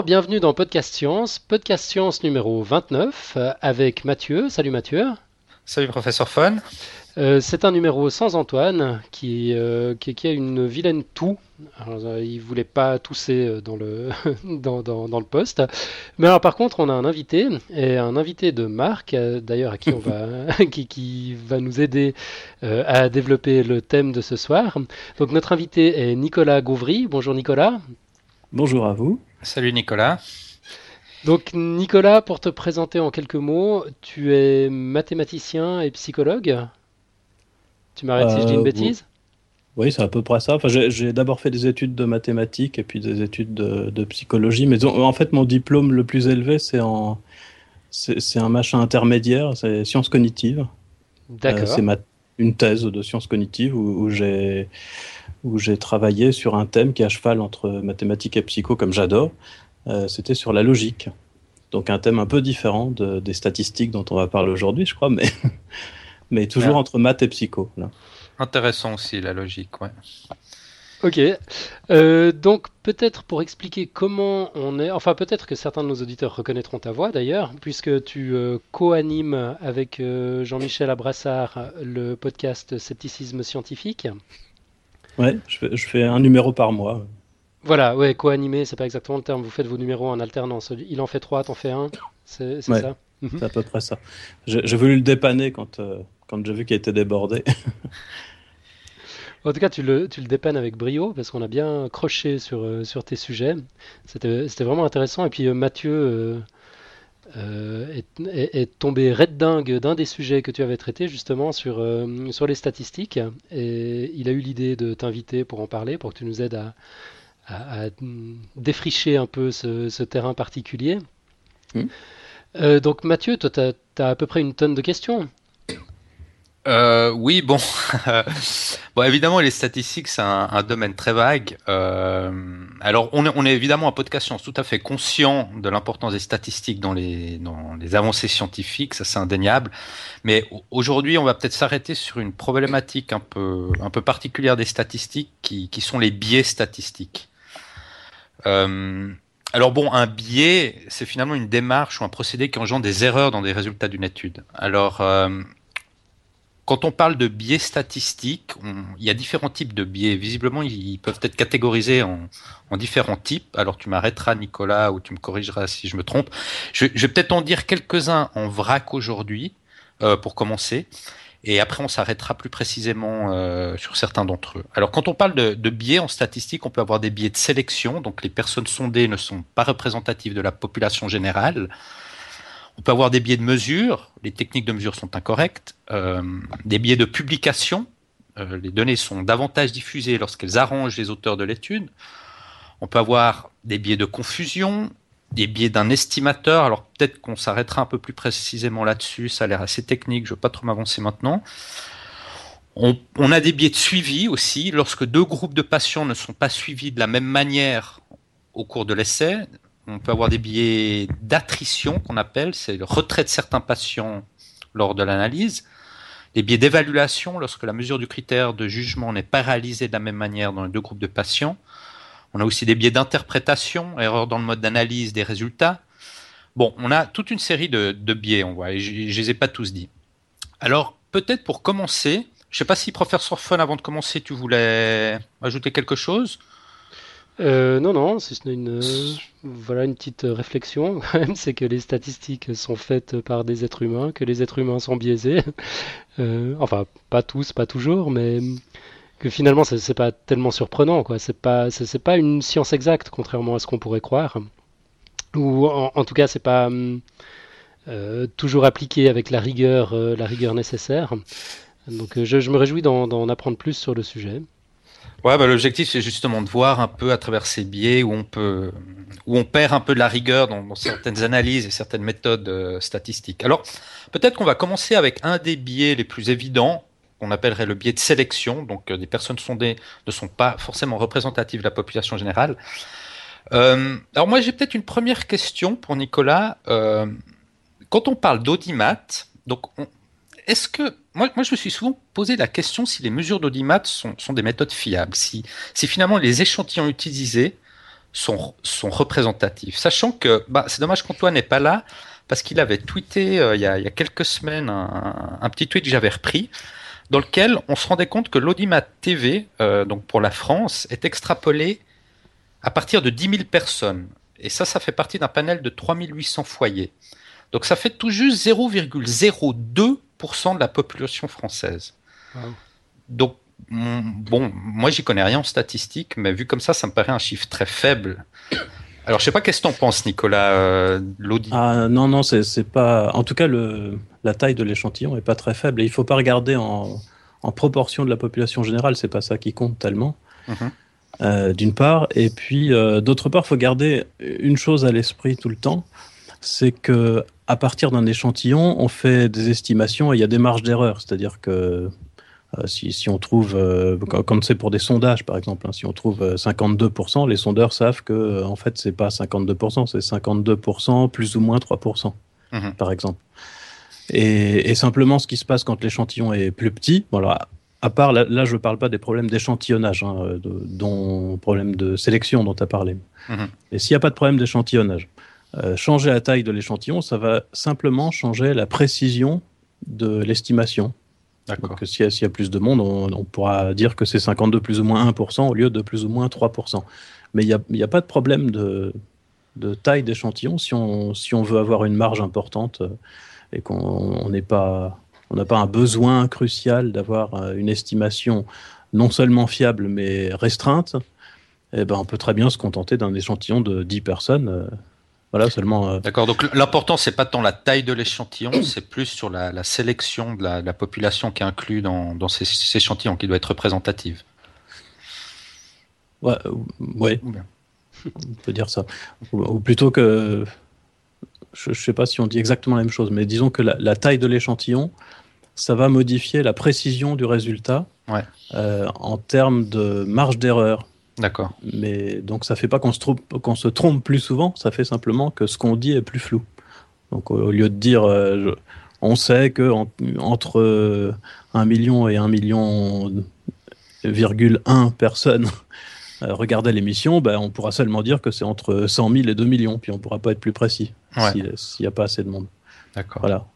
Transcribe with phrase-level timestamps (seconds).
[0.00, 4.48] Bonjour, bienvenue dans Podcast Science, Podcast Science numéro 29 euh, avec Mathieu.
[4.48, 5.04] Salut Mathieu.
[5.66, 6.56] Salut professeur Fun.
[7.18, 11.36] Euh, c'est un numéro sans Antoine qui, euh, qui, a une vilaine toux.
[11.78, 14.08] Alors, il voulait pas tousser dans le,
[14.44, 15.62] dans, dans, le poste.
[16.16, 19.76] Mais alors par contre, on a un invité, et un invité de Marc, d'ailleurs à
[19.76, 22.14] qui on va, qui, qui, va nous aider
[22.62, 24.78] à développer le thème de ce soir.
[25.18, 27.06] Donc notre invité est Nicolas Gauvry.
[27.06, 27.82] Bonjour Nicolas.
[28.50, 29.20] Bonjour à vous.
[29.42, 30.20] Salut Nicolas.
[31.24, 36.66] Donc Nicolas, pour te présenter en quelques mots, tu es mathématicien et psychologue.
[37.94, 39.06] Tu m'arrêtes si je dis une euh, bêtise
[39.76, 40.54] Oui, c'est à peu près ça.
[40.54, 44.66] Enfin, j'ai d'abord fait des études de mathématiques et puis des études de, psychologie.
[44.66, 47.18] Mais en fait, mon diplôme le plus élevé, c'est en
[47.90, 50.66] c'est un machin intermédiaire, c'est sciences cognitives.
[51.28, 51.66] D'accord.
[51.66, 51.84] c'est
[52.38, 54.68] une thèse de sciences cognitives où, j'ai
[55.44, 58.92] où j'ai travaillé sur un thème qui est à cheval entre mathématiques et psycho, comme
[58.92, 59.30] j'adore.
[59.86, 61.08] Euh, c'était sur la logique.
[61.70, 65.08] Donc un thème un peu différent des statistiques dont on va parler aujourd'hui, je crois,
[65.08, 65.30] mais,
[66.30, 67.70] mais toujours entre maths et psycho.
[67.76, 67.90] Là.
[68.38, 69.90] Intéressant aussi la logique, ouais.
[71.02, 71.18] Ok.
[71.90, 76.36] Euh, donc peut-être pour expliquer comment on est, enfin peut-être que certains de nos auditeurs
[76.36, 83.42] reconnaîtront ta voix d'ailleurs, puisque tu euh, co-animes avec euh, Jean-Michel Abrassard le podcast Scepticisme
[83.42, 84.08] scientifique.
[85.20, 87.06] Ouais, je fais, un numéro par mois.
[87.62, 89.42] Voilà, ouais, co-animé, c'est pas exactement le terme.
[89.42, 90.72] Vous faites vos numéros en alternance.
[90.88, 91.88] Il en fait trois, t'en fais un.
[92.24, 93.30] C'est ça mhm.
[93.38, 93.98] C'est à peu près ça.
[94.46, 95.80] J'ai voulu le dépanner quand,
[96.26, 97.44] quand j'ai vu qu'il était débordé.
[99.44, 102.38] En tout cas, tu le, tu le dépannes avec brio parce qu'on a bien croché
[102.38, 103.54] sur, euh, sur tes sujets.
[104.04, 105.24] C'était vraiment intéressant.
[105.24, 106.42] Et puis euh, Mathieu
[107.36, 111.84] euh, est, est, tombé red dingue d'un des sujets que tu avais traité justement sur,
[112.30, 113.20] sur les statistiques.
[113.50, 116.54] Et il a eu l'idée de t'inviter pour en parler, pour que tu nous aides
[116.54, 116.74] à,
[117.46, 117.88] à,
[118.56, 120.98] défricher un peu ce, ce terrain particulier.
[121.74, 122.78] Mmh.
[122.80, 125.28] donc Mathieu, toi, tu as, as, à peu près une tonne de questions.
[126.68, 127.56] Euh, oui, bon.
[128.94, 131.56] bon, évidemment, les statistiques, c'est un, domaine très vague.
[131.68, 132.30] Euh,
[132.80, 136.12] alors, on est, on est, évidemment un podcast science tout à fait conscient de l'importance
[136.12, 139.70] des statistiques dans les, dans les avancées scientifiques, ça c'est indéniable.
[140.22, 144.66] Mais aujourd'hui, on va peut-être s'arrêter sur une problématique un peu, un peu particulière des
[144.66, 147.30] statistiques, qui, qui sont les biais statistiques.
[148.46, 149.12] Euh,
[149.52, 153.30] alors bon, un biais, c'est finalement une démarche ou un procédé qui engendre des erreurs
[153.30, 154.44] dans des résultats d'une étude.
[154.54, 155.42] Alors, euh,
[156.64, 158.52] quand on parle de biais statistiques,
[158.98, 160.16] il y a différents types de biais.
[160.16, 162.28] Visiblement, ils peuvent être catégorisés en,
[162.76, 163.56] différents types.
[163.56, 166.30] Alors, tu m'arrêteras, Nicolas, ou tu me corrigeras si je me trompe.
[166.72, 169.54] Je, vais peut-être en dire quelques-uns en vrac aujourd'hui,
[170.02, 170.86] euh, pour commencer.
[171.42, 174.64] Et après, on s'arrêtera plus précisément euh, sur certains d'entre eux.
[174.74, 177.36] Alors, quand on parle de, de, biais en statistique, on peut avoir des biais de
[177.36, 178.00] sélection.
[178.00, 181.68] Donc, les personnes sondées ne sont pas représentatives de la population générale.
[182.80, 186.22] On peut avoir des biais de mesure, les techniques de mesure sont incorrectes, euh,
[186.64, 187.84] des biais de publication,
[188.38, 191.90] euh, les données sont davantage diffusées lorsqu'elles arrangent les auteurs de l'étude.
[192.80, 194.88] On peut avoir des biais de confusion,
[195.30, 196.64] des biais d'un estimateur.
[196.64, 200.32] Alors peut-être qu'on s'arrêtera un peu plus précisément là-dessus, ça a l'air assez technique, je
[200.32, 201.42] ne veux pas trop m'avancer maintenant.
[202.76, 206.32] On, on, a des biais de suivi aussi, lorsque deux groupes de patients ne sont
[206.32, 208.00] pas suivis de la même manière
[208.54, 209.36] au cours de l'essai,
[209.90, 214.24] on peut avoir des biais d'attrition qu'on appelle, c'est le retrait de certains patients
[214.74, 215.64] lors de l'analyse.
[216.34, 219.98] Des biais d'évaluation lorsque la mesure du critère de jugement n'est pas réalisée de la
[219.98, 221.56] même manière dans les deux groupes de patients.
[222.34, 225.80] On a aussi des biais d'interprétation, erreur dans le mode d'analyse des résultats.
[226.54, 229.34] Bon, on a toute une série de, biais, on voit, et je ne les ai
[229.34, 229.88] pas tous dit.
[230.60, 234.32] Alors, peut-être pour commencer, je ne sais pas si professeur Fun, avant de commencer, tu
[234.32, 236.38] voulais ajouter quelque chose?
[237.40, 238.80] Euh, non, non, c'est une,
[239.42, 243.82] voilà une petite réflexion quand même, c'est que les statistiques sont faites par des êtres
[243.82, 245.42] humains, que les êtres humains sont biaisés.
[246.18, 248.40] Euh, enfin, pas tous, pas toujours, mais
[249.20, 251.18] que finalement c'est pas tellement surprenant, quoi.
[251.18, 254.36] C'est pas, c'est pas une science exacte, contrairement à ce qu'on pourrait croire.
[255.34, 256.68] Ou en, tout cas, c'est pas
[257.88, 261.14] euh, toujours appliqué avec la rigueur, la rigueur nécessaire.
[261.86, 264.42] Donc, je, je me réjouis d'en apprendre plus sur le sujet.
[265.22, 268.24] Ouais, bah, l'objectif c'est justement de voir un peu à travers ces biais où on
[268.24, 268.72] peut,
[269.26, 272.80] où on perd un peu de la rigueur dans, certaines analyses et certaines méthodes euh,
[272.80, 273.44] statistiques.
[273.44, 273.62] Alors,
[274.12, 276.84] peut-être qu'on va commencer avec un des biais les plus évidents,
[277.18, 278.62] qu'on appellerait le biais de sélection.
[278.62, 279.76] Donc, euh, des personnes sondées
[280.06, 282.56] ne sont pas forcément représentatives de la population générale.
[283.52, 286.58] Euh, alors, moi, j'ai peut-être une première question pour Nicolas.
[286.66, 289.04] quand on parle d'audimat,
[289.46, 289.86] donc on,
[290.46, 293.80] est-ce que moi, moi, je me suis souvent posé la question si les mesures d'audimat
[293.84, 297.56] sont, sont, des méthodes fiables, si, si finalement les échantillons utilisés
[298.12, 299.76] sont, sont représentatifs.
[299.76, 301.84] Sachant que bah, c'est dommage qu'Antoine n'est pas là,
[302.28, 306.48] parce qu'il avait tweeté il, y a, quelques semaines un, petit tweet que j'avais repris,
[307.10, 311.80] dans lequel on se rendait compte que l'audimat TV, donc pour la France, est extrapolé
[312.62, 314.08] à partir de 10 000 personnes.
[314.38, 316.92] Et ça, ça fait partie d'un panel de 3800 foyers.
[317.50, 319.98] Donc ça fait tout juste 0,02%
[320.54, 321.94] de la population française.
[323.08, 323.36] Donc,
[323.70, 327.18] bon, moi j'y connais rien en statistique, mais vu comme ça, ça me paraît un
[327.18, 328.24] chiffre très faible.
[329.06, 331.00] Alors je sais pas qu'est-ce que tu en penses, Nicolas euh,
[331.50, 333.10] Ah non, non, c'est pas.
[333.12, 335.80] En tout cas, le, la taille de l'échantillon est pas très faible.
[335.80, 337.00] Et il faut pas regarder en,
[337.42, 340.16] en proportion de la population générale, c'est pas ça qui compte tellement.
[340.48, 340.70] Mhm.
[341.22, 345.36] Euh, d'une part, et puis euh, d'autre part, il faut garder une chose à l'esprit
[345.36, 345.84] tout le temps,
[346.40, 350.38] c'est que à partir d'un échantillon, on fait des estimations et il y a des
[350.38, 351.00] marges d'erreur.
[351.00, 353.58] C'est-à-dire que euh, si, si, on trouve,
[354.08, 358.02] quand c'est pour des sondages par exemple, hein, si on trouve 52%, les sondeurs savent
[358.02, 362.12] que en fait c'est pas 52%, c'est 52% plus ou moins 3%,
[362.52, 362.74] mhm.
[362.74, 363.20] par exemple.
[364.10, 367.48] Et, et, simplement ce qui se passe quand l'échantillon est plus petit, voilà,
[367.82, 371.96] à part, là, je ne parle pas des problèmes d'échantillonnage, hein, de, dont problème de
[371.96, 372.96] sélection dont tu as parlé.
[373.28, 373.48] Mhm.
[373.72, 375.08] Et s'il n'y a pas de problème d'échantillonnage,
[375.56, 379.42] euh, changer la taille de l'échantillon, ça va simplement changer la précision
[379.86, 380.92] de l'estimation.
[381.62, 384.84] Donc s'il y, a plus de monde, on, pourra dire que c'est 52 plus ou
[384.84, 386.82] moins 1% au lieu de plus ou moins 3%.
[387.34, 388.92] Mais il n'y a, a, pas de problème de,
[389.56, 392.88] de taille d'échantillon si on, si on veut avoir une marge importante euh,
[393.52, 395.00] et qu'on n'est pas
[395.30, 398.44] on n'a pas un besoin crucial d'avoir euh, une estimation
[398.92, 400.96] non seulement fiable mais restreinte,
[401.72, 404.68] eh ben, on peut très bien se contenter d'un échantillon de 10 personnes.
[405.32, 405.90] Euh, voilà, seulement.
[405.90, 409.64] Euh, D'accord, donc l'important, c'est pas tant la taille de l'échantillon, c'est plus sur la,
[409.64, 412.44] sélection de la, population qui est inclue dans, ces,
[412.76, 414.22] échantillons, qui doit être représentative.
[416.22, 416.36] Ouais,
[416.96, 417.20] ouais.
[417.24, 418.84] on peut dire ça.
[419.32, 420.44] Ou, plutôt que.
[421.52, 423.96] Je ne sais pas si on dit exactement la même chose, mais disons que la
[423.96, 424.92] taille de l'échantillon
[425.60, 427.86] ça va modifier la précision du résultat
[428.54, 430.86] euh, en termes de marge d'erreur.
[431.20, 431.52] D'accord.
[431.72, 434.84] Mais donc ça fait pas qu'on se, trompe, qu'on se trompe plus souvent, ça fait
[434.84, 436.42] simplement que ce qu'on dit est plus flou.
[437.12, 438.56] Donc au lieu de dire euh,
[439.02, 439.70] on sait que
[440.18, 440.60] entre
[441.54, 443.12] 1 euh, million et 1 million
[444.04, 445.46] virgule 1 personnes
[446.20, 449.78] regardaient l'émission, ben, on pourra seulement dire que c'est entre 100 000 et 2 millions,
[449.78, 450.92] puis on pourra pas être plus précis
[451.56, 452.46] s'il n'y a pas assez de monde.
[452.94, 453.20] D'accord.
[453.20, 453.46] Voilà.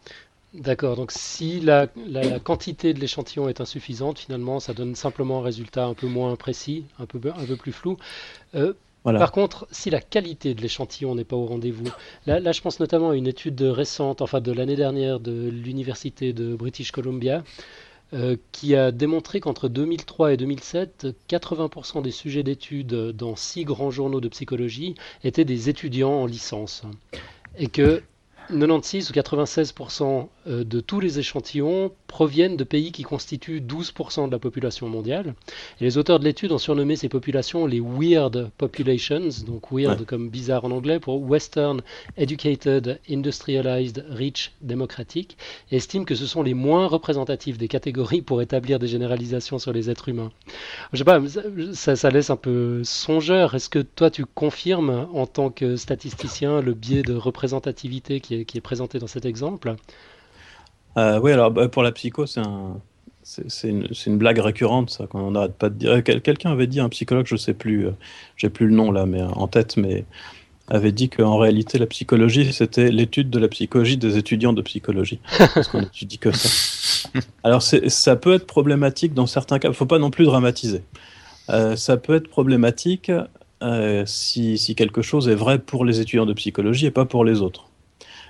[0.55, 1.89] D'accord, donc si la,
[2.45, 6.85] quantité de l'échantillon est insuffisante, finalement, ça donne simplement un résultat un peu moins précis,
[7.01, 7.97] un peu, un peu plus flou.
[8.55, 8.73] Euh,
[9.03, 11.91] par contre, si la qualité de l'échantillon n'est pas au rendez-vous,
[12.27, 16.55] là, je pense notamment à une étude récente, enfin de l'année dernière, de l'université de
[16.55, 17.43] British Columbia,
[18.13, 23.91] euh, qui a démontré qu'entre 2003 et 2007, 80% des sujets d'études dans six grands
[23.91, 26.85] journaux de psychologie étaient des étudiants en licence.
[27.59, 28.03] Et que
[28.51, 34.33] 96 ou 96% euh, de tous les échantillons proviennent de pays qui constituent 12% de
[34.33, 35.35] la population mondiale.
[35.81, 40.29] Et les auteurs de l'étude ont surnommé ces populations les Weird Populations, donc weird comme
[40.29, 41.81] bizarre en anglais, pour Western,
[42.17, 45.37] Educated, Industrialized, Rich, démocratique,
[45.71, 49.73] et estiment que ce sont les moins représentatifs des catégories pour établir des généralisations sur
[49.73, 50.31] les êtres humains.
[50.93, 51.21] Je sais pas,
[51.73, 53.55] ça, ça laisse un peu songeur.
[53.55, 58.59] Est-ce que toi tu confirmes en tant que statisticien le biais de représentativité qui qui
[58.59, 59.77] est, présenté dans cet exemple.
[60.97, 62.81] Euh, oui, alors bah, pour la psycho, c'est un,
[63.23, 66.03] c'est une, une, blague récurrente, ça, qu'on n'arrête pas de dire.
[66.03, 67.93] Quelqu'un avait dit, un psychologue, je sais plus, euh,
[68.37, 70.05] j'ai plus le nom là, mais en tête, mais
[70.69, 75.21] avait dit qu'en réalité, la psychologie, c'était l'étude de la psychologie des étudiants de psychologie.
[75.39, 77.11] parce qu'on étudie que ça.
[77.43, 79.69] Alors, ça peut être problématique dans certains cas.
[79.69, 80.83] Il ne faut pas non plus dramatiser.
[81.51, 83.11] Euh, ça peut être problématique
[84.05, 87.41] si, si, quelque chose est vrai pour les étudiants de psychologie et pas pour les
[87.41, 87.71] autres.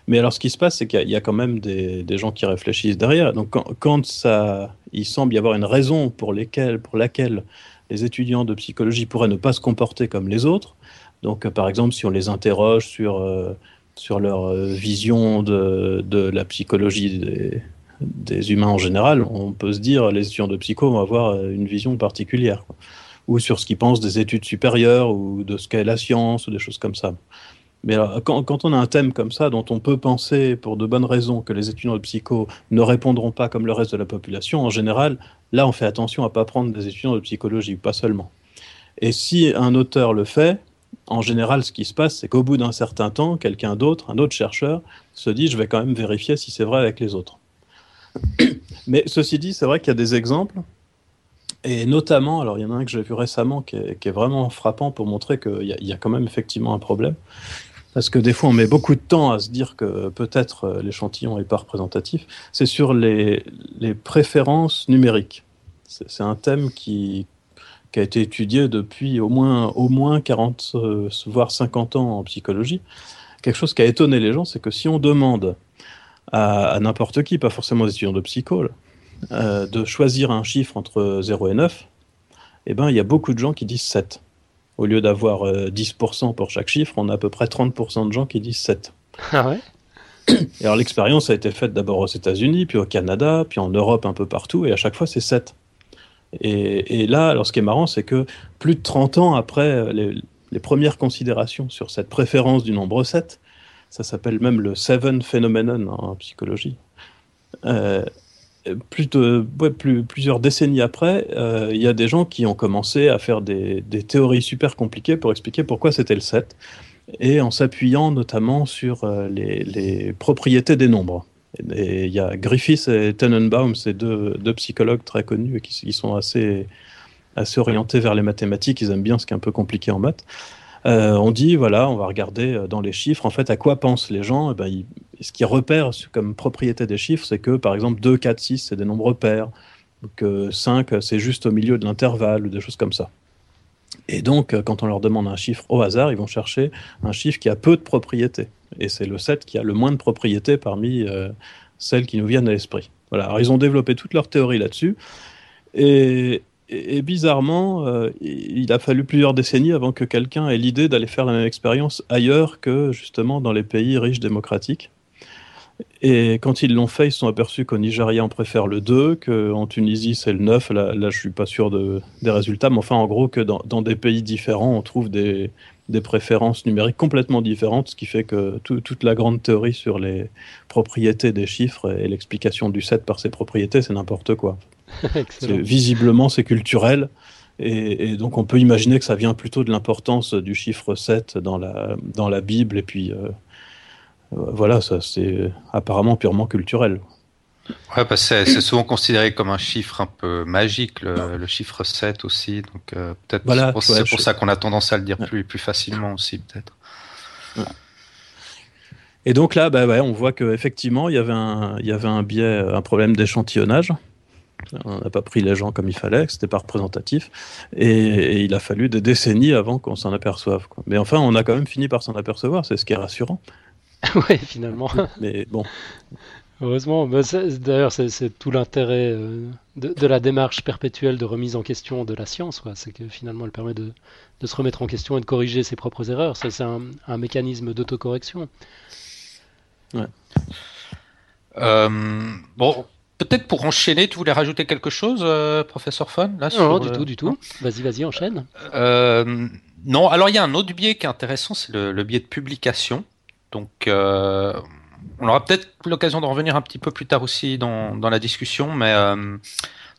[0.07, 2.45] Mais alors, ce qui se passe, c'est qu'il y, a quand même des, gens qui
[2.45, 3.33] réfléchissent derrière.
[3.33, 7.45] Donc, quand, ça, il semble y avoir une raison pour, laquelle
[7.91, 10.77] les étudiants de psychologie pourraient ne pas se comporter comme les autres,
[11.25, 13.57] donc par exemple, si on les interroge sur, euh,
[14.21, 17.19] leur euh, vision de, la psychologie
[18.01, 21.51] des, humains en général, on peut se dire les étudiants de psycho vont avoir euh,
[21.51, 22.65] une vision particulière.
[23.27, 26.51] Ou sur ce qu'ils pensent des études supérieures, ou de ce qu'est la science, ou
[26.51, 27.15] des choses comme ça.
[27.85, 31.05] Mais quand, on a un thème comme ça, dont on peut penser pour de bonnes
[31.05, 34.63] raisons que les étudiants de psycho ne répondront pas comme le reste de la population,
[34.63, 35.19] en général,
[35.53, 38.31] là, on fait attention à ne pas prendre des étudiants de psychologie, pas seulement.
[39.03, 40.61] Et si un auteur le fait,
[41.07, 44.17] en général, ce qui se passe, c'est qu'au bout d'un certain temps, quelqu'un d'autre, un
[44.17, 44.81] autre chercheur,
[45.13, 47.39] se dit, je vais quand même vérifier si c'est vrai avec les autres.
[48.87, 50.55] Mais ceci dit, c'est vrai qu'il y a des exemples
[51.65, 54.49] Et notamment, alors il y en a un que j'ai vu récemment qui est, vraiment
[54.49, 57.15] frappant pour montrer qu'il y, y, a quand même effectivement un problème.
[57.95, 60.83] Parce que des fois, on met beaucoup de temps à se dire que peut-être euh,
[60.83, 62.27] l'échantillon n'est pas représentatif.
[62.53, 63.45] C'est sur les,
[63.79, 65.45] les, préférences numériques.
[65.87, 67.27] C'est un thème qui,
[67.93, 72.25] qui, a été étudié depuis au moins, au moins 40, euh, voire 50 ans en
[72.25, 72.81] psychologie.
[73.43, 75.55] Quelque chose qui a étonné les gens, c'est que si on demande
[76.33, 78.65] à, n'importe qui, pas forcément des étudiants de psycho,
[79.31, 81.87] euh, de choisir un chiffre entre 0 et 9,
[82.67, 84.21] eh ben, il y a beaucoup de gens qui disent 7.
[84.77, 88.13] Au lieu d'avoir 10% euh, pour chaque chiffre, on a à peu près 30% de
[88.13, 88.93] gens qui disent 7.
[89.33, 89.61] Ah ouais?
[90.29, 94.07] Et alors l'expérience a été faite d'abord aux États-Unis, puis au Canada, puis en Europe
[94.07, 95.55] un peu partout, et à chaque fois c'est 7.
[96.41, 98.27] Et, là, alors ce qui est marrant, c'est que
[98.59, 100.13] plus de 30 ans après euh,
[100.51, 103.41] les, premières considérations sur cette préférence du nombre 7,
[103.91, 106.77] ça s'appelle même le Seven Phenomenon en psychologie,
[107.65, 108.05] euh,
[108.91, 113.09] plus de, plus, plusieurs décennies après, euh, il y a des gens qui ont commencé
[113.09, 116.57] à faire des, théories super compliquées pour expliquer pourquoi c'était le 7,
[117.21, 121.27] et en s'appuyant notamment sur euh, les, propriétés des nombres.
[121.75, 126.17] Et il y a Griffiths et Tenenbaum, ces deux, psychologues très connus qui, qui, sont
[126.17, 126.67] assez,
[127.37, 129.99] assez orientés vers les mathématiques, ils aiment bien ce qui est un peu compliqué en
[129.99, 130.25] maths.
[130.87, 133.81] Euh, on dit, voilà, on va regarder euh, dans les chiffres, en fait, à quoi
[133.81, 134.53] pensent les gens?
[134.53, 134.85] Eh ben, ils,
[135.21, 138.77] ce qu'ils repèrent comme propriété des chiffres, c'est que, par exemple, 2, 4, 6, c'est
[138.77, 139.49] des nombres pairs,
[140.17, 143.11] que 5, c'est juste au milieu de l'intervalle, ou des choses comme ça.
[144.09, 146.71] Et donc, euh, quand on leur demande un chiffre au hasard, ils vont chercher
[147.03, 148.49] un chiffre qui a peu de propriétés.
[148.79, 151.29] Et c'est le 7 qui a le moins de propriétés parmi euh,
[151.79, 152.91] celles qui nous viennent à l'esprit.
[153.11, 153.27] Voilà.
[153.27, 154.97] Alors, ils ont développé toute leur théorie là-dessus.
[155.75, 161.07] Et, et, bizarrement, euh, il a fallu plusieurs décennies avant que quelqu'un ait l'idée d'aller
[161.07, 164.91] faire la même expérience ailleurs que justement dans les pays riches démocratiques.
[166.03, 169.17] Et quand ils l'ont fait, ils se sont aperçus qu'au Nigeria, on préfère le 2,
[169.17, 170.71] qu'en Tunisie, c'est le 9.
[170.71, 173.83] Là, là je suis pas sûr de, des résultats, mais enfin, en gros, que dans,
[173.83, 175.51] des pays différents, on trouve des,
[175.89, 180.31] des, préférences numériques complètement différentes, ce qui fait que toute la grande théorie sur les
[180.69, 184.59] propriétés des chiffres et l'explication du 7 par ses propriétés, c'est n'importe quoi.
[185.43, 187.09] visiblement, c'est culturel.
[187.59, 191.39] Et, et, donc, on peut imaginer que ça vient plutôt de l'importance du chiffre 7
[191.39, 193.29] dans la, dans la Bible et puis euh,
[194.33, 197.01] voilà, ça c'est apparemment purement culturel.
[197.97, 202.25] Ouais, parce que c'est souvent considéré comme un chiffre un peu magique, le, chiffre 7
[202.25, 202.61] aussi.
[202.61, 203.45] Donc euh, peut-être
[203.81, 206.77] c'est pour, ça qu'on a tendance à le dire plus, plus facilement aussi, peut-être.
[209.27, 212.23] Et donc là, bah on voit qu'effectivement, il y avait un, il y avait un
[212.23, 213.93] biais, un problème d'échantillonnage.
[214.85, 217.31] On n'a pas pris les gens comme il fallait, c'était pas représentatif.
[217.77, 220.67] Et, il a fallu des décennies avant qu'on s'en aperçoive.
[220.87, 223.41] Mais enfin, on a quand même fini par s'en apercevoir, c'est ce qui est rassurant.
[224.29, 224.91] oui, finalement.
[225.21, 225.65] Mais bon.
[226.61, 232.15] Heureusement, d'ailleurs, c'est tout l'intérêt euh, de, la démarche perpétuelle de remise en question de
[232.15, 232.63] la science.
[232.75, 233.93] C'est que finalement, elle permet de,
[234.43, 236.37] se remettre en question et de corriger ses propres erreurs.
[236.37, 238.49] C'est un, un, mécanisme d'autocorrection.
[239.95, 240.07] Ouais.
[241.57, 241.89] Euh,
[242.57, 242.87] bon,
[243.19, 247.05] peut-être pour enchaîner, tu voulais rajouter quelque chose, euh, professeur Fon là, Non, du tout,
[247.05, 247.39] du tout.
[247.61, 248.47] Vas-y, vas-y, enchaîne.
[248.73, 252.21] non, alors il y a un autre biais qui est intéressant, c'est le, le biais
[252.21, 253.05] de publication.
[253.55, 254.53] Donc, euh,
[255.21, 258.73] on aura peut-être l'occasion d'en revenir un petit peu plus tard aussi dans, la discussion,
[258.73, 259.37] mais euh,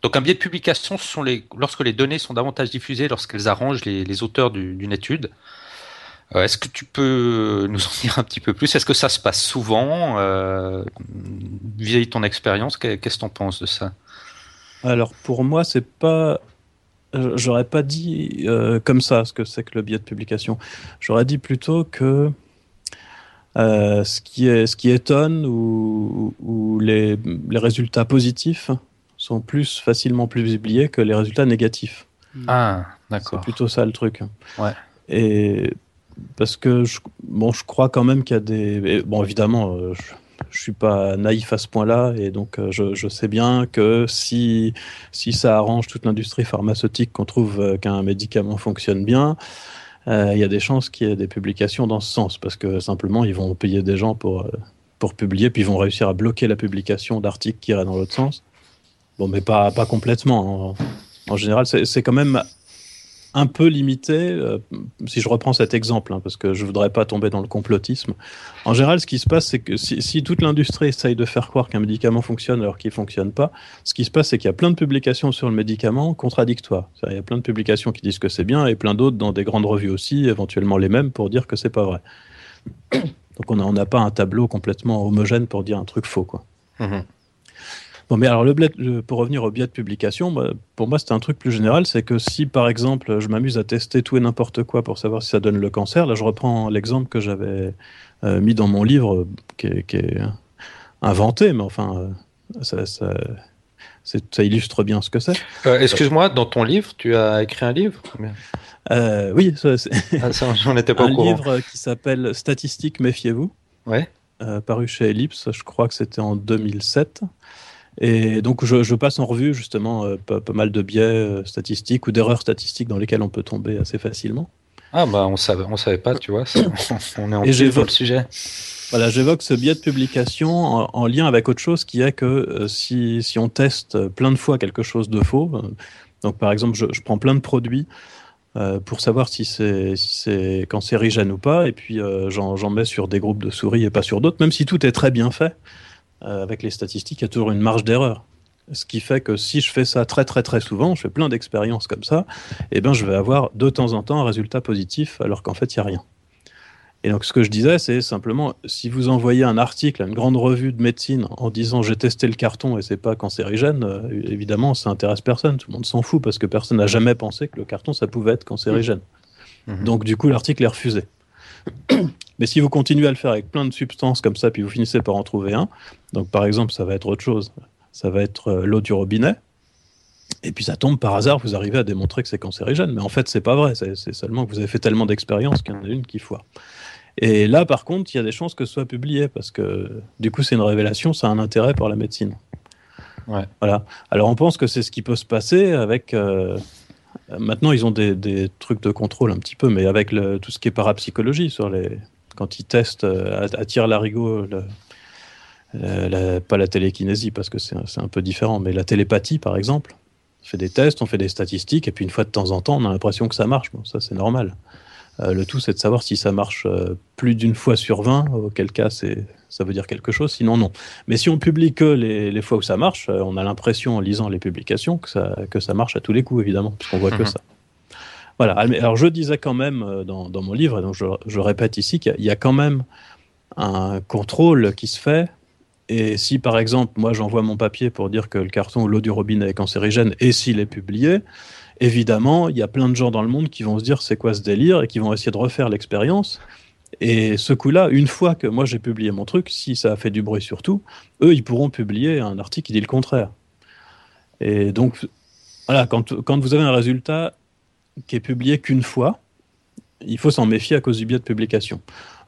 [0.02, 3.48] donc un biais de publication, ce sont les, lorsque les données sont davantage diffusées, lorsqu'elles
[3.48, 5.32] arrangent les, auteurs d'une étude.
[6.34, 8.74] Euh, est-ce que tu peux nous en dire un petit peu plus?
[8.74, 10.16] Est-ce que ça se passe souvent?
[11.78, 13.94] Vis-à-vis de ton expérience Qu'est-ce que tu en penses de ça?
[14.84, 16.40] Alors pour moi, c'est pas
[17.14, 18.48] j'aurais pas dit
[18.84, 20.58] comme ça ce que c'est que le biais de publication.
[21.00, 22.32] J'aurais dit plutôt que
[23.58, 27.18] euh, ce, qui est, ce qui étonne ou, les,
[27.50, 28.70] les, résultats positifs
[29.16, 32.06] sont plus facilement plus publiés que les résultats négatifs.
[32.48, 33.40] Ah, d'accord.
[33.40, 34.20] C'est plutôt ça le truc.
[34.58, 34.74] Ouais.
[35.08, 35.74] Et
[36.36, 39.04] parce que je, bon, je crois quand même qu'il y a des.
[39.04, 40.02] Bon, évidemment, euh, je,
[40.50, 44.74] je suis pas naïf à ce point-là et donc euh, je, sais bien que si,
[45.12, 49.38] si ça arrange toute l'industrie pharmaceutique qu'on trouve qu'un médicament fonctionne bien,
[50.08, 52.56] euh, il y a des chances qu'il y ait des publications dans ce sens, parce
[52.56, 54.52] que simplement, ils vont payer des gens pour, euh,
[55.00, 58.14] pour publier, puis ils vont réussir à bloquer la publication d'articles qui iraient dans l'autre
[58.14, 58.44] sens.
[59.18, 60.70] Bon, mais pas, pas complètement.
[60.70, 60.76] En,
[61.34, 62.44] en général, c'est quand même
[63.36, 64.60] un peu limité, euh,
[65.06, 68.14] si je reprends cet exemple, hein, parce que je voudrais pas tomber dans le complotisme.
[68.64, 71.68] En général, ce qui se passe, c'est que si, toute l'industrie essaye de faire croire
[71.68, 73.52] qu'un médicament fonctionne alors qu'il fonctionne pas,
[73.84, 76.90] ce qui se passe, c'est qu'il y a plein de publications sur le médicament contradictoires.
[77.08, 79.34] Il y a plein de publications qui disent que c'est bien et plein d'autres dans
[79.34, 82.00] des grandes revues aussi, éventuellement les mêmes, pour dire que c'est pas vrai.
[82.94, 86.46] Donc on n'a pas un tableau complètement homogène pour dire un truc faux, quoi.
[86.80, 87.00] Mmh
[88.10, 91.20] Bon, mais alors, le, pour revenir au biais de publication, bah, pour moi, c'est un
[91.20, 91.88] truc plus général.
[91.88, 95.24] C'est que si, par exemple, je m'amuse à tester tout et n'importe quoi pour savoir
[95.24, 97.74] si ça donne le cancer, là, je reprends l'exemple que j'avais
[98.24, 100.20] euh, mis dans mon livre, qui est,
[101.02, 102.14] inventé, mais enfin,
[102.56, 102.84] euh,
[104.04, 105.38] ça, illustre bien ce que c'est.
[105.66, 108.02] Euh, excuse-moi, dans ton livre, tu as écrit un livre
[109.34, 109.76] Oui, ça,
[110.22, 111.32] ah, j'en étais pas un au courant.
[111.32, 113.52] Un livre qui s'appelle Statistiques, méfiez-vous.
[113.88, 114.10] Ouais.
[114.66, 117.22] paru chez Ellipse, je crois que c'était en 2007.
[118.00, 122.12] Et donc, je, passe en revue justement euh, pas, mal de biais euh, statistiques ou
[122.12, 124.50] d'erreurs statistiques dans lesquelles on peut tomber assez facilement.
[124.92, 126.44] Ah, bah, on savait, on savait pas, tu vois,
[127.18, 128.26] on est en et le sujet.
[128.92, 132.68] Voilà, j'évoque ce biais de publication en, lien avec autre chose qui est que euh,
[132.68, 135.52] si, si, on teste plein de fois quelque chose de faux,
[136.22, 137.88] donc par exemple, je, prends plein de produits
[138.86, 142.00] pour savoir si c'est si cancérigène ou pas, et puis
[142.30, 144.94] j'en mets sur des groupes de souris et pas sur d'autres, même si tout est
[144.94, 145.56] très bien fait.
[146.24, 148.24] Euh, avec les statistiques, il y a toujours une marge d'erreur.
[148.72, 151.30] Ce qui fait que si je fais ça très très très souvent, je fais plein
[151.30, 152.26] d'expériences comme ça,
[152.72, 155.54] et eh ben je vais avoir de temps en temps un résultat positif alors qu'en
[155.54, 156.04] fait il n'y a rien.
[157.04, 160.16] Et donc ce que je disais, c'est simplement si vous envoyez un article à une
[160.16, 164.10] grande revue de médecine en disant j'ai testé le carton et c'est pas cancérigène, euh,
[164.24, 167.48] évidemment ça intéresse personne, tout le monde s'en fout parce que personne n'a jamais pensé
[167.48, 169.02] que le carton ça pouvait être cancérigène.
[169.68, 169.84] Mmh.
[169.84, 171.04] Donc du coup l'article est refusé.
[172.40, 174.70] Mais si vous continuez à le faire avec plein de substances comme ça, puis vous
[174.70, 175.70] finissez par en trouver un,
[176.14, 177.52] donc par exemple, ça va être autre chose.
[177.92, 179.36] Ça va être euh, l'eau du robinet.
[180.44, 182.92] Et puis ça tombe par hasard, vous arrivez à démontrer que c'est cancérigène.
[182.92, 183.74] Mais en fait, c'est pas vrai.
[183.76, 186.44] C'est seulement que vous avez fait tellement d'expériences qu'il y en a une qui foire.
[187.18, 190.02] Et là, par contre, il y a des chances que ce soit publié parce que
[190.20, 192.36] du coup, c'est une révélation, ça a un intérêt pour la médecine.
[193.28, 193.46] Ouais.
[193.62, 193.86] Voilà.
[194.12, 196.14] Alors, on pense que c'est ce qui peut se passer avec.
[196.14, 196.58] Euh,
[197.30, 200.68] maintenant, ils ont des, trucs de contrôle un petit peu, mais avec tout ce qui
[200.68, 201.56] est parapsychologie
[202.36, 204.48] quand ils testent euh, à, tir larigot,
[205.72, 209.96] pas la télékinésie parce que c'est un, peu différent, mais la télépathie par exemple.
[210.44, 212.62] On fait des tests, on fait des statistiques, et puis une fois de temps en
[212.62, 213.72] temps, on a l'impression que ça marche.
[213.72, 214.56] Bon, ça c'est normal.
[215.22, 218.26] Euh, le tout, c'est de savoir si ça marche euh, plus d'une fois sur 20,
[218.34, 220.72] auquel cas ça veut dire quelque chose, sinon non.
[221.08, 224.28] Mais si on publie que les, fois où ça marche, on a l'impression en lisant
[224.28, 227.24] les publications que ça, que ça marche à tous les coups, évidemment, puisqu'on voit que
[227.24, 227.28] mhm.
[227.28, 227.40] ça.
[228.38, 228.54] Voilà.
[228.54, 232.16] Alors je disais quand même euh, dans, mon livre, et donc je, répète ici, qu'il
[232.20, 232.84] y, a quand même
[233.56, 235.30] un contrôle qui se fait.
[235.88, 239.02] Et si par exemple, moi j'envoie mon papier pour dire que le carton ou l'eau
[239.02, 241.20] du robinet est cancérigène, et s'il est publié,
[241.80, 244.18] évidemment, il y a plein de gens dans le monde qui vont se dire c'est
[244.18, 246.40] quoi ce délire et qui vont essayer de refaire l'expérience.
[247.02, 250.12] Et ce coup-là, une fois que moi j'ai publié mon truc, si ça a fait
[250.12, 250.82] du bruit surtout,
[251.22, 253.32] eux, ils pourront publier un article qui dit le contraire.
[254.40, 255.08] Et donc,
[255.68, 257.34] voilà, quand, quand vous avez un résultat
[258.08, 259.20] qui est publié qu'une fois,
[260.02, 261.82] il faut s'en méfier à cause du biais de publication.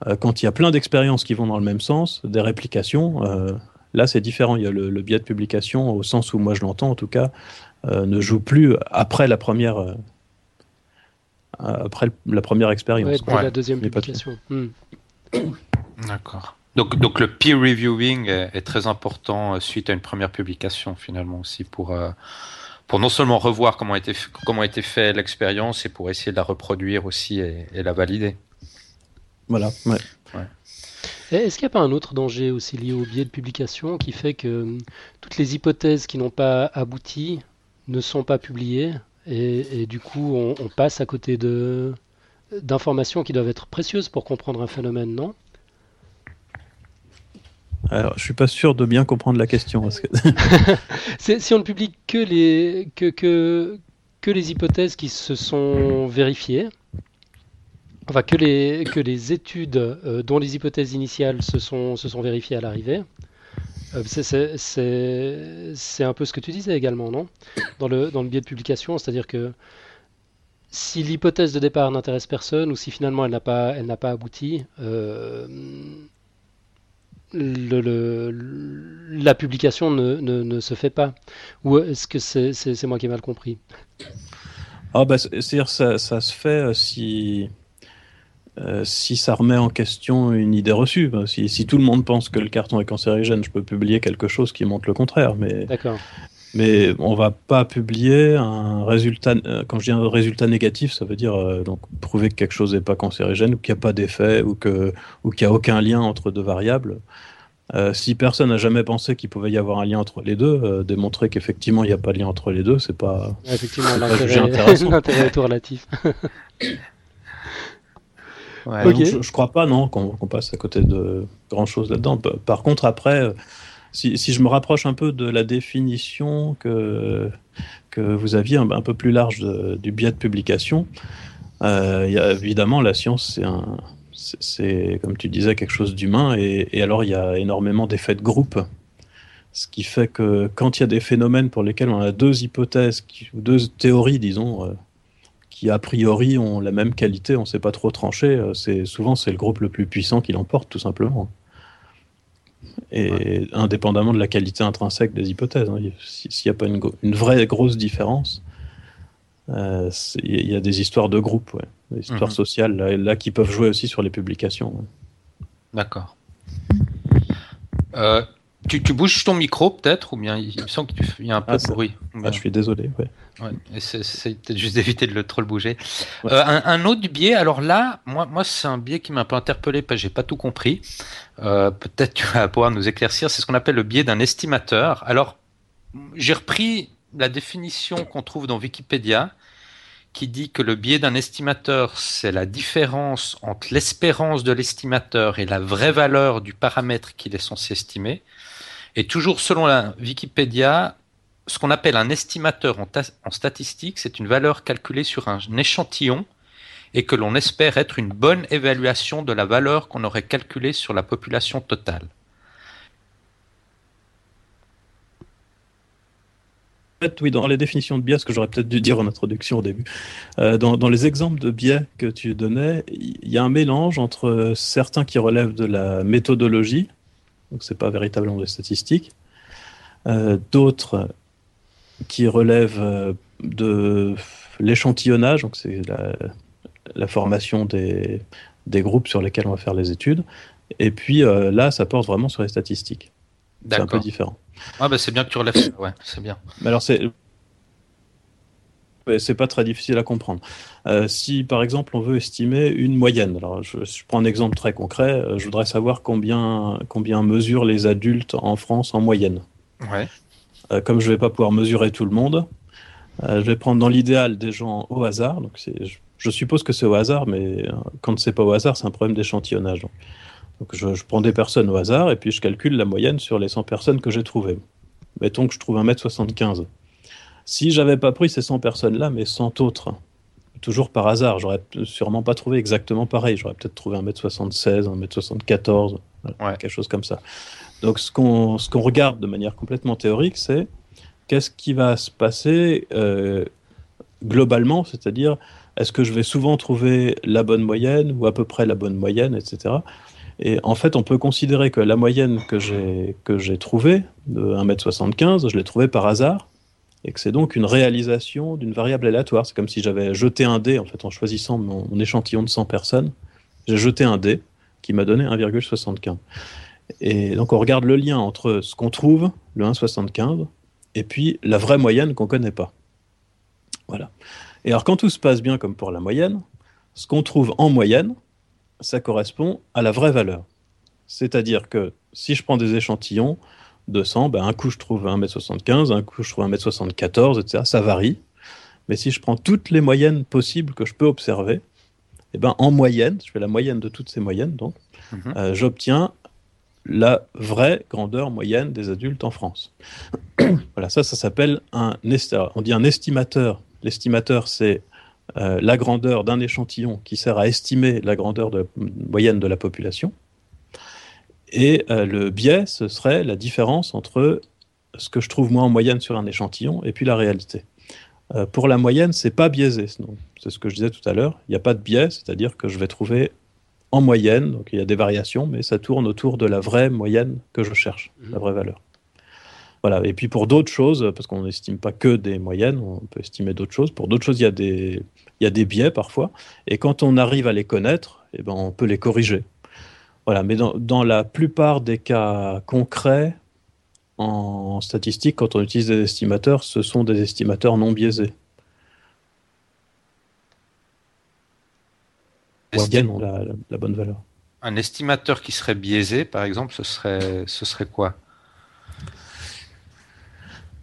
[0.07, 3.23] Euh, quand il y a plein d'expériences qui vont dans le même sens, des réplications,
[3.23, 3.53] euh,
[3.93, 4.55] là c'est différent.
[4.55, 7.07] Il y a le, biais de publication, au sens où moi je l'entends en tout
[7.07, 7.31] cas,
[7.83, 9.95] ne joue plus après la première,
[11.59, 13.21] après la première expérience.
[13.21, 14.37] Ouais, la deuxième publication.
[14.49, 14.67] Hmm.
[16.07, 16.55] D'accord.
[16.75, 21.39] Donc, donc le peer reviewing est, est, très important suite à une première publication finalement
[21.39, 21.91] aussi pour
[22.87, 24.13] pour non seulement revoir comment a été,
[24.45, 28.35] comment a été fait l'expérience et pour essayer de la reproduire aussi et, la valider.
[29.49, 29.97] Voilà, ouais.
[31.31, 34.13] Est-ce qu'il n'y a pas un autre danger aussi lié au biais de publication qui
[34.13, 34.77] fait que hum,
[35.19, 37.41] toutes les hypothèses qui n'ont pas abouti
[37.87, 38.93] ne sont pas publiées
[39.25, 41.93] et, du coup on, on, passe à côté de
[42.61, 45.33] d'informations qui doivent être précieuses pour comprendre un phénomène, non?
[47.89, 49.89] Alors, je suis pas sûr de bien comprendre la question.
[51.19, 53.79] si on ne publie que les, que, que,
[54.21, 56.67] que les hypothèses qui se sont vérifiées,
[58.09, 62.21] enfin que les, que les études euh, dont les hypothèses initiales se sont, se sont
[62.21, 63.03] vérifiées à l'arrivée,
[64.05, 67.27] c'est un peu ce que tu disais également, non?
[67.79, 69.53] Dans le, dans le biais de publication, c'est-à-dire que
[70.69, 75.47] si l'hypothèse de départ n'intéresse personne ou si finalement elle n'a pas, pas abouti, euh,
[77.33, 81.13] la publication ne, ne, se fait pas.
[81.63, 83.57] Ou est-ce que c'est moi qui ai mal compris?
[84.93, 87.49] Ah bah, C'est-à-dire ça, ça se fait euh, si,
[88.59, 91.11] euh, si ça remet en question une idée reçue.
[91.25, 94.27] Si, si, tout le monde pense que le carton est cancérigène, je peux publier quelque
[94.27, 95.35] chose qui montre le contraire.
[95.35, 95.67] Mais.
[96.53, 99.35] Mais on va pas publier un résultat.
[99.45, 102.53] Euh, quand je dis un résultat négatif, ça veut dire euh, donc prouver que quelque
[102.53, 104.93] chose n'est pas cancérigène ou qu'il n'y a pas d'effet ou que
[105.23, 106.99] ou qu'il n'y a aucun lien entre deux variables.
[107.75, 110.85] Euh, si personne n'a jamais pensé qu'il pouvait y avoir un lien entre les deux,
[110.85, 113.37] démontrer qu'effectivement il n'y a pas de lien entre les deux, c'est pas.
[113.45, 115.85] Effectivement, l'intérêt est tout relatif.
[118.67, 122.17] ouais, je, ne crois pas non qu'on passe à côté de grand chose là-dedans.
[122.45, 123.33] Par contre, après
[123.91, 127.31] si, si, je me rapproche un peu de la définition que,
[127.89, 129.39] que vous aviez un, peu plus large
[129.79, 130.85] du biais de publication,
[131.63, 133.77] euh, y a, évidemment, la science, c'est un.
[134.39, 138.15] C'est, comme tu disais, quelque chose d'humain, et, et, alors il y a énormément d'effets
[138.15, 138.59] de groupe.
[139.51, 142.43] Ce qui fait que quand il y a des phénomènes pour lesquels on a deux
[142.43, 144.73] hypothèses, ou deux théories, disons, euh,
[145.57, 148.85] qui a priori ont la même qualité, on ne sait pas trop trancher, euh, c'est
[148.85, 151.31] souvent c'est le groupe le plus puissant qui l'emporte tout simplement.
[152.91, 157.15] Et indépendamment de la qualité intrinsèque des hypothèses, hein, s'il n'y a pas une, une,
[157.15, 158.43] vraie grosse différence,
[159.49, 159.89] euh,
[160.21, 162.35] il y a des histoires de groupe, ouais, des histoires mhm.
[162.35, 164.85] sociales là, là, qui peuvent jouer aussi sur les publications.
[165.73, 166.15] D'accord.
[167.95, 168.21] Euh,
[168.67, 171.53] tu, bouges ton micro peut-être ou bien il me semble qu'il y a un peu
[171.53, 171.93] ah, de bruit.
[172.23, 172.89] Ah, je suis désolé.
[172.97, 173.09] Ouais.
[173.39, 173.99] Ouais, c'est
[174.41, 175.77] peut-être juste d'éviter de le, trop le bouger.
[176.25, 179.35] Euh, un, autre biais, alors là, moi, moi c'est un biais qui m'a un peu
[179.35, 180.81] interpellé parce que j'ai pas tout compris.
[181.39, 183.29] Euh, peut-être tu vas pouvoir nous éclaircir.
[183.29, 185.03] C'est ce qu'on appelle le biais d'un estimateur.
[185.05, 185.37] Alors,
[186.15, 189.31] j'ai repris la définition qu'on trouve dans Wikipédia
[190.13, 195.45] qui dit que le biais d'un estimateur, c'est la différence entre l'espérance de l'estimateur et
[195.45, 198.23] la vraie valeur du paramètre qu'il est censé estimer.
[198.97, 200.97] Et toujours selon la Wikipédia,
[201.45, 206.25] ce qu'on appelle un estimateur en, statistique, c'est une valeur calculée sur un échantillon
[206.95, 210.95] et que l'on espère être une bonne évaluation de la valeur qu'on aurait calculée sur
[210.95, 212.07] la population totale.
[217.21, 219.61] oui, dans les définitions de biais, ce que j'aurais peut-être dû dire en introduction au
[219.61, 219.83] début,
[220.39, 224.53] euh, dans, les exemples de biais que tu donnais, il y a un mélange entre
[224.55, 226.89] certains qui relèvent de la méthodologie,
[227.51, 229.11] donc c'est pas véritablement des statistiques.
[230.05, 231.09] Euh, d'autres
[232.07, 234.15] qui relèvent euh, de
[234.59, 235.81] l'échantillonnage, donc c'est
[236.95, 238.21] la, formation des,
[238.67, 240.23] des, groupes sur lesquels on va faire les études.
[240.79, 243.11] Et puis euh, là, ça porte vraiment sur les statistiques.
[243.69, 244.37] C'est un peu différent.
[244.79, 246.37] Ah bah c'est bien que tu relèves ça, ouais, c'est bien.
[246.61, 247.01] Mais alors c'est
[249.19, 250.41] c'est pas très difficile à comprendre.
[250.87, 254.73] Euh, si par exemple on veut estimer une moyenne, alors je, prends un exemple très
[254.73, 259.41] concret, euh, je voudrais savoir combien, combien mesurent les adultes en France en moyenne.
[259.91, 260.07] Ouais.
[260.71, 262.45] Euh, comme je vais pas pouvoir mesurer tout le monde,
[263.23, 265.41] je vais prendre dans l'idéal des gens au hasard.
[265.41, 267.65] Donc je, je, suppose que c'est au hasard, mais
[268.01, 269.81] quand c'est pas au hasard, c'est un problème d'échantillonnage.
[269.81, 269.91] Donc,
[270.59, 273.39] donc je, je, prends des personnes au hasard et puis je calcule la moyenne sur
[273.39, 274.59] les 100 personnes que j'ai trouvées.
[275.19, 276.65] Mettons que je trouve 1m75.
[277.49, 279.93] Si j'avais pas pris ces 100 personnes-là, mais 100 autres,
[280.59, 283.37] toujours par hasard, j'aurais sûrement pas trouvé exactement pareil.
[283.37, 285.95] J'aurais peut-être trouvé 1m76, 1m74,
[286.59, 287.21] quelque chose comme ça.
[287.81, 290.67] Donc ce qu'on regarde de manière complètement théorique, c'est
[291.29, 293.45] qu'est-ce qui va se passer euh,
[294.25, 295.37] globalement, c'est-à-dire
[295.77, 298.95] est-ce que je vais souvent trouver la bonne moyenne ou à peu près la bonne
[298.95, 299.75] moyenne, etc.
[300.39, 304.41] Et en fait, on peut considérer que la moyenne que j'ai que j'ai trouvée de
[304.41, 306.49] 1m75, je l'ai trouvée par hasard
[307.03, 309.45] et que c'est donc une réalisation d'une variable aléatoire.
[309.45, 312.65] C'est comme si j'avais jeté un dé, en fait, en choisissant mon, échantillon de 100
[312.65, 313.11] personnes,
[313.67, 314.41] j'ai jeté un dé
[314.81, 316.17] qui m'a donné 1,75.
[317.01, 320.47] Et donc on regarde le lien entre ce qu'on trouve, le 1,75,
[320.95, 322.71] et puis la vraie moyenne qu'on ne connaît pas.
[323.87, 324.09] Voilà.
[324.63, 326.41] Et alors quand tout se passe bien comme pour la moyenne,
[326.93, 328.15] ce qu'on trouve en moyenne,
[328.79, 330.43] ça correspond à la vraie valeur.
[331.07, 333.37] C'est-à-dire que si je prends des échantillons,
[333.87, 337.63] 200, ben un coup je trouve 1m75, un coup je trouve 1m74, etc.
[337.65, 338.17] Ça varie.
[338.89, 341.61] Mais si je prends toutes les moyennes possibles que je peux observer,
[342.33, 344.75] eh ben, en moyenne, je fais la moyenne de toutes ces moyennes, donc,
[345.11, 345.33] mhm.
[345.35, 346.11] euh, j'obtiens
[346.85, 349.73] la vraie grandeur moyenne des adultes en France.
[350.75, 351.95] voilà, ça, ça s'appelle un
[352.55, 353.61] on dit un estimateur.
[353.83, 354.81] L'estimateur, c'est
[355.35, 359.57] euh, la grandeur d'un échantillon qui sert à estimer la grandeur de, moyenne de la
[359.57, 360.13] population.
[361.49, 364.41] Et euh, le biais, ce serait la différence entre
[364.97, 367.63] ce que je trouve moi en moyenne sur un échantillon et puis la réalité.
[368.35, 371.39] Euh, pour la moyenne, c'est pas biaisé, c'est ce que je disais tout à l'heure.
[371.47, 373.31] Il n'y a pas de biais, c'est-à-dire que je vais trouver
[373.91, 376.89] en moyenne, donc il y a des variations, mais ça tourne autour de la vraie
[376.89, 378.31] moyenne que je cherche, mmh.
[378.31, 378.81] la vraie valeur.
[379.83, 380.05] Voilà.
[380.05, 383.53] Et puis pour d'autres choses, parce qu'on n'estime pas que des moyennes, on peut estimer
[383.53, 383.91] d'autres choses.
[383.91, 385.01] Pour d'autres choses, il y, a des,
[385.39, 386.31] il y a des biais parfois.
[386.65, 389.43] Et quand on arrive à les connaître, eh ben, on peut les corriger.
[390.27, 393.33] Voilà, mais dans, la plupart des cas concrets,
[394.17, 398.33] en statistique, quand on utilise des estimateurs, ce sont des estimateurs non biaisés.
[402.73, 403.17] Estim...
[403.21, 404.21] la, la, bonne valeur.
[404.61, 408.15] Un estimateur qui serait biaisé, par exemple, ce serait, ce serait quoi?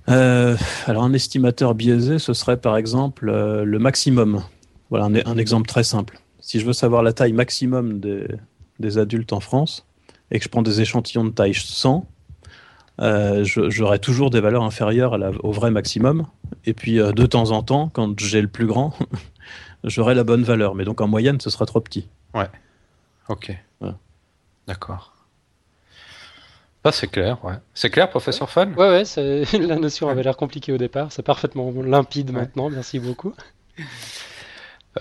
[0.09, 4.43] Euh, alors un estimateur biaisé, ce serait par exemple euh, le maximum.
[4.89, 6.19] Voilà un, un, exemple très simple.
[6.41, 8.27] Si je veux savoir la taille maximum des,
[8.79, 9.87] des adultes en France
[10.31, 12.07] et que je prends des échantillons de taille 100,
[13.01, 16.27] euh, j'aurai toujours des valeurs inférieures au vrai maximum.
[16.65, 18.95] Et puis euh, de temps en temps, quand j'ai le plus grand,
[19.85, 20.75] j'aurai la bonne valeur.
[20.75, 22.09] Mais donc en moyenne, ce sera trop petit.
[22.35, 22.49] Ouais.
[23.29, 23.57] Ok.
[24.67, 25.13] D'accord.
[26.85, 27.55] Ça, c'est clair, ouais.
[27.73, 31.13] C'est clair, professeur Fan Ouais, ouais, la notion avait l'air compliquée au départ.
[31.13, 32.71] C'est parfaitement limpide maintenant.
[32.71, 33.35] Merci beaucoup.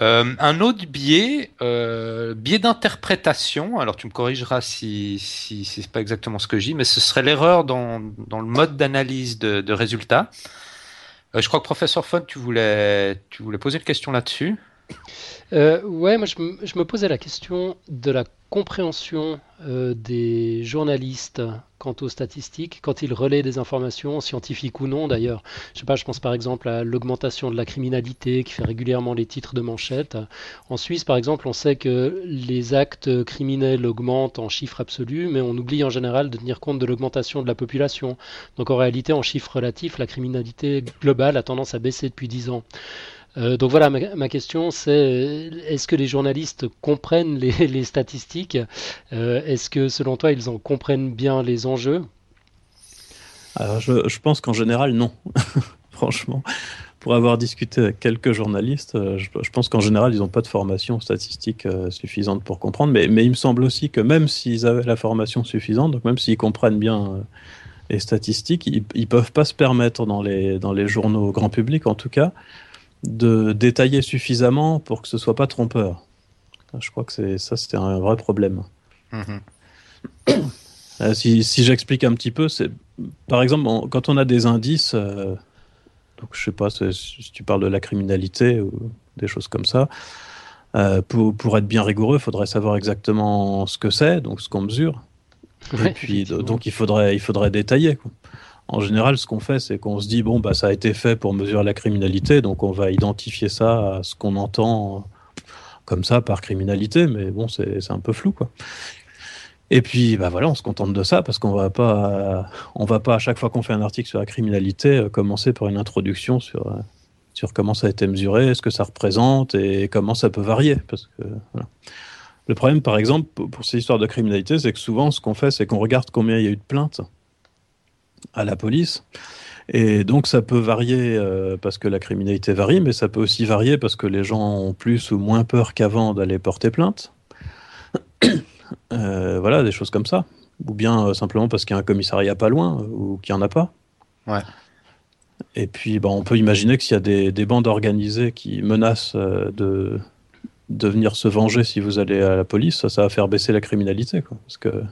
[0.02, 6.02] Euh, un autre biais, euh, biais d'interprétation, alors tu me corrigeras si, si, c'est pas
[6.02, 10.32] exactement ce que je dis, mais ce serait l'erreur dans, le mode d'analyse de, résultats.
[11.36, 13.20] Euh, je crois que professeur Fon, tu voulais
[13.60, 14.58] poser une question là-dessus.
[15.52, 21.42] Euh, ouais, moi je, me posais la question de la compréhension euh, des journalistes
[21.78, 25.44] quant aux statistiques, quand ils relaient des informations scientifiques ou non d'ailleurs.
[25.74, 29.14] Je sais pas, je pense par exemple à l'augmentation de la criminalité qui fait régulièrement
[29.14, 30.18] les titres de manchette.
[30.70, 35.42] En Suisse, par exemple, on sait que les actes criminels augmentent en chiffres absolus, mais
[35.42, 38.18] on oublie en général de tenir compte de l'augmentation de la population.
[38.58, 42.50] Donc en réalité, en chiffres relatifs, la criminalité globale a tendance à baisser depuis 10
[42.50, 42.64] ans.
[43.38, 48.58] Euh, donc voilà, ma, question c'est est-ce que les journalistes comprennent les, statistiques?
[49.12, 52.04] Euh, Est-ce que selon toi ils en comprennent bien les enjeux?
[53.56, 55.12] Alors je, pense qu'en général non,
[55.92, 56.44] franchement.
[57.00, 60.48] Pour avoir discuté avec quelques journalistes, euh, je, pense qu'en général ils n'ont pas de
[60.48, 62.94] formation statistique suffisante pour comprendre.
[62.94, 66.38] Mais, il me semble aussi que même s'ils avaient la formation suffisante, donc même s'ils
[66.38, 67.26] comprennent bien
[67.90, 71.88] les statistiques, ils ne peuvent pas se permettre dans les, dans les journaux grand public
[71.88, 72.32] en tout cas
[73.04, 76.04] de détailler suffisamment pour que ce soit pas trompeur.
[76.80, 78.64] Je crois que c'est ça, c'était un vrai problème.
[79.12, 79.42] Mhm.
[81.02, 82.70] Euh, si, j'explique un petit peu, c'est
[83.28, 85.36] par exemple quand on a des indices, euh,
[86.20, 89.90] donc je sais pas si tu parles de la criminalité ou des choses comme ça.
[90.76, 94.50] Euh, pour, pour, être bien rigoureux, il faudrait savoir exactement ce que c'est, donc ce
[94.50, 95.02] qu'on mesure.
[95.86, 97.96] Et puis donc il faudrait il faudrait détailler.
[97.96, 98.12] Quoi
[98.68, 101.16] en général, ce qu'on fait, c'est qu'on se dit bon, bah, ça a été fait
[101.16, 105.08] pour mesurer la criminalité, donc on va identifier ça à ce qu'on entend
[105.86, 108.50] comme ça par criminalité, mais bon, c'est un peu flou, quoi.
[109.70, 113.00] Et puis, bah voilà, on se contente de ça parce qu'on va pas, on va
[113.00, 115.78] pas à chaque fois qu'on fait un article sur la criminalité euh, commencer par une
[115.78, 116.80] introduction sur euh,
[117.34, 120.76] sur comment ça a été mesuré, ce que ça représente et comment ça peut varier,
[120.76, 121.24] parce que
[122.48, 125.50] Le problème, par exemple, pour ces histoires de criminalité, c'est que souvent, ce qu'on fait,
[125.50, 127.02] c'est qu'on regarde combien il y a eu de plaintes
[128.34, 129.04] à la police.
[129.70, 133.46] Et donc ça peut varier euh, parce que la criminalité varie, mais ça peut aussi
[133.46, 137.14] varier parce que les gens ont plus ou moins peur qu'avant d'aller porter plainte.
[138.92, 140.26] Euh, voilà, des choses comme ça.
[140.66, 143.40] Ou bien euh, simplement parce qu'il y a un commissariat pas loin ou qu'il n'y
[143.40, 143.72] en a pas.
[144.26, 144.42] Ouais.
[145.56, 148.64] Et puis bah, on peut imaginer que s'il y a des, des, bandes organisées qui
[148.64, 150.00] menacent de,
[150.70, 153.54] de venir se venger si vous allez à la police, ça, ça va faire baisser
[153.54, 154.24] la criminalité.
[154.24, 154.84] Quoi, parce que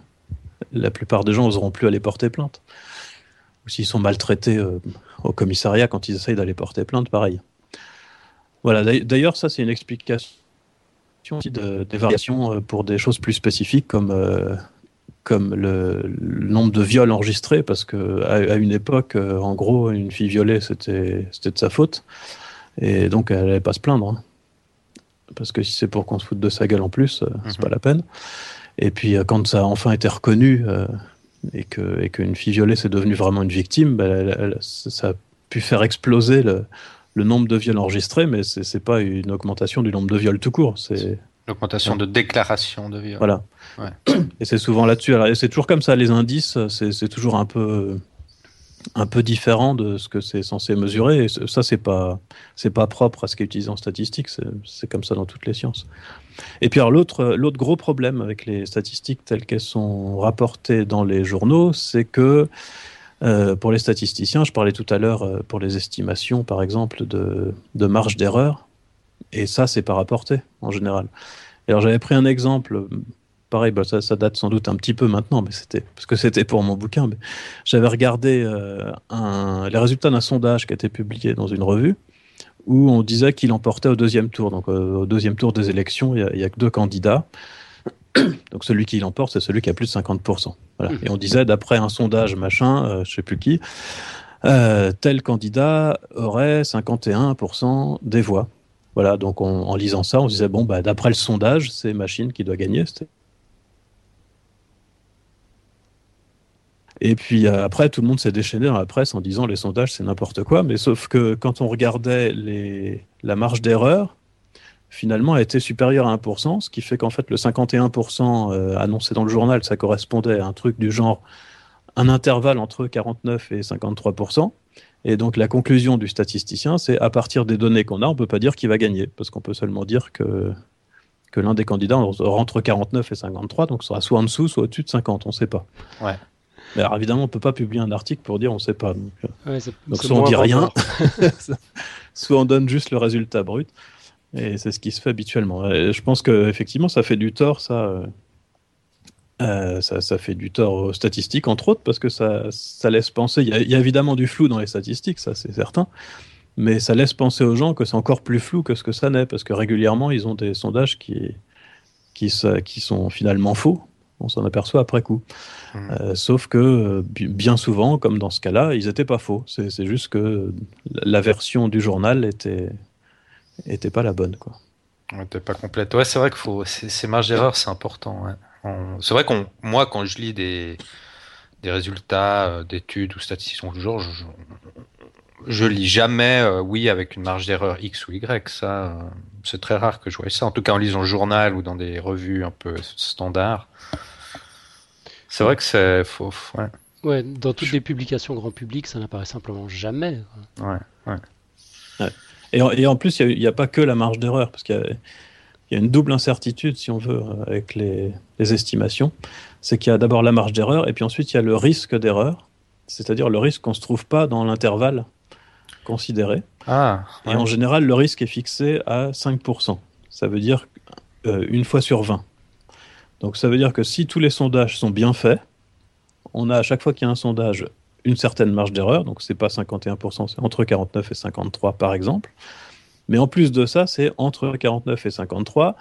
[0.72, 2.62] la plupart des gens n'oseront plus aller porter plainte
[3.66, 4.80] ou s'ils sont maltraités euh,
[5.24, 7.40] au commissariat quand ils essayent d'aller porter plainte, pareil.
[8.64, 10.30] Voilà, d'ailleurs, ça c'est une explication
[11.46, 14.56] de, des variations euh, pour des choses plus spécifiques comme, euh,
[15.24, 20.30] comme le, nombre de viols enregistrés, parce que à, une époque, en gros, une fille
[20.30, 22.04] violée, c'était de sa faute,
[22.80, 24.10] et donc elle n'allait pas se plaindre.
[24.10, 24.24] Hein.
[25.36, 27.64] Parce que si c'est pour qu'on se foute de sa gueule en plus, c'est mhm.
[27.64, 28.04] pas la peine.
[28.78, 30.66] Et puis quand ça a enfin été reconnu,
[31.54, 34.06] et que et qu'une fille violée c'est devenu vraiment une victime, bah,
[34.60, 35.14] ça a
[35.50, 36.66] pu faire exploser le,
[37.14, 40.40] le nombre de viols enregistrés, mais c'est n'est pas une augmentation du nombre de viols
[40.40, 40.78] tout court.
[40.78, 43.18] C'est l'augmentation de déclaration de viols.
[43.18, 43.44] Voilà.
[44.40, 45.14] Et c'est souvent là-dessus.
[45.36, 45.96] C'est toujours comme ça.
[45.96, 48.00] Les indices, c'est toujours un peu
[48.96, 51.26] un peu différent de ce que c'est censé mesurer.
[51.26, 52.20] Et ça, c'est pas
[52.56, 54.28] c'est pas propre à ce qui est utilisé en statistique.
[54.66, 55.88] C'est comme ça dans toutes les sciences.
[56.62, 61.24] Et puis alors l'autre gros problème avec les statistiques telles qu'elles sont rapportées dans les
[61.24, 62.48] journaux, c'est que
[63.24, 67.06] euh, pour les statisticiens, je parlais tout à l'heure euh, pour les estimations, par exemple,
[67.06, 68.68] de, marge d'erreur,
[69.32, 71.08] et ça, c'est pas rapporté en général.
[71.68, 72.88] Alors j'avais pris un exemple
[73.50, 76.46] pareil, bah, ça, date sans doute un petit peu maintenant, mais c'était parce que c'était
[76.46, 77.08] pour mon bouquin.
[77.66, 78.92] J'avais regardé euh,
[79.70, 81.96] les résultats d'un sondage qui a été publié dans une revue
[82.66, 84.52] où on disait qu'il emportait au deuxième tour.
[84.52, 87.26] Donc euh, au deuxième tour des élections, il n'y a, que deux candidats.
[88.52, 90.54] Donc celui qui l'emporte, c'est celui qui a plus de 50%.
[90.80, 90.86] Mmh.
[91.04, 93.60] Et on disait, d'après un sondage machin, euh, je sais plus qui,
[94.44, 98.48] tel candidat aurait 51% des voix.
[98.96, 102.34] Voilà, donc en lisant ça, on se disait, bon, bah, d'après le sondage, c'est Machine
[102.34, 102.84] qui doit gagner.
[107.02, 109.56] Et puis euh, après, tout le monde s'est déchaîné dans la presse en disant les
[109.56, 110.64] sondages, c'est n'importe quoi.
[110.64, 112.34] Mais sauf que quand on regardait
[113.24, 114.16] la marge d'erreur,
[114.90, 119.14] finalement, elle était supérieure à 1%, ce qui fait qu'en fait, le 51% euh, annoncé
[119.14, 121.22] dans le journal, ça correspondait à un truc du genre
[121.96, 124.52] un intervalle entre 49 et 53%
[125.04, 128.18] et donc la conclusion du statisticien, c'est à partir des données qu'on a, on ne
[128.18, 130.54] peut pas dire qui va gagner, parce qu'on peut seulement dire que,
[131.32, 134.84] que l'un des candidats rentre 49 et 53, donc sera soit en dessous, soit au-dessus
[134.84, 135.66] de 50, on ne sait pas.
[136.02, 136.16] Ouais.
[136.76, 138.74] Mais alors évidemment, on ne peut pas publier un article pour dire on ne sait
[138.74, 138.94] pas.
[138.94, 139.12] Donc,
[139.48, 139.60] euh,
[139.94, 140.70] soit on dit rien,
[142.14, 143.70] soit on donne juste le résultat brut.
[144.34, 145.70] Et c'est ce qui se fait habituellement.
[145.70, 147.74] je pense qu'effectivement, ça fait du tort, ça.
[147.74, 148.06] Euh,
[149.42, 152.44] euh, ça, fait du tort aux statistiques, entre autres, parce que ça,
[152.90, 153.42] laisse penser.
[153.42, 155.88] Il y, a, évidemment du flou dans les statistiques, ça c'est certain,
[156.58, 159.10] mais ça laisse penser aux gens que c'est encore plus flou que ce que ça
[159.10, 161.36] n'est, parce que régulièrement ils ont des sondages qui,
[162.14, 163.82] qui, sont finalement faux.
[164.24, 165.22] On s'en aperçoit après coup.
[165.74, 165.92] Mmh.
[165.92, 169.44] Euh, sauf que bien souvent, comme dans ce cas-là, ils n'étaient pas faux.
[169.48, 170.54] C'est juste que
[170.86, 172.70] la version du journal était,
[173.66, 174.54] était pas la bonne, quoi.
[175.20, 175.94] Était pas complète.
[175.94, 178.24] Ouais, c'est vrai que faut ces marges d'erreur, c'est important.
[178.24, 178.34] Ouais.
[179.02, 180.78] C'est vrai qu'on, moi, quand je lis des,
[181.64, 184.24] des résultats euh, d'études ou statistiques du genre, je,
[185.48, 188.50] je, lis jamais euh, oui avec une marge d'erreur X ou Y.
[188.50, 189.00] Ça, euh,
[189.44, 190.46] c'est très rare que je vois ça.
[190.46, 193.68] En tout cas, en lisant le journal ou dans des revues un peu standards.
[195.32, 196.34] C'est vrai que c'est faux.
[196.56, 196.68] Ouais.
[197.04, 197.24] ouais.
[197.24, 200.20] dans toutes les publications grand public, ça n'apparaît simplement jamais.
[200.60, 202.10] Ouais, ouais.
[202.54, 204.76] Et, et, en plus, il n'y a, a, pas que la marge d'erreur, parce qu'il
[204.76, 204.84] y a
[205.72, 209.12] il y a une double incertitude, si on veut, avec les, estimations.
[209.62, 211.56] C'est qu'il y a d'abord la marge d'erreur, et puis ensuite il y a le
[211.56, 212.50] risque d'erreur,
[212.88, 215.06] c'est-à-dire le risque qu'on ne se trouve pas dans l'intervalle
[215.86, 216.44] considéré.
[216.68, 219.78] Ah, Et en général, le risque est fixé à 5%.
[220.10, 220.68] Ça veut dire
[221.26, 222.26] euh, une fois sur 20.
[223.22, 225.40] Donc ça veut dire que si tous les sondages sont bien faits,
[226.34, 227.66] on a à chaque fois qu'il y a un sondage
[228.04, 232.32] une certaine marge d'erreur, donc c'est pas 51%, c'est entre 49 et 53 par exemple.
[233.08, 235.76] Mais en plus de ça, c'est entre 49 et 53,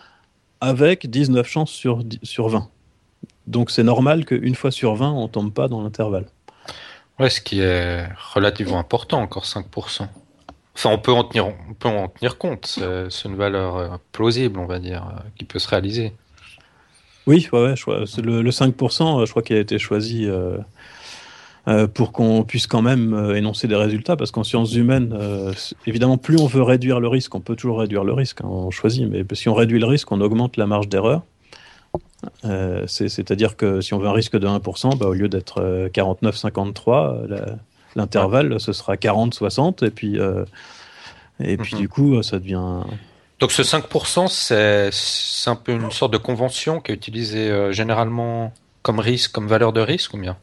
[0.60, 2.68] avec 19 chances sur, sur 20.
[3.46, 6.26] Donc c'est normal qu'une fois sur 20, on ne tombe pas dans l'intervalle.
[7.18, 10.08] Ouais, ce qui est relativement important, encore 5%.
[10.74, 12.66] Enfin, on peut en tenir, on peut en tenir compte.
[12.66, 16.12] C'est une valeur euh, plausible, on va dire, euh, qui peut se réaliser.
[17.30, 17.74] Oui, ouais,
[18.24, 20.58] le, le, 5%, je crois qu'il a été choisi euh,
[21.68, 25.52] euh, pour qu'on puisse quand même euh, énoncer des résultats, parce qu'en sciences humaines, euh,
[25.86, 28.72] évidemment, plus on veut réduire le risque, on peut toujours réduire le risque, hein, on
[28.72, 31.22] choisit, mais si on réduit le risque, on augmente la marge d'erreur.
[32.88, 37.58] C'est-à-dire que si on veut un risque de 1%, bah, au lieu d'être 49-53,
[37.94, 40.18] l'intervalle, ce sera 40-60, et puis,
[41.38, 41.80] et puis mhm.
[41.80, 42.80] du coup, ça devient...
[43.40, 48.98] Donc ce 5%, c'est un peu une sorte de convention qui est utilisée généralement comme
[48.98, 50.36] risque, comme valeur de risque ou bien?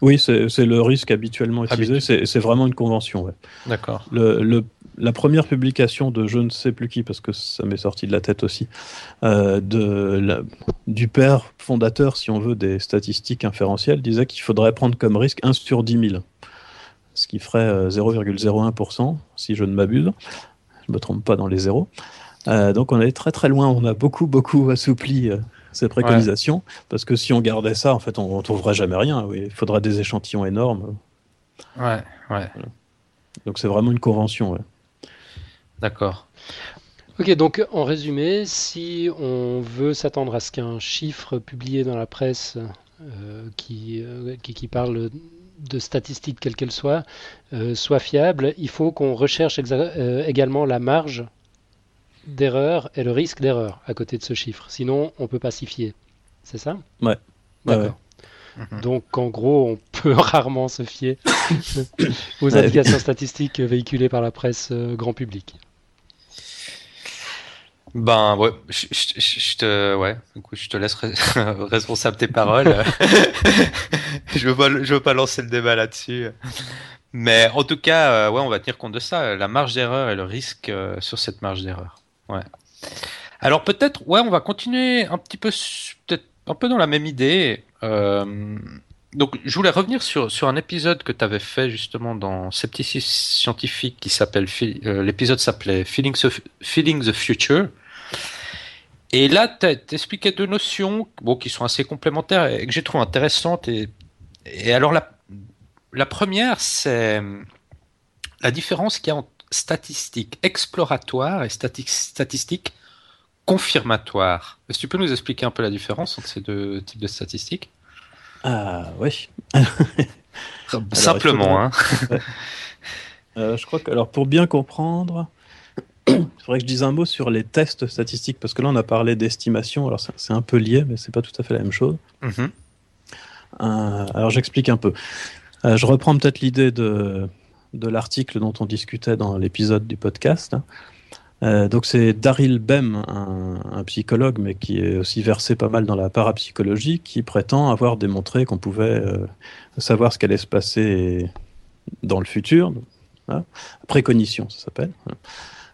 [0.00, 2.26] Oui, c'est le risque habituellement utilisé.
[2.26, 3.32] C'est vraiment une convention.
[3.66, 4.06] D'accord.
[4.12, 8.12] la première publication de je ne sais plus qui, parce que ça m'est sorti de
[8.12, 8.68] la tête aussi,
[9.22, 10.44] euh, de
[10.86, 15.38] du père fondateur, si on veut, des statistiques inférentielles, disait qu'il faudrait prendre comme risque
[15.42, 16.22] 1 sur 10 000,
[17.14, 20.12] ce qui ferait 0,01%, euh, si je ne m'abuse.
[20.86, 21.88] Je ne me trompe pas dans les zéros.
[22.46, 25.30] Euh, donc on est très très loin, on a beaucoup beaucoup assoupli
[25.72, 29.26] ces préconisations, parce que si on gardait ça, en fait, on ne trouverait jamais rien.
[29.34, 30.96] Il faudra des échantillons énormes.
[31.76, 32.50] Ouais, ouais.
[33.46, 34.58] Donc c'est vraiment une convention.
[35.80, 36.26] D'accord.
[37.20, 42.06] Ok, donc en résumé, si on veut s'attendre à ce qu'un chiffre publié dans la
[42.06, 42.58] presse
[43.00, 45.10] euh, qui, euh, qui, qui, parle
[45.58, 47.04] de statistiques quelles qu'elles soient
[47.52, 51.24] euh, soit fiable, il faut qu'on recherche également la marge
[52.26, 54.66] d'erreur et le risque d'erreur à côté de ce chiffre.
[54.68, 55.92] Sinon, on peut pas s'y fier.
[56.42, 56.76] C'est ça?
[57.00, 57.16] Ouais.
[57.64, 57.98] D'accord.
[58.56, 58.80] Mhm.
[58.82, 61.16] Donc, en gros, on peut rarement se fier
[62.40, 65.56] aux indications statistiques véhiculées par la presse euh, grand public.
[67.94, 70.16] Ben ouais, je, te ouais,
[70.52, 70.94] je te laisse
[71.70, 72.84] responsable tes paroles.
[74.34, 76.30] je veux pas, je veux pas lancer le débat là-dessus.
[77.12, 80.10] Mais en tout cas, euh, ouais, on va tenir compte de ça, la marge d'erreur
[80.10, 82.02] et le risque euh, sur cette marge d'erreur.
[82.28, 82.42] Ouais.
[83.38, 85.50] Alors peut-être, ouais, on va continuer un petit peu,
[86.08, 87.62] peut-être un peu dans la même idée.
[87.84, 88.58] Euh,
[89.12, 93.06] donc je voulais revenir sur, sur un épisode que tu avais fait justement dans Scepticisme
[93.06, 94.46] scientifique qui s'appelle,
[94.82, 96.16] l'épisode s'appelait Feeling,
[96.60, 97.68] Feeling the Future.
[99.12, 103.02] Et là, tu expliqué deux notions bon, qui sont assez complémentaires et que j'ai trouvé
[103.02, 103.68] intéressantes.
[103.68, 103.88] Et,
[104.46, 105.12] et alors la,
[105.92, 107.22] la première, c'est
[108.40, 112.72] la différence qu'il y a entre statistiques exploratoires et statistiques
[113.44, 114.58] confirmatoires.
[114.68, 117.06] Est-ce que tu peux nous expliquer un peu la différence entre ces deux types de
[117.06, 117.70] statistiques?
[118.42, 119.28] Ah oui.
[120.92, 121.60] Simplement.
[121.60, 121.70] Hein.
[123.36, 125.26] Euh, je crois que alors pour bien comprendre,
[126.08, 128.76] il faudrait que je dise un mot sur les tests statistiques parce que là on
[128.76, 129.86] a parlé d'estimation.
[129.86, 131.96] Alors c'est un peu lié, mais c'est pas tout à fait la même chose.
[132.22, 132.50] Mm-hmm.
[133.58, 134.92] alors j'explique un peu.
[135.64, 137.28] je reprends peut-être l'idée de,
[137.74, 140.56] de l'article dont on discutait dans l'épisode du podcast.
[141.42, 145.96] Euh, donc c'est Daryl Bem, un, psychologue, mais qui est aussi versé pas mal dans
[145.96, 149.26] la parapsychologie, qui prétend avoir démontré qu'on pouvait euh,
[149.76, 151.28] savoir ce qu'allait se passer
[152.02, 152.72] dans le futur,
[153.28, 153.44] hein,
[153.88, 154.90] précognition ça s'appelle,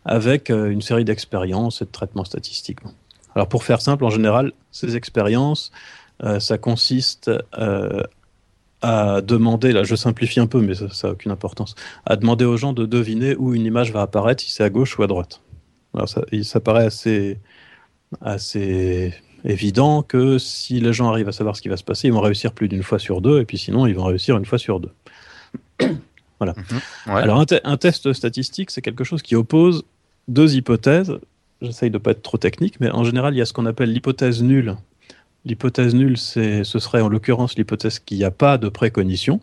[0.05, 2.81] avec euh, une série d'expériences et de traitements statistiques.
[3.35, 5.71] Alors pour faire simple, en général, ces expériences,
[6.39, 7.31] ça consiste
[8.83, 11.75] à demander, là je simplifie un peu, mais ça n'a aucune importance,
[12.07, 14.99] à demander aux gens de deviner où une image va apparaître, si c'est à gauche
[14.99, 15.41] ou à droite.
[15.95, 17.39] Alors ça, ça paraît assez,
[18.21, 22.13] assez évident que si les gens arrivent à savoir ce qui va se passer, ils
[22.13, 24.59] vont réussir plus d'une fois sur deux, et puis sinon ils vont réussir une fois
[24.59, 24.93] sur deux.
[26.41, 26.55] Voilà.
[26.57, 26.81] Mhm.
[27.07, 29.85] Alors un, un, test statistique, c'est quelque chose qui oppose
[30.29, 31.19] deux hypothèses.
[31.63, 33.67] J'essaye de ne pas être trop technique, mais en général, il y a ce qu'on
[33.67, 34.77] appelle l'hypothèse nulle
[35.45, 39.41] L'hypothèse nulle, ce serait en l'occurrence l'hypothèse qu'il n'y a pas de précognition,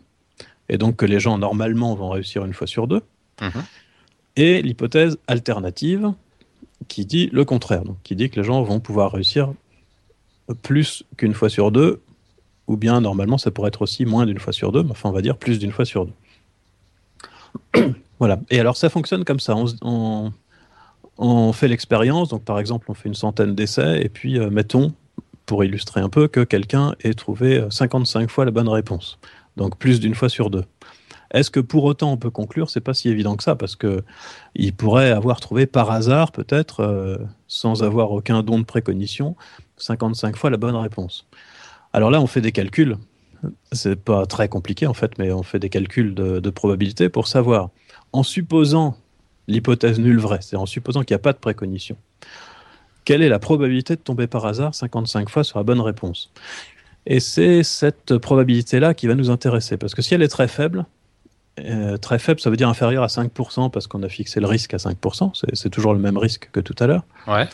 [0.68, 3.02] et donc que les gens normalement vont réussir une fois sur deux.
[3.40, 3.64] Mhm.
[4.36, 6.12] Et l'hypothèse alternative,
[6.86, 9.52] qui dit le contraire, donc qui dit que les gens vont pouvoir réussir
[10.62, 12.00] plus qu'une fois sur deux,
[12.68, 15.12] ou bien normalement ça pourrait être aussi moins d'une fois sur deux, mais enfin on
[15.12, 16.12] va dire plus d'une fois sur deux.
[18.18, 18.38] voilà.
[18.50, 19.54] Et alors ça fonctionne comme ça.
[21.20, 24.92] On, fait l'expérience, donc par exemple on fait une centaine d'essais, et puis euh, mettons
[25.46, 29.18] pour illustrer un peu, que quelqu'un ait trouvé 55 euh, fois la bonne réponse.
[29.56, 30.64] Donc plus d'une fois sur deux.
[31.32, 32.70] Est-ce que pour autant on peut conclure?
[32.70, 34.02] C'est pas si évident que ça, parce que
[34.54, 37.18] il pourrait avoir trouvé par hasard, peut-être, euh,
[37.48, 39.36] sans avoir aucun don de précognition,
[39.76, 41.26] 55 fois la bonne réponse.
[41.92, 42.96] Alors là, on fait des calculs.
[43.72, 47.28] C'est pas très compliqué en fait, mais on fait des calculs de, de probabilité pour
[47.28, 47.70] savoir,
[48.12, 48.96] en supposant
[49.46, 51.96] l'hypothèse nulle vraie, c'est en supposant qu'il n'y a pas de précognition,
[53.04, 56.30] quelle est la probabilité de tomber par hasard 55 fois sur la bonne réponse?
[57.06, 60.84] Et c'est cette probabilité-là qui va nous intéresser, parce que si elle est très faible,
[61.58, 64.74] euh, très faible, ça veut dire inférieur à 5%, parce qu'on a fixé le risque
[64.74, 67.04] à 5%, c'est toujours le même risque que tout à l'heure.
[67.26, 67.48] Ouais.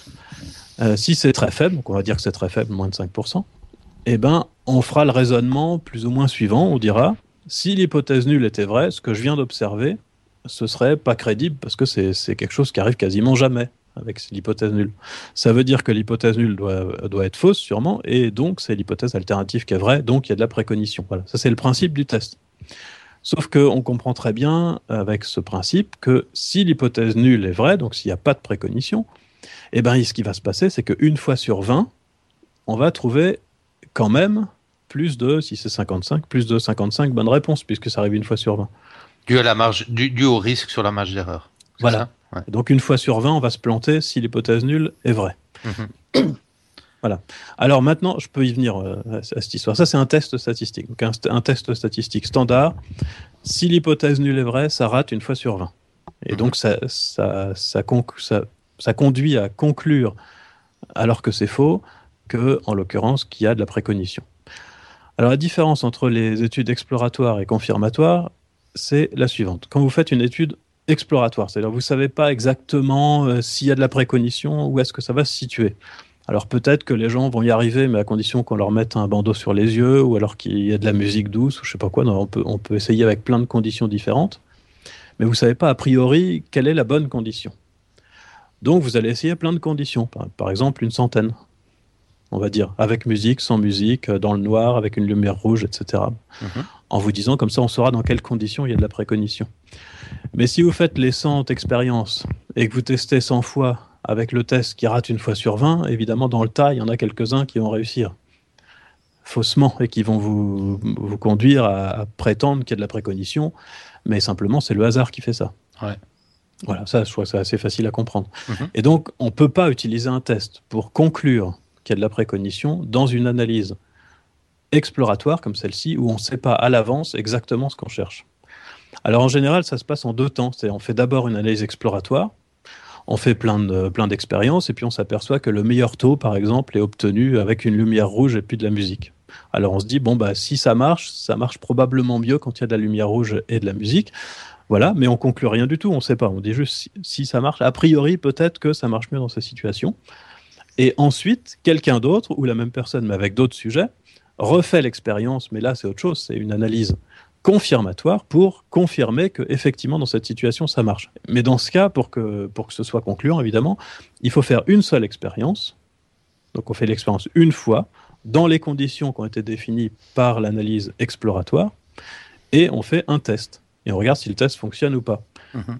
[0.80, 2.94] Euh, si c'est très faible, donc on va dire que c'est très faible, moins de
[2.94, 3.44] 5%,
[4.06, 8.44] eh ben, on fera le raisonnement plus ou moins suivant, on dira, si l'hypothèse nulle
[8.44, 9.96] était vraie, ce que je viens d'observer,
[10.46, 14.72] ce serait pas crédible, parce que c'est quelque chose qui arrive quasiment jamais avec l'hypothèse
[14.72, 14.92] nulle.
[15.34, 19.64] Ça veut dire que l'hypothèse nulle doit, être fausse, sûrement, et donc c'est l'hypothèse alternative
[19.64, 21.04] qui est vraie, donc il y a de la précognition.
[21.08, 22.38] Voilà, ça c'est le principe du test.
[23.22, 27.94] Sauf qu'on comprend très bien avec ce principe que si l'hypothèse nulle est vraie, donc
[27.94, 29.06] s'il n'y a pas de précognition,
[29.72, 31.88] eh ben, ce qui va se passer, c'est qu'une fois sur 20,
[32.66, 33.38] on va trouver
[33.94, 34.46] quand même
[34.88, 38.36] plus de, si c'est 55, plus de 55 bonnes réponses, puisque ça arrive une fois
[38.36, 38.68] sur 20.
[39.26, 41.50] Dû, à la marge, dû, au risque sur la marge d'erreur.
[41.80, 42.10] Voilà.
[42.48, 45.36] Donc une fois sur 20, on va se planter si l'hypothèse nulle est vraie.
[45.64, 46.34] Mhm.
[47.00, 47.22] voilà.
[47.58, 49.76] Alors maintenant, je peux y venir euh, à, cette histoire.
[49.76, 50.88] Ça, c'est un test statistique.
[50.88, 52.74] Donc un, test statistique standard.
[53.42, 55.72] Si l'hypothèse nulle est vraie, ça rate une fois sur 20.
[56.26, 56.38] Et mhm.
[56.38, 57.82] donc ça, ça, ça,
[58.92, 60.14] conduit à conclure,
[60.94, 61.82] alors que c'est faux,
[62.28, 64.22] que, en l'occurrence, qu'il y a de la précognition.
[65.18, 68.30] Alors la différence entre les études exploratoires et confirmatoires,
[68.74, 69.66] c'est la suivante.
[69.70, 70.56] Quand vous faites une étude
[70.88, 71.50] exploratoire.
[71.50, 74.92] C'est-à-dire vous ne savez pas exactement euh, s'il y a de la précognition, où est-ce
[74.92, 75.76] que ça va se situer.
[76.26, 79.08] Alors peut-être que les gens vont y arriver, mais à condition qu'on leur mette un
[79.08, 81.72] bandeau sur les yeux, ou alors qu'il y ait de la musique douce, ou je
[81.72, 82.04] sais pas quoi.
[82.04, 84.40] on, peut, on peut essayer avec plein de conditions différentes.
[85.18, 87.52] Mais vous ne savez pas a priori quelle est la bonne condition.
[88.62, 90.08] Donc vous allez essayer plein de conditions.
[90.36, 91.32] Par, exemple, une centaine,
[92.34, 96.02] on va dire, avec musique, sans musique, dans le noir, avec une lumière rouge, etc.
[96.42, 96.64] Mhm.
[96.90, 98.88] En vous disant comme ça, on saura dans quelles conditions il y a de la
[98.88, 99.46] précognition.
[100.34, 102.26] Mais si vous faites les 100 expériences
[102.56, 105.86] et que vous testez 100 fois avec le test qui rate une fois sur 20,
[105.86, 108.14] évidemment, dans le tas, il y en a quelques-uns qui vont réussir
[109.22, 113.52] faussement et qui vont vous, vous conduire à, prétendre qu'il y a de la précognition,
[114.04, 115.52] mais simplement, c'est le hasard qui fait ça.
[116.66, 118.28] Voilà, ça, je crois que c'est assez facile à comprendre.
[118.48, 118.68] Mhm.
[118.74, 122.00] Et donc, on ne peut pas utiliser un test pour conclure qu'il y a de
[122.00, 123.76] la précognition dans une analyse
[124.72, 128.26] exploratoire comme celle-ci, où on ne sait pas à l'avance exactement ce qu'on cherche.
[129.04, 130.50] Alors en général, ça se passe en deux temps.
[130.64, 132.30] On fait d'abord une analyse exploratoire,
[133.06, 136.36] on fait plein de plein d'expériences et puis on s'aperçoit que le meilleur taux, par
[136.36, 139.12] exemple, est obtenu avec une lumière rouge et puis de la musique.
[139.52, 142.60] Alors on se dit bon bah si ça marche, ça marche probablement mieux quand il
[142.62, 144.12] y a de la lumière rouge et de la musique.
[144.70, 146.28] Voilà, mais on conclut rien du tout, on ne sait pas.
[146.28, 147.60] On dit juste si, ça marche.
[147.60, 149.94] A priori, peut-être que ça marche mieux dans ces situations.
[150.78, 153.88] Et ensuite, quelqu'un d'autre ou la même personne, mais avec d'autres sujets,
[154.38, 155.52] refait l'expérience.
[155.52, 156.20] Mais là, c'est autre chose.
[156.20, 156.96] C'est une analyse
[157.44, 161.10] confirmatoire pour confirmer que effectivement dans cette situation ça marche.
[161.28, 163.76] Mais dans ce cas, pour que, pour que ce soit concluant, évidemment,
[164.22, 165.76] il faut faire une seule expérience.
[166.54, 167.88] Donc on fait l'expérience une fois,
[168.24, 171.70] dans les conditions qui ont été définies par l'analyse exploratoire,
[172.52, 173.62] et on fait un test.
[173.84, 175.22] Et on regarde si le test fonctionne ou pas.
[175.52, 175.78] Mhm.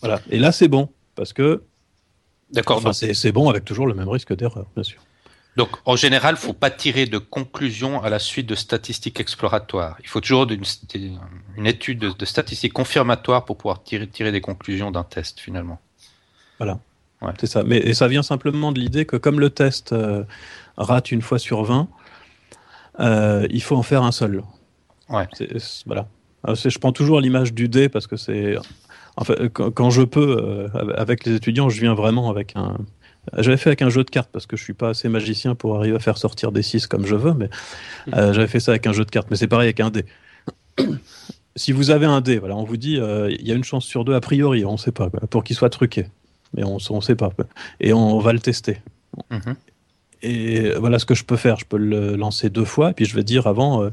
[0.00, 0.20] Voilà.
[0.30, 1.62] Et là, c'est bon, parce que.
[2.52, 2.82] D'accord.
[2.94, 5.00] c'est bon avec toujours le même risque d'erreur, bien sûr.
[5.56, 9.18] Donc, en général, il ne faut pas tirer de conclusions à la suite de statistiques
[9.20, 9.96] exploratoires.
[10.00, 15.02] Il faut toujours une, étude de, statistiques confirmatoires pour pouvoir tirer, tirer des conclusions d'un
[15.02, 15.80] test, finalement.
[16.58, 16.78] Voilà.
[17.38, 17.62] C'est ça.
[17.62, 20.24] Mais et ça vient simplement de l'idée que comme le test euh,
[20.78, 21.88] rate une fois sur 20,
[23.00, 24.42] euh, il faut en faire un seul.
[25.10, 25.28] Ouais.
[25.84, 26.06] voilà.
[26.46, 28.56] je prends toujours l'image du dé parce que c'est.
[29.20, 32.78] Enfin, quand, je peux, euh, avec les étudiants, je viens vraiment avec un.
[33.36, 35.76] J'avais fait avec un jeu de cartes parce que je suis pas assez magicien pour
[35.76, 37.50] arriver à faire sortir des 6 comme je veux, mais
[38.06, 38.32] mmh.
[38.32, 39.28] j'avais fait ça avec un jeu de cartes.
[39.30, 40.06] Mais c'est pareil avec un dé.
[41.56, 44.06] si vous avez un dé, voilà, on vous dit il y a une chance sur
[44.06, 46.06] deux a priori, on ne sait pas, pour qu'il soit truqué
[46.54, 47.30] mais on ne sait pas.
[47.80, 48.80] Et on, va le tester.
[49.30, 49.56] Mhm.
[50.22, 51.58] Et voilà ce que je peux faire.
[51.58, 53.90] Je peux le lancer deux fois, et puis je vais dire avant, euh,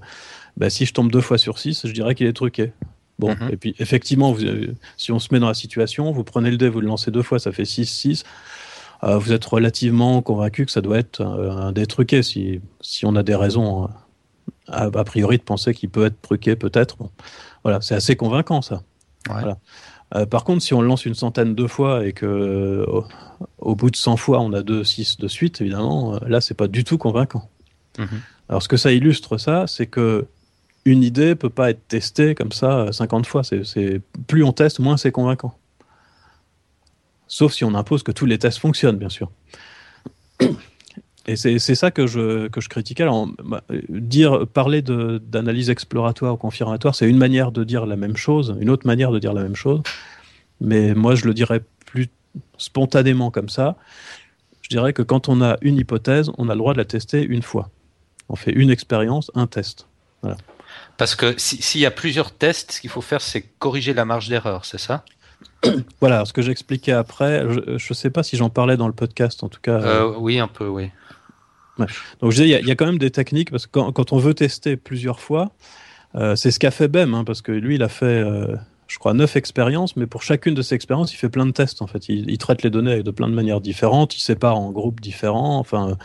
[0.57, 2.71] bah, si je tombe deux fois sur six, je dirais qu'il est truqué.
[3.19, 3.49] Bon, mhm.
[3.51, 6.57] et puis effectivement, vous, euh, si on se met dans la situation, vous prenez le
[6.57, 8.23] dé, vous le lancez deux fois, ça fait 6, 6.
[9.03, 13.15] Euh, vous êtes relativement convaincu que ça doit être un, dé truqué, si, si on
[13.15, 13.89] a des raisons
[14.67, 16.97] a, priori de penser qu'il peut être truqué, peut-être.
[17.63, 18.83] Voilà, c'est assez convaincant ça.
[19.27, 19.57] Voilà.
[20.15, 22.85] Euh, par contre, si on le lance une centaine de fois et que
[23.57, 26.53] au, bout de 100 fois on a 2 6 de suite, évidemment, euh, là c'est
[26.53, 27.49] pas du tout convaincant.
[27.97, 28.07] Mhm.
[28.47, 30.27] Alors ce que ça illustre ça, c'est que
[30.87, 33.43] une idée peut pas être testée comme ça 50 fois.
[33.43, 35.53] C'est plus on teste, moins c'est convaincant.
[37.27, 39.29] Sauf si on impose que tous les tests fonctionnent, bien sûr.
[41.29, 43.03] Et c'est ça que je, que je critiquais.
[43.03, 48.15] Alors, bah, dire, parler d'analyse exploratoire ou confirmatoire, c'est une manière de dire la même
[48.15, 49.81] chose, une autre manière de dire la même chose.
[50.61, 52.07] Mais moi, je le dirais plus
[52.57, 53.75] spontanément comme ça.
[54.61, 57.23] Je dirais que quand on a une hypothèse, on a le droit de la tester
[57.23, 57.69] une fois.
[58.29, 59.87] On fait une expérience, un test.
[60.97, 64.29] Parce que s'il y a plusieurs tests, ce qu'il faut faire, c'est corriger la marge
[64.29, 65.03] d'erreur, c'est ça?
[66.01, 69.43] Voilà, ce que j'expliquais après, je ne sais pas si j'en parlais dans le podcast,
[69.43, 69.79] en tout cas.
[69.79, 70.89] Euh, oui, un peu, oui.
[72.21, 74.33] Donc je dis, il y, a quand même des techniques, parce que quand, on veut
[74.33, 75.51] tester plusieurs fois,
[76.15, 78.55] euh, c'est ce qu'a fait Bem, hein, parce que lui, il a fait, euh,
[78.87, 81.83] je crois, neuf expériences, mais pour chacune de ces expériences, il fait plein de tests,
[81.83, 82.09] en fait.
[82.09, 85.97] Il, traite les données de plein de manières différentes, il sépare en groupes différents, enfin,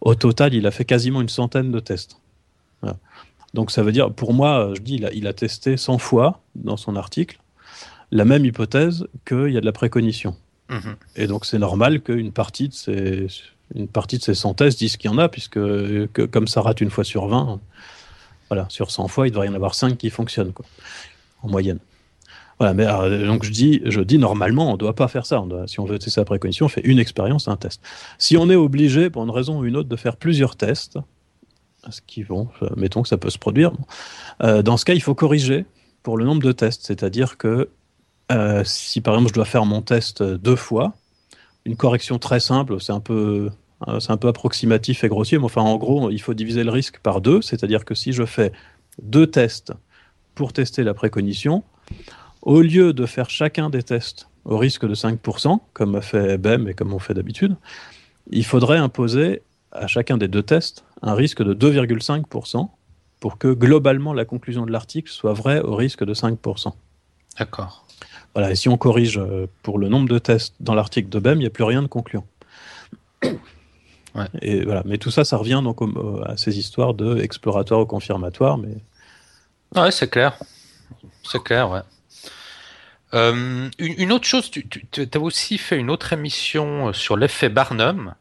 [0.00, 2.16] au total, il a fait quasiment une centaine de tests.
[3.54, 6.40] Donc ça veut dire, pour moi, je dis, il a, il a testé 100 fois
[6.54, 7.38] dans son article
[8.10, 10.36] la même hypothèse qu'il y a de la précognition.
[10.68, 10.96] Mhm.
[11.16, 13.26] Et donc c'est normal qu'une partie de ces
[13.74, 16.60] une partie de ces 100 tests disent qu'il y en a, puisque que, comme ça
[16.60, 17.60] rate une fois sur 20,
[18.50, 20.66] voilà, sur 100 fois, il devrait y en avoir 5 qui fonctionnent, quoi,
[21.42, 21.78] en moyenne.
[22.58, 22.86] Voilà, mais
[23.24, 25.42] donc je dis, je dis normalement, on ne doit pas faire ça.
[25.66, 27.80] si on veut tester sa précognition, on fait une expérience, un test.
[28.18, 30.98] Si on est obligé, pour une raison ou une autre, de faire plusieurs tests,
[31.90, 33.72] ce qui vont, mettons que ça peut se produire,
[34.42, 35.66] euh, dans ce cas, il faut corriger
[36.02, 36.82] pour le nombre de tests.
[36.84, 37.68] C'est-à-dire que
[38.30, 40.94] euh, si par exemple je dois faire mon test deux fois,
[41.64, 43.50] une correction très simple, c'est un peu
[43.88, 46.70] euh, c'est un peu approximatif et grossier, mais enfin en gros, il faut diviser le
[46.70, 48.52] risque par deux, c'est-à-dire que si je fais
[49.02, 49.72] deux tests
[50.34, 51.62] pour tester la précognition,
[52.42, 56.68] au lieu de faire chacun des tests au risque de 5%, comme a fait BEM
[56.68, 57.56] et comme on fait d'habitude,
[58.30, 62.68] il faudrait imposer à chacun des deux tests un risque de 2,5%
[63.20, 66.72] pour que globalement la conclusion de l'article soit vraie au risque de 5%.
[67.38, 67.86] D'accord.
[68.34, 71.38] Voilà, et si on corrige euh, pour le nombre de tests dans l'article de BEM,
[71.38, 72.26] il n'y a plus rien de concluant.
[74.42, 74.82] Et voilà.
[74.84, 75.78] Mais tout ça, ça revient donc
[76.26, 78.58] à ces histoires de exploratoire ou confirmatoire.
[78.58, 78.76] Mais...
[79.74, 80.36] Ouais, c'est clair.
[81.24, 81.80] C'est clair, ouais.
[83.14, 84.64] Euh, une, autre chose, tu,
[84.96, 88.14] as aussi fait une autre émission euh, sur l'effet Barnum.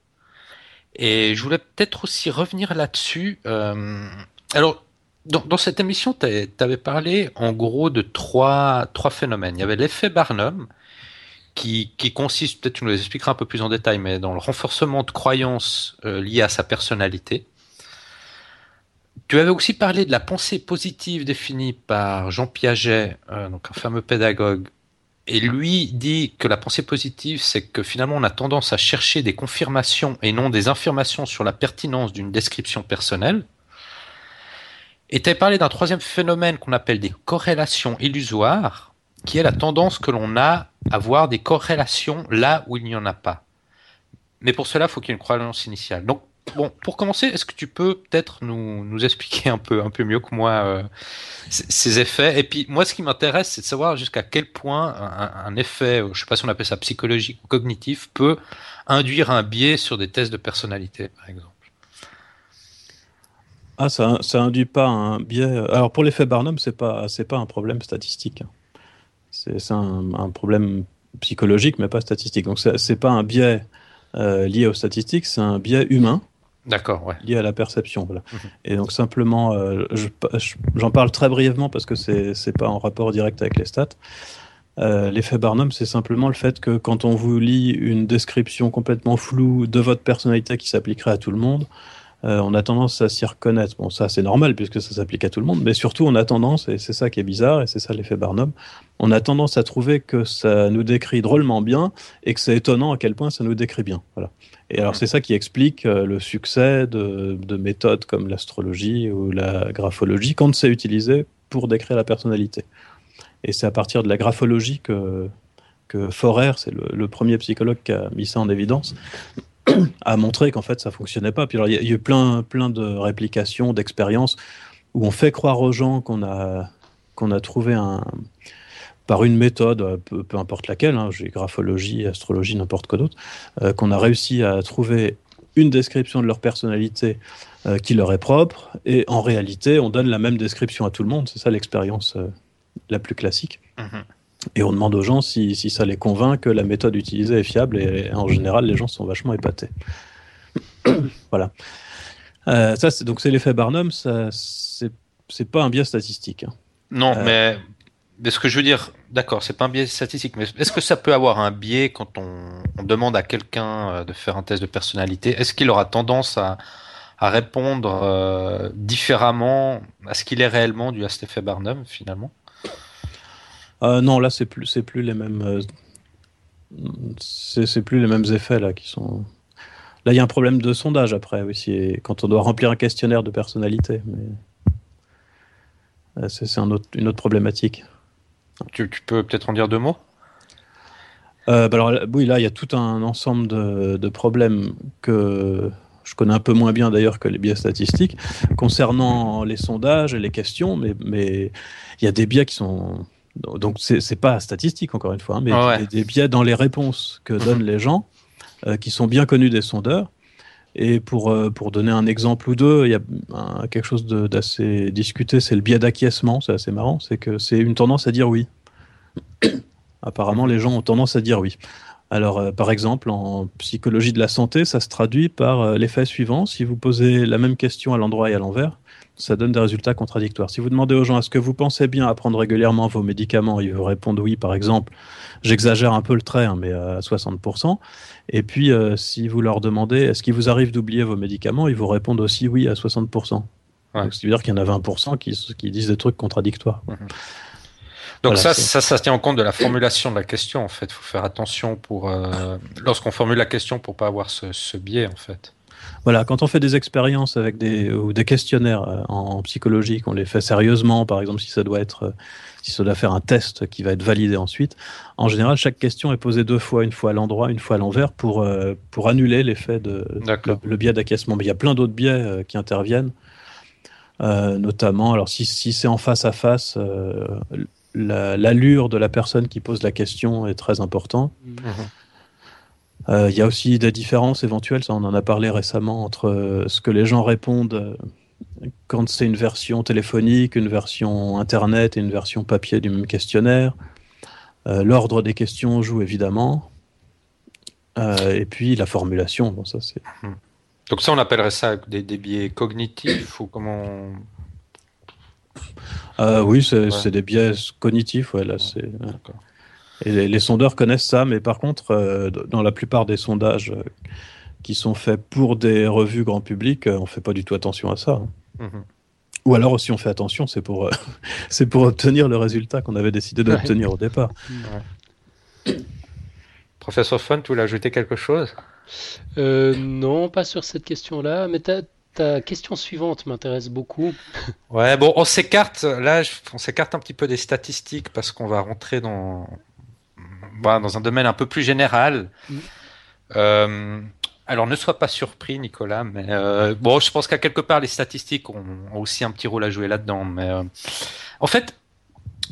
[0.96, 3.40] Et je voulais peut-être aussi revenir là-dessus.
[3.46, 4.08] Euh,
[4.54, 4.84] alors,
[5.26, 9.56] dans, cette émission, tu avais parlé en gros de trois, trois phénomènes.
[9.58, 10.68] Il y avait l'effet Barnum,
[11.54, 15.04] qui, consiste, peut-être tu nous l'expliqueras un peu plus en détail, mais dans le renforcement
[15.04, 17.46] de croyances euh, liées à sa personnalité.
[19.28, 23.80] Tu avais aussi parlé de la pensée positive définie par Jean Piaget, euh, donc un
[23.80, 24.68] fameux pédagogue.
[25.28, 29.22] Et lui dit que la pensée positive, c'est que finalement on a tendance à chercher
[29.22, 33.46] des confirmations et non des informations sur la pertinence d'une description personnelle.
[35.10, 38.94] Et tu avais parlé d'un troisième phénomène qu'on appelle des corrélations illusoires,
[39.26, 42.96] qui est la tendance que l'on a à voir des corrélations là où il n'y
[42.96, 43.44] en a pas.
[44.40, 46.06] Mais pour cela, il faut qu'il y ait une croyance initiale.
[46.06, 46.24] Donc,
[46.56, 50.04] bon, pour commencer, est-ce que tu peux peut-être nous, nous, expliquer un peu, un peu
[50.04, 50.84] mieux que moi euh,
[51.50, 52.40] ces effets?
[52.40, 54.94] Et puis, moi, ce qui m'intéresse, c'est de savoir jusqu'à quel point
[55.46, 58.38] un, effet, je ne sais pas si on appelle ça psychologique ou cognitif, peut
[58.88, 61.48] induire un biais sur des tests de personnalité, par exemple.
[63.78, 65.58] Ah, ça, ça induit pas un biais.
[65.70, 68.44] Alors pour l'effet Barnum, c'est pas c'est pas un problème statistique.
[69.32, 70.84] C'est un, problème
[71.22, 72.46] psychologique, mais pas statistique.
[72.46, 73.66] Donc c'est pas un biais
[74.16, 76.22] euh, lié aux statistiques, c'est un biais humain.
[76.66, 77.16] D'accord, ouais.
[77.24, 78.22] Lié à la perception, voilà.
[78.32, 78.40] Mhm.
[78.66, 79.86] Et donc simplement, euh,
[80.76, 83.90] j'en parle très brièvement parce que c'est pas en rapport direct avec les stats.
[84.80, 89.18] Euh, l'effet Barnum, c'est simplement le fait que quand on vous lit une description complètement
[89.18, 91.66] floue de votre personnalité qui s'appliquerait à tout le monde,
[92.24, 93.76] euh, on a tendance à s'y reconnaître.
[93.78, 96.26] Bon, ça c'est normal puisque ça s'applique à tout le monde, mais surtout on a
[96.26, 98.52] tendance, et c'est ça qui est bizarre, et c'est ça l'effet Barnum,
[99.00, 101.92] on a tendance à trouver que ça nous décrit drôlement bien
[102.24, 104.02] et que c'est étonnant à quel point ça nous décrit bien.
[104.16, 104.32] Voilà.
[104.70, 109.32] Et alors c'est ça qui explique euh, le succès de, de méthodes comme l'astrologie ou
[109.32, 112.66] la graphologie quand c'est utilisé pour décrire la personnalité.
[113.44, 115.30] Et c'est à partir de la graphologie que,
[115.88, 118.96] que Forer, c'est le, premier psychologue qui a mis ça en évidence,
[120.06, 121.48] a montré qu'en fait ça fonctionnait pas.
[121.48, 124.36] Puis il y, a eu plein, plein de réplications, d'expériences
[124.94, 126.70] où on fait croire aux gens qu'on a,
[127.16, 128.04] qu'on a trouvé un,
[129.08, 133.18] par une méthode, peu, peu importe laquelle, hein, j'ai graphologie, astrologie, n'importe quoi d'autre,
[133.62, 135.18] euh, qu'on a réussi à trouver
[135.56, 137.20] une description de leur personnalité
[137.66, 141.04] euh, qui leur est propre, et en réalité, on donne la même description à tout
[141.04, 141.30] le monde.
[141.30, 142.28] C'est ça l'expérience euh,
[142.90, 143.60] la plus classique.
[143.78, 144.04] Mhm.
[144.56, 147.44] Et on demande aux gens si, si, ça les convainc que la méthode utilisée est
[147.44, 149.70] fiable, et en général, les gens sont vachement épatés.
[151.32, 151.52] voilà.
[152.48, 154.92] Euh, ça, c'est, donc c'est l'effet Barnum, ça, c'est,
[155.30, 156.44] c'est pas un biais statistique.
[156.44, 156.54] Hein.
[156.90, 157.58] Non, euh, mais,
[158.20, 160.82] mais ce que je veux dire, d'accord, c'est pas un biais statistique, mais est-ce que
[160.82, 164.44] ça peut avoir un biais quand on, on demande à quelqu'un euh, de faire un
[164.44, 165.40] test de personnalité?
[165.40, 166.58] Est-ce qu'il aura tendance à,
[167.20, 172.32] à répondre différemment à ce qu'il est réellement dû à cet effet Barnum, finalement?
[173.84, 175.42] Euh, non, là, c'est plus, c'est plus les mêmes.
[175.42, 175.62] Euh,
[177.20, 179.26] c'est plus les mêmes effets là qui sont.
[180.06, 182.76] Là, il y a un problème de sondage après aussi, quand on doit remplir un
[182.76, 184.02] questionnaire de personnalité.
[184.06, 184.74] Mais
[186.24, 187.84] euh, c'est un autre, une autre problématique.
[188.72, 189.98] Tu, peux peut-être en dire deux mots?
[191.48, 195.70] Bah alors, oui, là, il y a tout un ensemble de, de, problèmes que
[196.06, 198.16] je connais un peu moins bien d'ailleurs que les biais statistiques
[198.56, 201.52] concernant les sondages et les questions, mais, mais
[202.00, 203.06] il y a des biais qui sont
[203.36, 207.22] donc c'est pas statistique encore une fois, hein, mais ah des, biais dans les réponses
[207.24, 207.40] que mhm.
[207.40, 208.08] donnent les gens,
[208.68, 210.12] euh, qui sont bien connus des sondeurs.
[210.74, 214.90] Et pour, euh, pour donner un exemple ou deux, il y a quelque chose d'assez
[214.92, 218.30] discuté, c'est le biais d'acquiescement, c'est assez marrant, c'est que c'est une tendance à dire
[218.30, 218.48] oui.
[220.02, 221.58] Apparemment, les gens ont tendance à dire oui.
[222.10, 226.46] Alors, euh, par exemple, en psychologie de la santé, ça se traduit par l'effet suivant.
[226.46, 228.78] Si vous posez la même question à l'endroit et à l'envers,
[229.22, 230.50] ça donne des résultats contradictoires.
[230.50, 233.62] Si vous demandez aux gens est-ce que vous pensez bien à prendre régulièrement vos médicaments,
[233.62, 234.94] ils vous répondent oui, par exemple.
[235.44, 237.78] J'exagère un peu le trait, hein, mais à 60%.
[238.30, 241.76] Et puis, euh, si vous leur demandez est-ce qu'il vous arrive d'oublier vos médicaments, ils
[241.76, 243.44] vous répondent aussi oui à 60%.
[243.94, 244.04] Ouais.
[244.04, 246.82] Donc, dire qu'il y en a 20% qui, qui, disent des trucs contradictoires.
[246.88, 247.08] Mhm.
[248.24, 250.68] Donc ça, ça, ça, se tient en compte de la formulation de la question, en
[250.68, 250.86] fait.
[250.86, 254.78] Il faut faire attention pour euh, lorsqu'on formule la question pour pas avoir ce, ce
[254.78, 255.54] biais, en fait.
[256.04, 260.14] Voilà, quand on fait des expériences avec des, ou des questionnaires euh, en, psychologie, qu'on
[260.14, 262.12] les fait sérieusement, par exemple, si ça doit être, euh,
[262.64, 264.76] si ça doit faire un test qui va être validé ensuite,
[265.18, 267.80] en général, chaque question est posée deux fois, une fois à l'endroit, une fois à
[267.80, 270.08] l'envers, pour, euh, pour annuler l'effet de
[270.64, 271.36] le, biais d'acquiescement.
[271.36, 273.12] Mais il y a plein d'autres biais qui interviennent,
[274.20, 276.78] notamment, alors si, si c'est en face à face,
[277.94, 281.32] l'allure de la personne qui pose la question est très importante.
[281.46, 281.70] Mmh.
[283.10, 286.30] Euh, il y a aussi des différences éventuelles, ça on en a parlé récemment, entre
[286.30, 291.98] euh, ce que les gens répondent euh, quand c'est une version téléphonique, une version internet
[291.98, 293.74] et une version papier du même questionnaire.
[294.66, 296.70] L'ordre des questions joue évidemment.
[297.98, 300.04] et puis la formulation, bon, ça c'est.
[300.22, 300.36] Hmm.
[300.92, 303.84] Donc ça, on appellerait ça des, des biais cognitifs ou comment
[306.20, 308.36] Oui, c'est des biais cognitifs.
[308.36, 308.88] Ouais, là, c'est.
[310.06, 313.84] Et les, sondeurs connaissent ça, mais par contre, euh, dans la plupart des sondages euh,
[314.64, 317.54] qui sont faits pour des revues grand public, euh, on ne fait pas du tout
[317.54, 318.14] attention à ça.
[318.14, 318.28] Hein.
[318.60, 318.84] Mhm.
[319.46, 320.90] Ou alors, si on fait attention, c'est pour,
[321.50, 324.30] c'est pour obtenir le résultat qu'on avait décidé d'obtenir au départ.
[326.80, 328.56] Professeur Fun, tu voulais ajouter quelque chose?
[329.38, 334.14] Non, pas sur cette question-là, mais ta question suivante m'intéresse beaucoup.
[334.70, 336.22] Ouais, bon, on s'écarte, là,
[336.54, 339.48] on s'écarte un petit peu des statistiques parce qu'on va rentrer dans,
[340.64, 342.30] dans un domaine un peu plus général.
[342.50, 342.58] Mm.
[343.36, 344.02] Euh,
[344.52, 347.88] alors ne sois pas surpris, Nicolas, mais euh, bon, je pense qu'à quelque part les
[347.88, 350.26] statistiques ont, aussi un petit rôle à jouer là-dedans.
[350.26, 350.64] Mais euh,
[351.40, 351.74] en fait,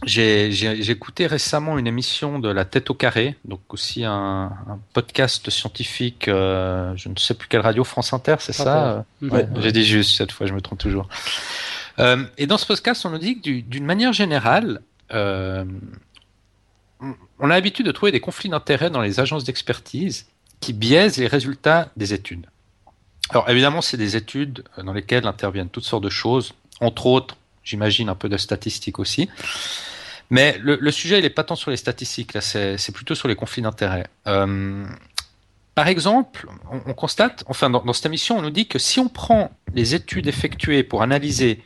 [0.06, 4.50] j'ai écouté récemment une émission de La Tête au Carré, donc aussi un,
[4.94, 9.74] podcast scientifique, euh, je ne sais plus quelle radio, France Inter, c'est ça ouais, J'ai
[9.74, 11.10] dit juste cette fois, je me trompe toujours.
[12.38, 14.80] Et dans ce podcast, on nous dit que d'une manière générale,
[17.02, 20.28] on a l'habitude de trouver des conflits d'intérêts dans les agences d'expertise
[20.60, 22.46] qui biaisent les résultats des études.
[23.30, 28.10] Alors évidemment, c'est des études dans lesquelles interviennent toutes sortes de choses, entre autres, j'imagine
[28.10, 29.30] un peu de statistiques aussi.
[30.30, 33.36] Mais le, sujet, il n'est pas tant sur les statistiques, là, c'est plutôt sur les
[33.36, 34.08] conflits d'intérêts.
[34.28, 34.86] Euh,
[35.74, 39.52] par exemple, on, constate, enfin dans, cette émission, on nous dit que si on prend
[39.74, 41.64] les études effectuées pour analyser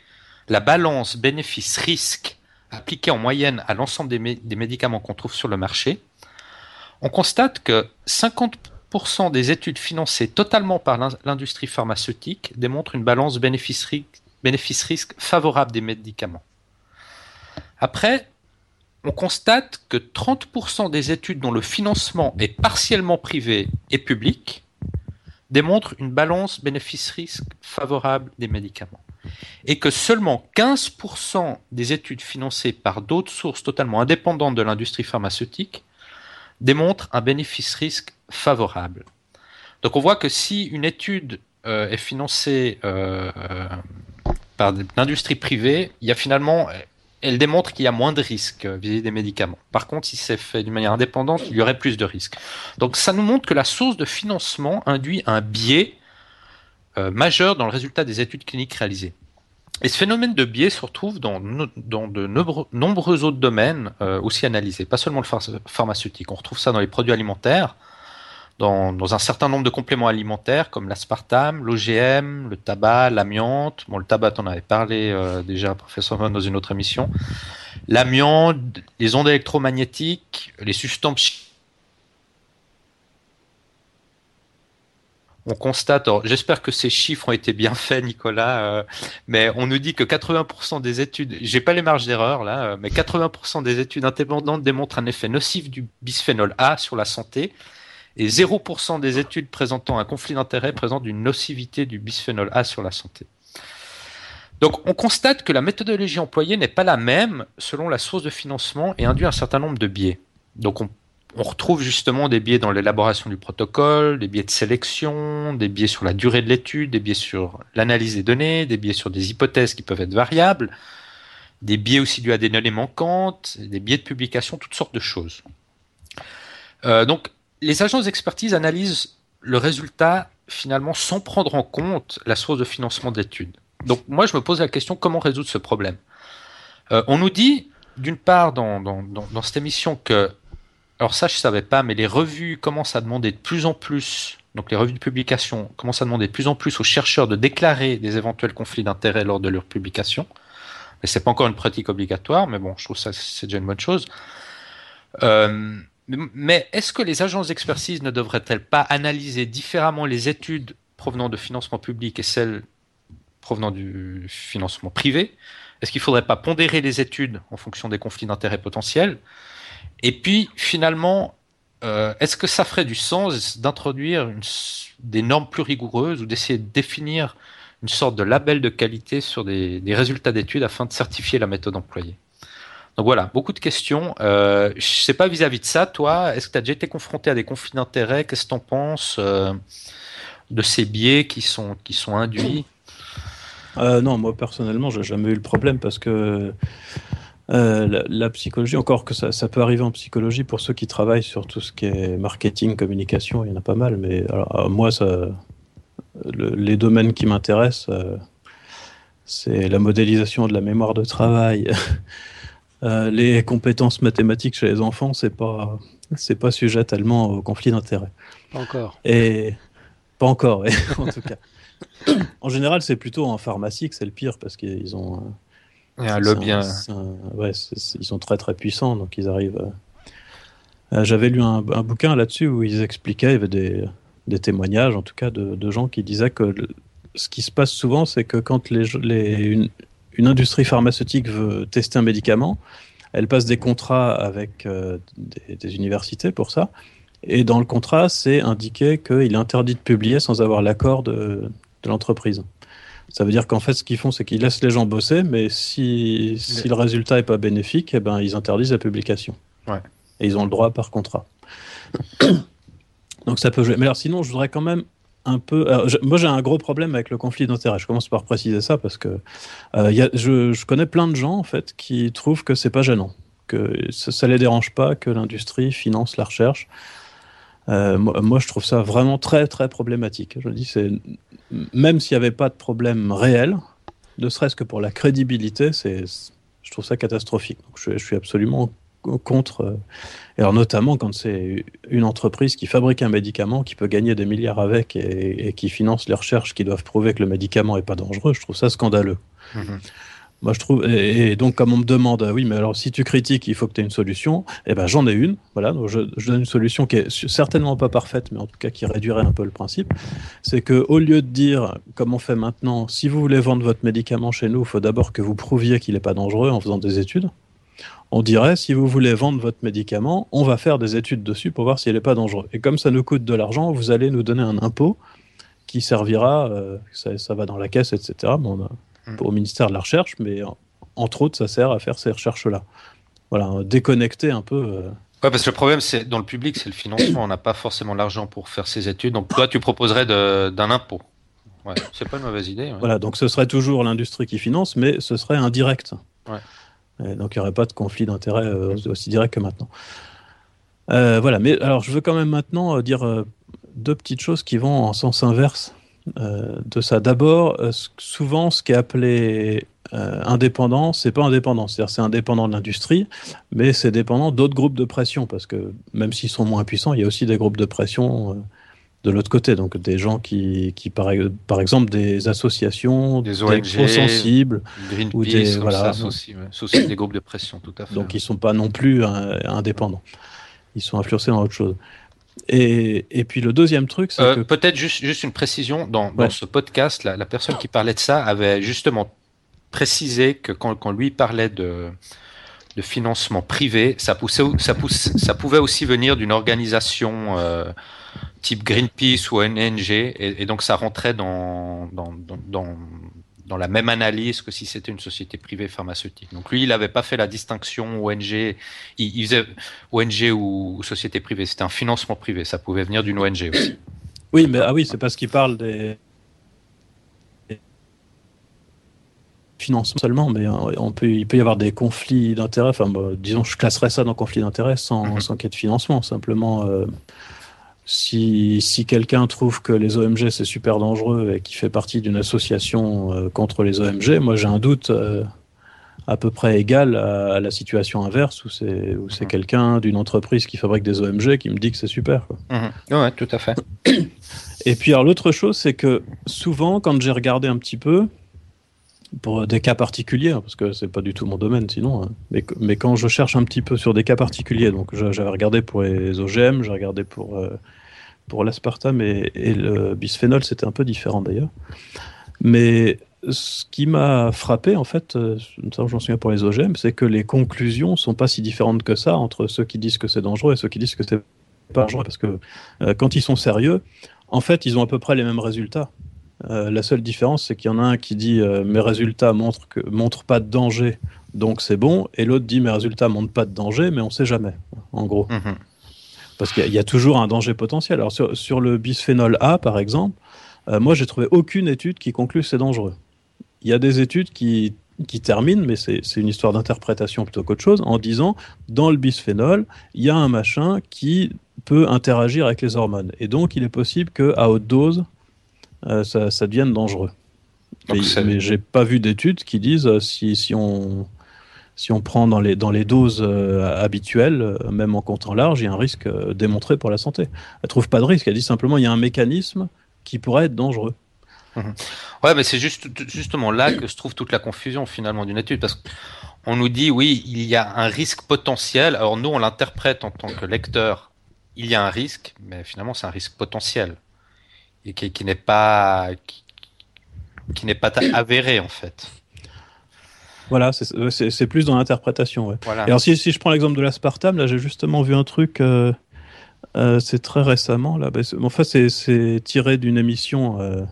[0.48, 2.38] la balance bénéfice-risque
[2.70, 6.00] appliquée en moyenne à l'ensemble des, des, médicaments qu'on trouve sur le marché,
[7.00, 15.14] on constate que 50% des études financées totalement par l'industrie pharmaceutique démontrent une balance bénéfice-risque
[15.18, 16.42] favorable des médicaments.
[17.78, 18.28] Après,
[19.04, 24.64] on constate que 30% des études dont le financement est partiellement privé et public
[25.50, 29.03] démontrent une balance bénéfice-risque favorable des médicaments.
[29.66, 35.84] Et que seulement 15% des études financées par d'autres sources totalement indépendantes de l'industrie pharmaceutique
[36.60, 39.04] démontrent un bénéfice-risque favorable.
[39.82, 43.68] Donc on voit que si une étude euh, est financée euh, euh,
[44.56, 46.68] par l'industrie privée, il y a finalement
[47.24, 49.58] elle démontre qu'il y a moins de risques vis-à-vis des médicaments.
[49.72, 52.36] Par contre, si c'est fait d'une manière indépendante, il y aurait plus de risques.
[52.76, 55.94] Donc ça nous montre que la source de financement induit un biais
[56.98, 59.14] euh, majeur dans le résultat des études cliniques réalisées.
[59.82, 62.26] Et ce phénomène de biais se retrouve dans, de
[62.72, 66.30] nombreux autres domaines euh, aussi analysés, pas seulement le pharmaceutique.
[66.30, 67.74] On retrouve ça dans les produits alimentaires,
[68.58, 73.84] dans, un certain nombre de compléments alimentaires comme l'aspartame, l'OGM, le tabac, l'amiante.
[73.88, 77.10] Bon, le tabac, on avait parlé euh, déjà, professeur Von, dans une autre émission.
[77.88, 78.56] L'amiante,
[79.00, 81.43] les ondes électromagnétiques, les substances
[85.46, 88.82] on constate, j'espère que ces chiffres ont été bien faits, Nicolas, euh,
[89.26, 92.76] mais on nous dit que 80% des études, j'ai pas les marges d'erreur là, euh,
[92.80, 97.52] mais 80% des études indépendantes démontrent un effet nocif du bisphénol A sur la santé,
[98.16, 102.82] et 0% des études présentant un conflit d'intérêts présentent une nocivité du bisphénol A sur
[102.82, 103.26] la santé.
[104.60, 108.30] Donc on constate que la méthodologie employée n'est pas la même selon la source de
[108.30, 110.20] financement et induit un certain nombre de biais.
[110.54, 110.88] Donc on,
[111.42, 116.04] retrouve justement des biais dans l'élaboration du protocole, des biais de sélection, des biais sur
[116.04, 119.74] la durée de l'étude, des biais sur l'analyse des données, des biais sur des hypothèses
[119.74, 120.70] qui peuvent être variables,
[121.62, 125.00] des biais aussi dus à des données manquantes, des biais de publication, toutes sortes de
[125.00, 125.42] choses.
[126.84, 127.30] Euh, donc
[127.60, 133.10] les agences d'expertise analysent le résultat finalement sans prendre en compte la source de financement
[133.10, 133.56] d'études.
[133.86, 135.96] Donc moi, je me pose la question comment résoudre ce problème?
[136.92, 140.30] Euh, On nous dit, d'une part, dans, dans, cette émission que,
[141.04, 143.74] alors ça je ne savais pas, mais les revues commencent à demander de plus en
[143.74, 147.28] plus, donc les revues de publication commencent à demander de plus en plus aux chercheurs
[147.28, 150.26] de déclarer des éventuels conflits d'intérêts lors de leur publication.
[151.02, 153.66] Mais c'est pas encore une pratique obligatoire, mais bon, je trouve ça c'est déjà une
[153.66, 154.06] bonne chose.
[155.22, 155.76] Euh,
[156.08, 161.36] mais est-ce que les agences d'expertise ne devraient-elles pas analyser différemment les études provenant de
[161.36, 162.62] financement public et celles
[163.42, 165.36] provenant du financement privé?
[165.82, 169.18] Est-ce qu'il ne faudrait pas pondérer les études en fonction des conflits d'intérêts potentiels?
[170.02, 171.34] Et puis, finalement,
[171.82, 174.30] euh, est-ce que ça ferait du sens d'introduire
[175.00, 177.36] des normes plus rigoureuses ou d'essayer de définir
[177.82, 181.76] une sorte de label de qualité sur des résultats d'études afin de certifier la méthode
[181.76, 182.16] employée?
[182.96, 184.14] Donc voilà, beaucoup de questions.
[184.20, 186.86] Euh, je ne sais pas vis-à-vis de ça, toi, est-ce que tu as déjà été
[186.86, 188.24] confronté à des conflits d'intérêts?
[188.24, 189.52] Qu'est-ce que tu en penses euh,
[190.50, 192.64] de ces biais qui sont, qui sont induits?
[193.78, 196.54] Euh, Non, moi personnellement, j'ai jamais eu le problème parce que
[197.48, 201.46] la, psychologie, encore que ça, ça, peut arriver en psychologie pour ceux qui travaillent sur
[201.46, 204.90] tout ce qui est marketing, communication, il y en a pas mal, mais alors, moi,
[204.90, 205.28] ça,
[206.24, 207.90] les domaines qui m'intéressent,
[209.24, 211.70] c'est la modélisation de la mémoire de travail.
[212.82, 215.78] Euh, les compétences mathématiques chez les enfants, c'est pas
[216.16, 218.12] c'est pas sujet tellement au conflit d'intérêts.
[218.52, 219.00] Pas encore.
[219.06, 219.54] Et
[220.18, 220.66] pas encore,
[220.98, 221.20] en tout
[222.06, 222.12] cas.
[222.42, 225.32] en général, c'est plutôt en pharmacie que c'est le pire parce qu'ils ont
[225.98, 226.52] un lobby.
[227.34, 229.72] Ouais, ils sont très très puissants, donc ils arrivent.
[230.92, 233.84] Euh, j'avais lu un, bouquin là-dessus où ils expliquaient, il y avait des,
[234.26, 236.54] des témoignages en tout cas de, de, gens qui disaient que
[237.14, 239.70] ce qui se passe souvent, c'est que quand les, les,
[240.16, 242.58] une industrie pharmaceutique veut tester un médicament,
[243.12, 246.70] elle passe des contrats avec euh, des, universités pour ça.
[247.22, 251.48] Et dans le contrat, c'est indiqué qu'il est interdit de publier sans avoir l'accord de,
[251.86, 252.42] l'entreprise.
[253.14, 255.48] Ça veut dire qu'en fait, ce qu'ils font, c'est qu'ils laissent les gens bosser, mais
[255.48, 259.36] si, si le résultat n'est pas bénéfique, eh ben, ils interdisent la publication.
[259.68, 259.78] Ouais.
[260.18, 261.24] Et ils ont le droit par contrat.
[263.26, 263.76] Donc ça peut jouer.
[263.78, 264.82] Mais alors sinon, je voudrais quand même
[265.24, 265.64] un peu.
[266.02, 267.78] moi, j'ai un gros problème avec le conflit d'intérêts.
[267.78, 269.20] Je commence par préciser ça parce que
[269.76, 272.68] euh, y a, je, je, connais plein de gens en fait qui trouvent que c'est
[272.68, 273.12] pas gênant,
[273.46, 276.66] que ça, ne les dérange pas que l'industrie finance la recherche.
[277.68, 280.36] Euh, moi, je trouve ça vraiment très très problématique.
[280.40, 280.90] Je dis, c'est
[281.72, 283.56] même s'il n'y avait pas de problème réel,
[284.18, 286.04] ne serait-ce que pour la crédibilité, c'est,
[286.62, 287.58] je trouve ça catastrophique.
[287.76, 288.70] Je, suis absolument
[289.02, 289.62] contre.
[289.62, 289.76] Euh,
[290.38, 294.24] et alors notamment quand c'est une entreprise qui fabrique un médicament, qui peut gagner des
[294.26, 297.96] milliards avec et, qui finance les recherches qui doivent prouver que le médicament n'est pas
[297.96, 299.18] dangereux, je trouve ça scandaleux.
[299.54, 299.80] Mhm.
[300.42, 303.48] Moi, je trouve, et, donc, comme on me demande, oui, mais alors si tu critiques,
[303.48, 305.36] il faut que tu aies une solution, eh ben, j'en ai une.
[305.54, 308.70] Voilà, donc je, donne une solution qui est certainement pas parfaite, mais en tout cas
[308.70, 309.92] qui réduirait un peu le principe.
[310.42, 313.84] C'est que au lieu de dire, comme on fait maintenant, si vous voulez vendre votre
[313.84, 316.78] médicament chez nous, il faut d'abord que vous prouviez qu'il n'est pas dangereux en faisant
[316.78, 317.30] des études
[318.10, 321.64] on dirait si vous voulez vendre votre médicament, on va faire des études dessus pour
[321.64, 322.48] voir s'il n'est pas dangereux.
[322.52, 324.96] Et comme ça nous coûte de l'argent, vous allez nous donner un impôt
[325.66, 328.34] qui servira, euh, ça, va dans la caisse, etc.
[328.38, 328.68] Bon, hmm.
[329.20, 330.42] Au ministère de la Recherche, mais
[330.96, 332.64] entre autres, ça sert à faire ces recherches-là.
[333.30, 334.56] Voilà, déconnecter un peu.
[334.56, 334.88] Euh.
[335.22, 337.24] Ouais, parce que le problème, c'est dans le public, c'est le financement.
[337.24, 339.14] On n'a pas forcément l'argent pour faire ces études.
[339.14, 341.00] Donc toi, tu proposerais d'un impôt.
[341.64, 342.74] Ouais, c'est pas une mauvaise idée.
[342.78, 345.94] Voilà, donc ce serait toujours l'industrie qui finance, mais ce serait indirect.
[346.28, 346.40] Ouais
[347.00, 349.68] donc il n'y aurait pas de conflit d'intérêt euh, aussi direct que maintenant.
[350.90, 353.24] Euh, voilà, mais alors je veux quand même maintenant euh, dire
[353.74, 355.74] deux petites choses qui vont en sens inverse
[356.06, 357.00] de ça.
[357.00, 357.56] D'abord,
[357.98, 363.06] souvent ce qui est appelé indépendant, c'est pas indépendant, c'est-à-dire c'est indépendant de l'industrie,
[363.52, 367.00] mais c'est dépendant d'autres groupes de pression, parce que même s'ils sont moins puissants, il
[367.00, 368.44] y a aussi des groupes de pression
[369.04, 369.54] de l'autre côté.
[369.54, 371.08] Donc des gens qui, qui par,
[371.46, 374.62] par exemple, des associations, des ONG, sensibles,
[375.12, 376.34] ou des, voilà, aussi,
[376.86, 377.94] des groupes de pression, tout à fait.
[377.94, 380.02] Donc ils ne sont pas non plus euh, indépendants.
[380.74, 381.76] Ils sont influencés dans autre chose.
[382.48, 386.30] Et, et puis le deuxième truc, c'est euh, Peut-être juste, juste une précision, dans, dans
[386.30, 389.14] ce podcast, la, la, personne qui parlait de ça avait justement
[389.70, 391.90] précisé que quand, quand lui parlait de,
[392.76, 397.72] de financement privé, ça, poussait, ça, pousse, ça pouvait aussi venir d'une organisation euh,
[398.42, 402.12] type Greenpeace ou ONG, et, et, donc ça rentrait dans, dans,
[402.46, 402.76] dans,
[403.54, 406.28] dans, la même analyse que si c'était une société privée pharmaceutique.
[406.32, 408.56] Donc lui, il n'avait pas fait la distinction ONG,
[408.98, 409.46] il, faisait
[409.92, 413.78] ONG ou, société privée, c'était un financement privé, ça pouvait venir d'une ONG aussi.
[414.32, 415.96] Oui, mais ah oui, c'est parce qu'il parle des
[419.64, 422.68] financement seulement, mais euh, on peut, il peut y avoir des conflits d'intérêts.
[422.68, 425.20] Enfin, disons, je classerais ça dans conflit d'intérêts sans, mhm.
[425.20, 426.02] sans qu'il y ait de financement.
[426.02, 426.86] Simplement, euh,
[427.86, 432.16] si, si quelqu'un trouve que les OMG c'est super dangereux et qui fait partie d'une
[432.16, 435.22] association euh, contre les OMG, moi j'ai un doute euh,
[436.06, 439.30] à peu près égal à, la situation inverse où c'est où c'est mhm.
[439.30, 442.26] quelqu'un d'une entreprise qui fabrique des OMG qui me dit que c'est super.
[442.26, 442.38] Quoi.
[442.50, 443.00] Mhm.
[443.00, 443.56] Ouais, tout à fait.
[444.66, 448.08] Et puis alors l'autre chose c'est que souvent quand j'ai regardé un petit peu
[449.22, 452.44] pour des cas particuliers, parce que c'est pas du tout mon domaine sinon, hein, mais,
[452.60, 455.82] mais, quand je cherche un petit peu sur des cas particuliers, donc j'avais regardé pour
[455.82, 457.50] les OGM, j'ai regardé pour euh,
[458.28, 461.50] pour l'aspartame et, le bisphénol, c'était un peu différent d'ailleurs.
[462.40, 462.98] Mais
[463.28, 465.38] ce qui m'a frappé, en fait, euh,
[465.76, 469.16] j'en souviens pour les OGM, c'est que les conclusions sont pas si différentes que ça
[469.16, 471.22] entre ceux qui disent que c'est dangereux et ceux qui disent que c'est
[471.72, 472.04] pas dangereux.
[472.04, 472.38] Parce que
[472.82, 473.82] euh, quand ils sont sérieux,
[474.28, 475.90] en fait, ils ont à peu près les mêmes résultats.
[476.50, 479.68] Euh, la seule différence, c'est qu'il y en a un qui dit mes résultats montrent,
[479.68, 480.98] que, montrent pas de danger,
[481.34, 484.24] donc c'est bon, et l'autre dit mes résultats montrent pas de danger, mais on sait
[484.24, 484.54] jamais,
[484.92, 485.26] en gros.
[485.30, 485.56] Mhm.
[486.38, 488.00] Parce qu'il y, a toujours un danger potentiel.
[488.00, 490.18] Alors sur, le bisphénol A, par exemple,
[490.68, 492.94] euh, moi j'ai trouvé aucune étude qui conclut que c'est dangereux.
[493.62, 494.74] Il y a des études qui,
[495.06, 498.36] qui terminent, mais c'est une histoire d'interprétation plutôt qu'autre chose, en disant
[498.68, 499.64] dans le bisphénol,
[499.94, 501.30] il y a un machin qui
[501.64, 503.12] peut interagir avec les hormones.
[503.20, 505.04] Et donc il est possible qu'à haute dose, euh,
[506.04, 507.10] ça, ça, devienne dangereux.
[507.88, 511.06] mais, mais j'ai pas vu d'études qui disent euh, si, si on
[511.76, 515.60] si on prend dans les, dans les doses euh, habituelles, euh, même en comptant large,
[515.60, 517.28] il y a un risque euh, démontré pour la santé.
[517.62, 519.68] Elle trouve pas de risque, elle dit simplement il y a un mécanisme
[520.04, 520.94] qui pourrait être dangereux.
[521.56, 521.74] Mhm.
[522.22, 525.60] Ouais, mais c'est juste, justement là que se trouve toute la confusion finalement d'une étude,
[525.60, 525.82] parce
[526.44, 528.96] qu'on nous dit oui, il y a un risque potentiel.
[528.96, 531.10] Alors nous, on l'interprète en tant que lecteur,
[531.56, 533.96] il y a un risque, mais finalement c'est un risque potentiel
[534.84, 536.10] et qui, qui n'est pas
[537.54, 539.10] qui n'est pas avéré en fait.
[540.50, 542.48] Voilà, c'est plus dans l'interprétation.
[542.48, 542.56] Ouais.
[542.68, 545.90] alors, si, si, je prends l'exemple de l'aspartame, là, j'ai justement vu un truc, euh,
[546.76, 548.10] euh, c'est très récemment, là.
[548.10, 550.82] Bah, en fait, c'est tiré d'une émission euh,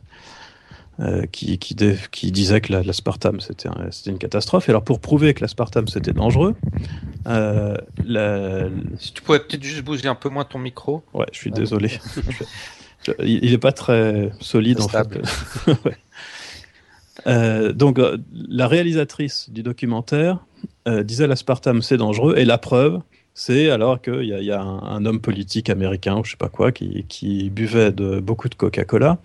[1.01, 1.74] euh, qui, qui,
[2.11, 3.70] qui, disait que l'aspartame c'était
[4.07, 4.68] une catastrophe.
[4.68, 6.55] Et alors pour prouver que l'aspartame c'était dangereux,
[7.26, 7.76] euh,
[8.99, 11.03] si tu pouvais peut-être juste bouger un peu moins ton micro.
[11.14, 11.90] Ouais, je suis désolé.
[13.24, 15.07] il n'est pas très solide en fait.
[15.84, 15.96] ouais.
[17.26, 18.00] Euh, donc
[18.32, 20.38] la réalisatrice du documentaire
[20.86, 23.00] disait l'aspartame c'est dangereux et la preuve
[23.34, 26.72] c'est alors qu'il y, y, a un, homme politique américain ou je sais pas quoi
[26.72, 29.18] qui, qui buvait de, beaucoup de Coca-Cola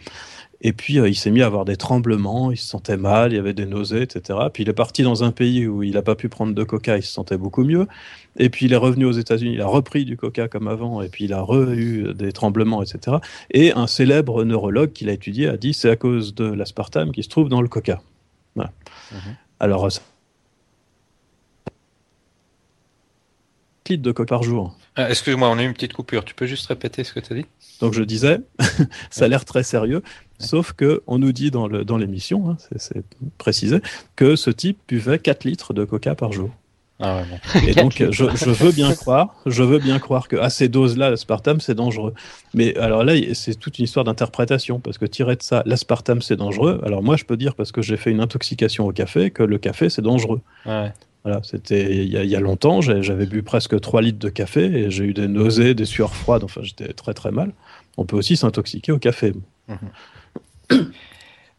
[0.61, 3.35] et puis euh, il s'est mis à avoir des tremblements, il se sentait mal, il
[3.35, 4.39] y avait des nausées, etc.
[4.51, 6.97] Puis il est parti dans un pays où il n'a pas pu prendre de coca,
[6.97, 7.87] il se sentait beaucoup mieux.
[8.37, 11.09] Et puis il est revenu aux États-Unis, il a repris du coca comme avant, et
[11.09, 13.17] puis il a eu des tremblements, etc.
[13.51, 17.23] Et un célèbre neurologue qui l'a étudié a dit c'est à cause de l'aspartame qui
[17.23, 18.01] se trouve dans le coca.
[18.55, 18.71] Voilà.
[19.11, 19.15] Mmh.
[19.59, 19.89] Alors,
[23.89, 24.75] litres de coca par jour.
[24.95, 26.25] Ah, excuse-moi, on a eu une petite coupure.
[26.25, 27.45] Tu peux juste répéter ce que tu as dit?
[27.81, 28.39] Donc je disais,
[29.09, 30.01] ça a l'air très sérieux,
[30.39, 33.03] sauf que on nous dit dans l'émission, dans hein, c'est
[33.37, 33.79] précisé,
[34.15, 36.49] que ce type buvait 4 litres de coca par jour.
[36.99, 37.21] Ah
[37.67, 41.61] Et donc, je, veux bien croire, je veux bien croire que à ces doses-là, l'aspartame
[41.61, 42.13] c'est dangereux.
[42.55, 46.35] Mais alors là, c'est toute une histoire d'interprétation parce que tirer de ça, l'aspartame c'est
[46.35, 46.81] dangereux.
[46.83, 49.59] Alors moi, je peux dire parce que j'ai fait une intoxication au café que le
[49.59, 50.41] café c'est dangereux.
[50.65, 50.91] Ouais.
[51.43, 55.13] C'était il y, a longtemps, j'avais bu presque 3 litres de café et j'ai eu
[55.13, 57.51] des nausées, des sueurs froides, enfin j'étais très très mal.
[57.97, 59.33] On peut aussi s'intoxiquer au café.
[59.67, 60.91] Mhm.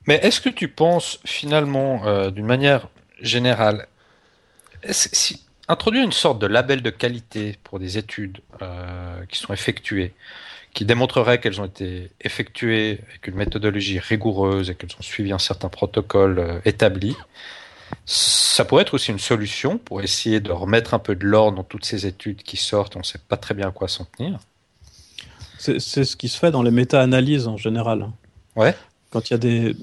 [0.06, 2.88] Mais est-ce que tu penses finalement, euh, d'une manière
[3.20, 3.88] générale,
[5.68, 10.14] introduire une sorte de label de qualité pour des études euh, qui sont effectuées,
[10.72, 15.38] qui démontreraient qu'elles ont été effectuées avec une méthodologie rigoureuse et qu'elles ont suivi un
[15.38, 17.14] certain protocole euh, établi,
[18.06, 21.64] ça pourrait être aussi une solution pour essayer de remettre un peu de l'ordre dans
[21.64, 24.38] toutes ces études qui sortent, on ne sait pas très bien à quoi s'en tenir.
[25.58, 28.08] C'est ce qui se fait dans les méta-analyses en général.
[28.54, 28.76] Ouais.
[29.10, 29.76] Quand il y a des,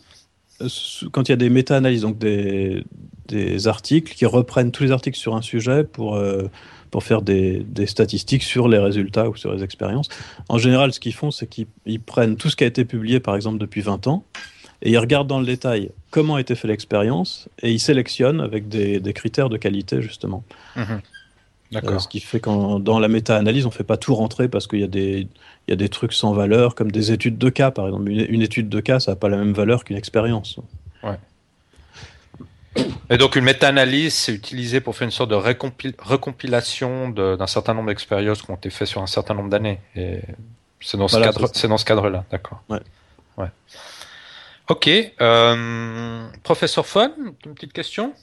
[1.12, 2.84] quand il y a des méta-analyses, donc des,
[3.28, 6.50] des, articles qui reprennent tous les articles sur un sujet pour, euh,
[6.92, 10.08] pour faire des, des, statistiques sur les résultats ou sur les expériences.
[10.48, 11.68] En général, ce qu'ils font, c'est qu'ils
[12.06, 14.24] prennent tout ce qui a été publié, par exemple, depuis 20 ans,
[14.86, 18.70] et il regarde dans le détail comment a été fait l'expérience et il sélectionne avec
[18.70, 20.44] des, critères de qualité justement.
[20.76, 21.02] Mhm.
[21.72, 21.94] D'accord.
[21.94, 24.68] Euh, ce qui fait que dans la méta-analyse, on ne fait pas tout rentrer parce
[24.68, 25.28] qu'il y, a des,
[25.68, 28.10] il y a des trucs sans valeur, comme des études de cas, par exemple.
[28.12, 30.60] Une, étude de cas, ça n'a pas la même valeur qu'une expérience.
[31.02, 31.18] Ouais.
[33.10, 37.88] Et donc une méta-analyse, c'est utilisé pour faire une sorte de recompilation d'un certain nombre
[37.88, 39.80] d'expériences qui ont été faites sur un certain nombre d'années.
[39.96, 40.20] Et
[40.80, 42.62] c'est dans, ce cadre, c'est dans ce cadre-là, d'accord.
[42.70, 42.82] Ouais.
[43.38, 43.48] ouais.
[44.68, 44.90] Ok.
[45.22, 47.12] Euh, professeur Fon,
[47.46, 48.14] une petite question?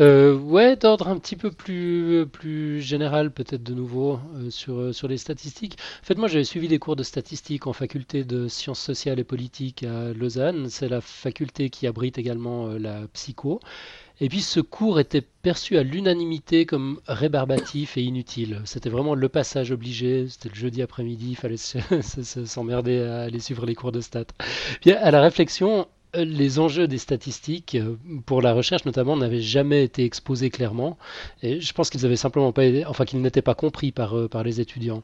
[0.00, 4.92] Euh, ouais, d'ordre un petit peu plus, plus général, peut-être de nouveau, euh, sur, euh,
[4.92, 5.76] sur les statistiques.
[6.02, 9.24] En fait, moi, j'avais suivi des cours de statistiques en faculté de sciences sociales et
[9.24, 10.68] politiques à Lausanne.
[10.70, 13.60] C'est la faculté qui abrite également la psycho.
[14.20, 18.60] Et puis ce cours était perçu à l'unanimité comme rébarbatif et inutile.
[18.64, 20.28] C'était vraiment le passage obligé.
[20.28, 21.56] C'était le jeudi après-midi, il fallait
[22.46, 24.24] s'emmerder à aller suivre les cours de stats.
[24.80, 27.96] Puis à la réflexion, les enjeux des statistiques euh,
[28.26, 30.98] pour la recherche notamment n'avaient jamais été exposés clairement.
[31.42, 34.60] Et je pense qu'ils avaient simplement pas, enfin n'étaient pas compris par, euh, par les
[34.60, 35.02] étudiants.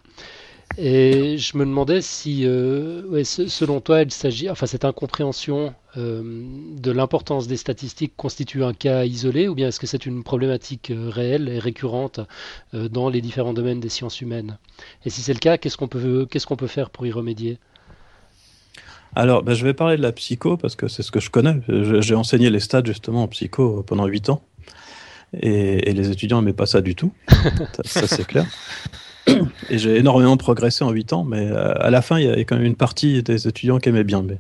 [0.79, 6.45] Et je me demandais si, euh, selon toi, il s'agit, enfin, cette incompréhension euh,
[6.79, 10.91] de l'importance des statistiques constitue un cas isolé, ou bien est-ce que c'est une problématique
[10.91, 12.21] euh, réelle et récurrente
[12.75, 14.59] dans les différents domaines des sciences humaines?
[15.07, 17.59] Et si c'est le cas, qu'est-ce qu'on peut, qu'est-ce qu'on peut faire pour y remédier?
[19.15, 21.59] Alors, ben, je vais parler de la psycho parce que c'est ce que je connais.
[21.69, 24.43] J'ai enseigné les stats justement en psycho pendant 8 ans.
[25.41, 27.13] Et, les étudiants n'aimaient pas ça du tout.
[27.85, 28.47] ça c'est clair.
[29.71, 32.45] et j'ai énormément progressé en 8 ans, mais euh, à la fin, il y avait
[32.45, 34.23] quand même une partie des étudiants qui aimaient bien.
[34.23, 34.39] Mais...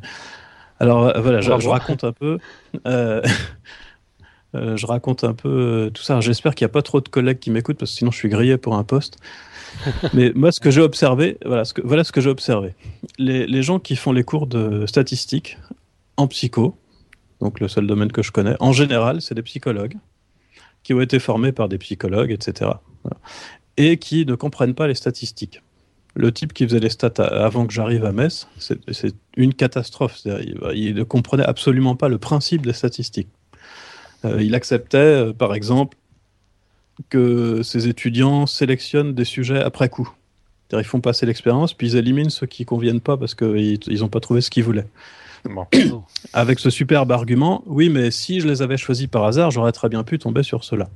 [0.80, 2.38] Alors euh, voilà, je, raconte un peu.
[4.54, 6.20] Euh, je raconte un peu tout ça.
[6.20, 8.30] J'espère qu'il n'y a pas trop de collègues qui m'écoutent parce que sinon je suis
[8.30, 9.18] grillé pour un poste.
[10.14, 12.74] Mais moi, ce que j'ai observé, voilà ce que, voilà ce que j'ai observé.
[13.18, 15.58] Les, les, gens qui font les cours de statistiques
[16.16, 16.78] en psycho,
[17.40, 19.96] donc le seul domaine que je connais, en général, c'est des psychologues
[20.84, 22.70] qui ont été formés par des psychologues, etc.
[23.02, 23.18] Voilà
[23.76, 25.62] et qui ne comprennent pas les statistiques.
[26.14, 30.22] Le type qui faisait les stats avant que j'arrive à Metz, c'est une catastrophe.
[30.74, 33.28] Il, ne comprenait absolument pas le principe des statistiques.
[34.24, 35.98] Euh, il acceptait, euh, par exemple,
[37.10, 40.10] que ses étudiants sélectionnent des sujets après coup.
[40.72, 44.08] Ils font passer l'expérience, puis ils éliminent ceux qui ne conviennent pas parce qu'ils n'ont
[44.08, 44.86] pas trouvé ce qu'ils voulaient.
[46.32, 49.88] Avec ce superbe argument, oui, mais si je les avais choisis par hasard, j'aurais très
[49.88, 50.88] bien pu tomber sur cela.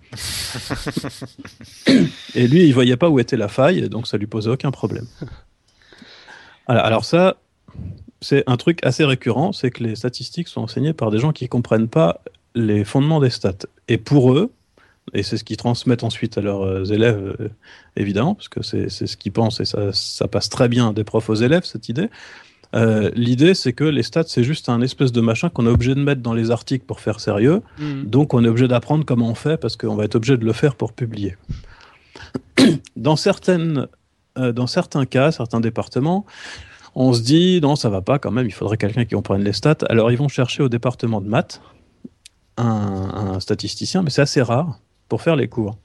[2.34, 5.06] et lui, il voyait pas où était la faille, donc ça lui posait aucun problème.
[6.66, 7.36] alors ça,
[8.20, 11.44] c'est un truc assez récurrent, c'est que les statistiques sont enseignées par des gens qui
[11.44, 12.22] ne comprennent pas
[12.54, 13.66] les fondements des stats.
[13.88, 14.50] Et pour eux,
[15.14, 17.48] et c'est ce qu'ils transmettent ensuite à leurs euh, élèves, euh,
[17.96, 21.30] évidemment, parce que c'est ce qu'ils pensent et ça, ça, passe très bien des profs
[21.30, 22.08] aux élèves, cette idée.
[22.74, 25.94] Euh, L'idée, c'est que les stats, c'est juste un espèce de machin qu'on est obligé
[25.94, 27.62] de mettre dans les articles pour faire sérieux.
[27.78, 28.04] Mm.
[28.04, 30.52] Donc, on est obligé d'apprendre comment on fait parce qu'on va être obligé de le
[30.52, 31.36] faire pour publier.
[32.96, 33.88] dans, certaines,
[34.38, 36.26] euh, dans certains cas, certains départements,
[36.94, 39.52] on se dit non, ça va pas quand même, il faudrait quelqu'un qui comprenne les
[39.52, 39.78] stats.
[39.88, 41.60] Alors, ils vont chercher au département de maths
[42.56, 45.76] un, un statisticien, mais c'est assez rare pour faire les cours.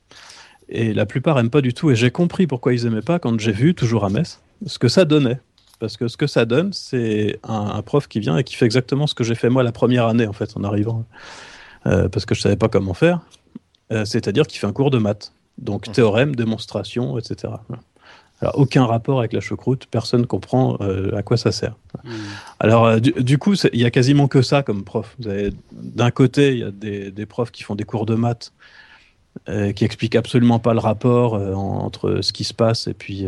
[0.70, 1.92] Et la plupart aiment pas du tout.
[1.92, 4.88] Et j'ai compris pourquoi ils aimaient pas quand j'ai vu, toujours à Metz, ce que
[4.88, 5.40] ça donnait.
[5.80, 9.08] Parce que ce que ça donne, c'est un, prof qui vient et qui fait exactement
[9.08, 11.06] ce que j'ai fait moi la première année, en fait, en arrivant.
[11.86, 13.22] Euh, parce que je savais pas comment faire.
[13.92, 15.34] Euh, c'est-à-dire qu'il fait un cours de maths.
[15.58, 15.92] Donc, mmh.
[15.92, 17.54] théorème, démonstration, etc.
[18.42, 21.76] Alors, aucun rapport avec la choucroute, personne ne comprend euh, à quoi ça sert.
[22.04, 22.10] Mmh.
[22.60, 25.16] Alors, du, coup, il y a quasiment que ça comme prof.
[25.72, 28.54] D'un côté, il y a des, des, profs qui font des cours de maths
[29.76, 33.28] qui explique absolument pas le rapport entre ce qui se passe et puis,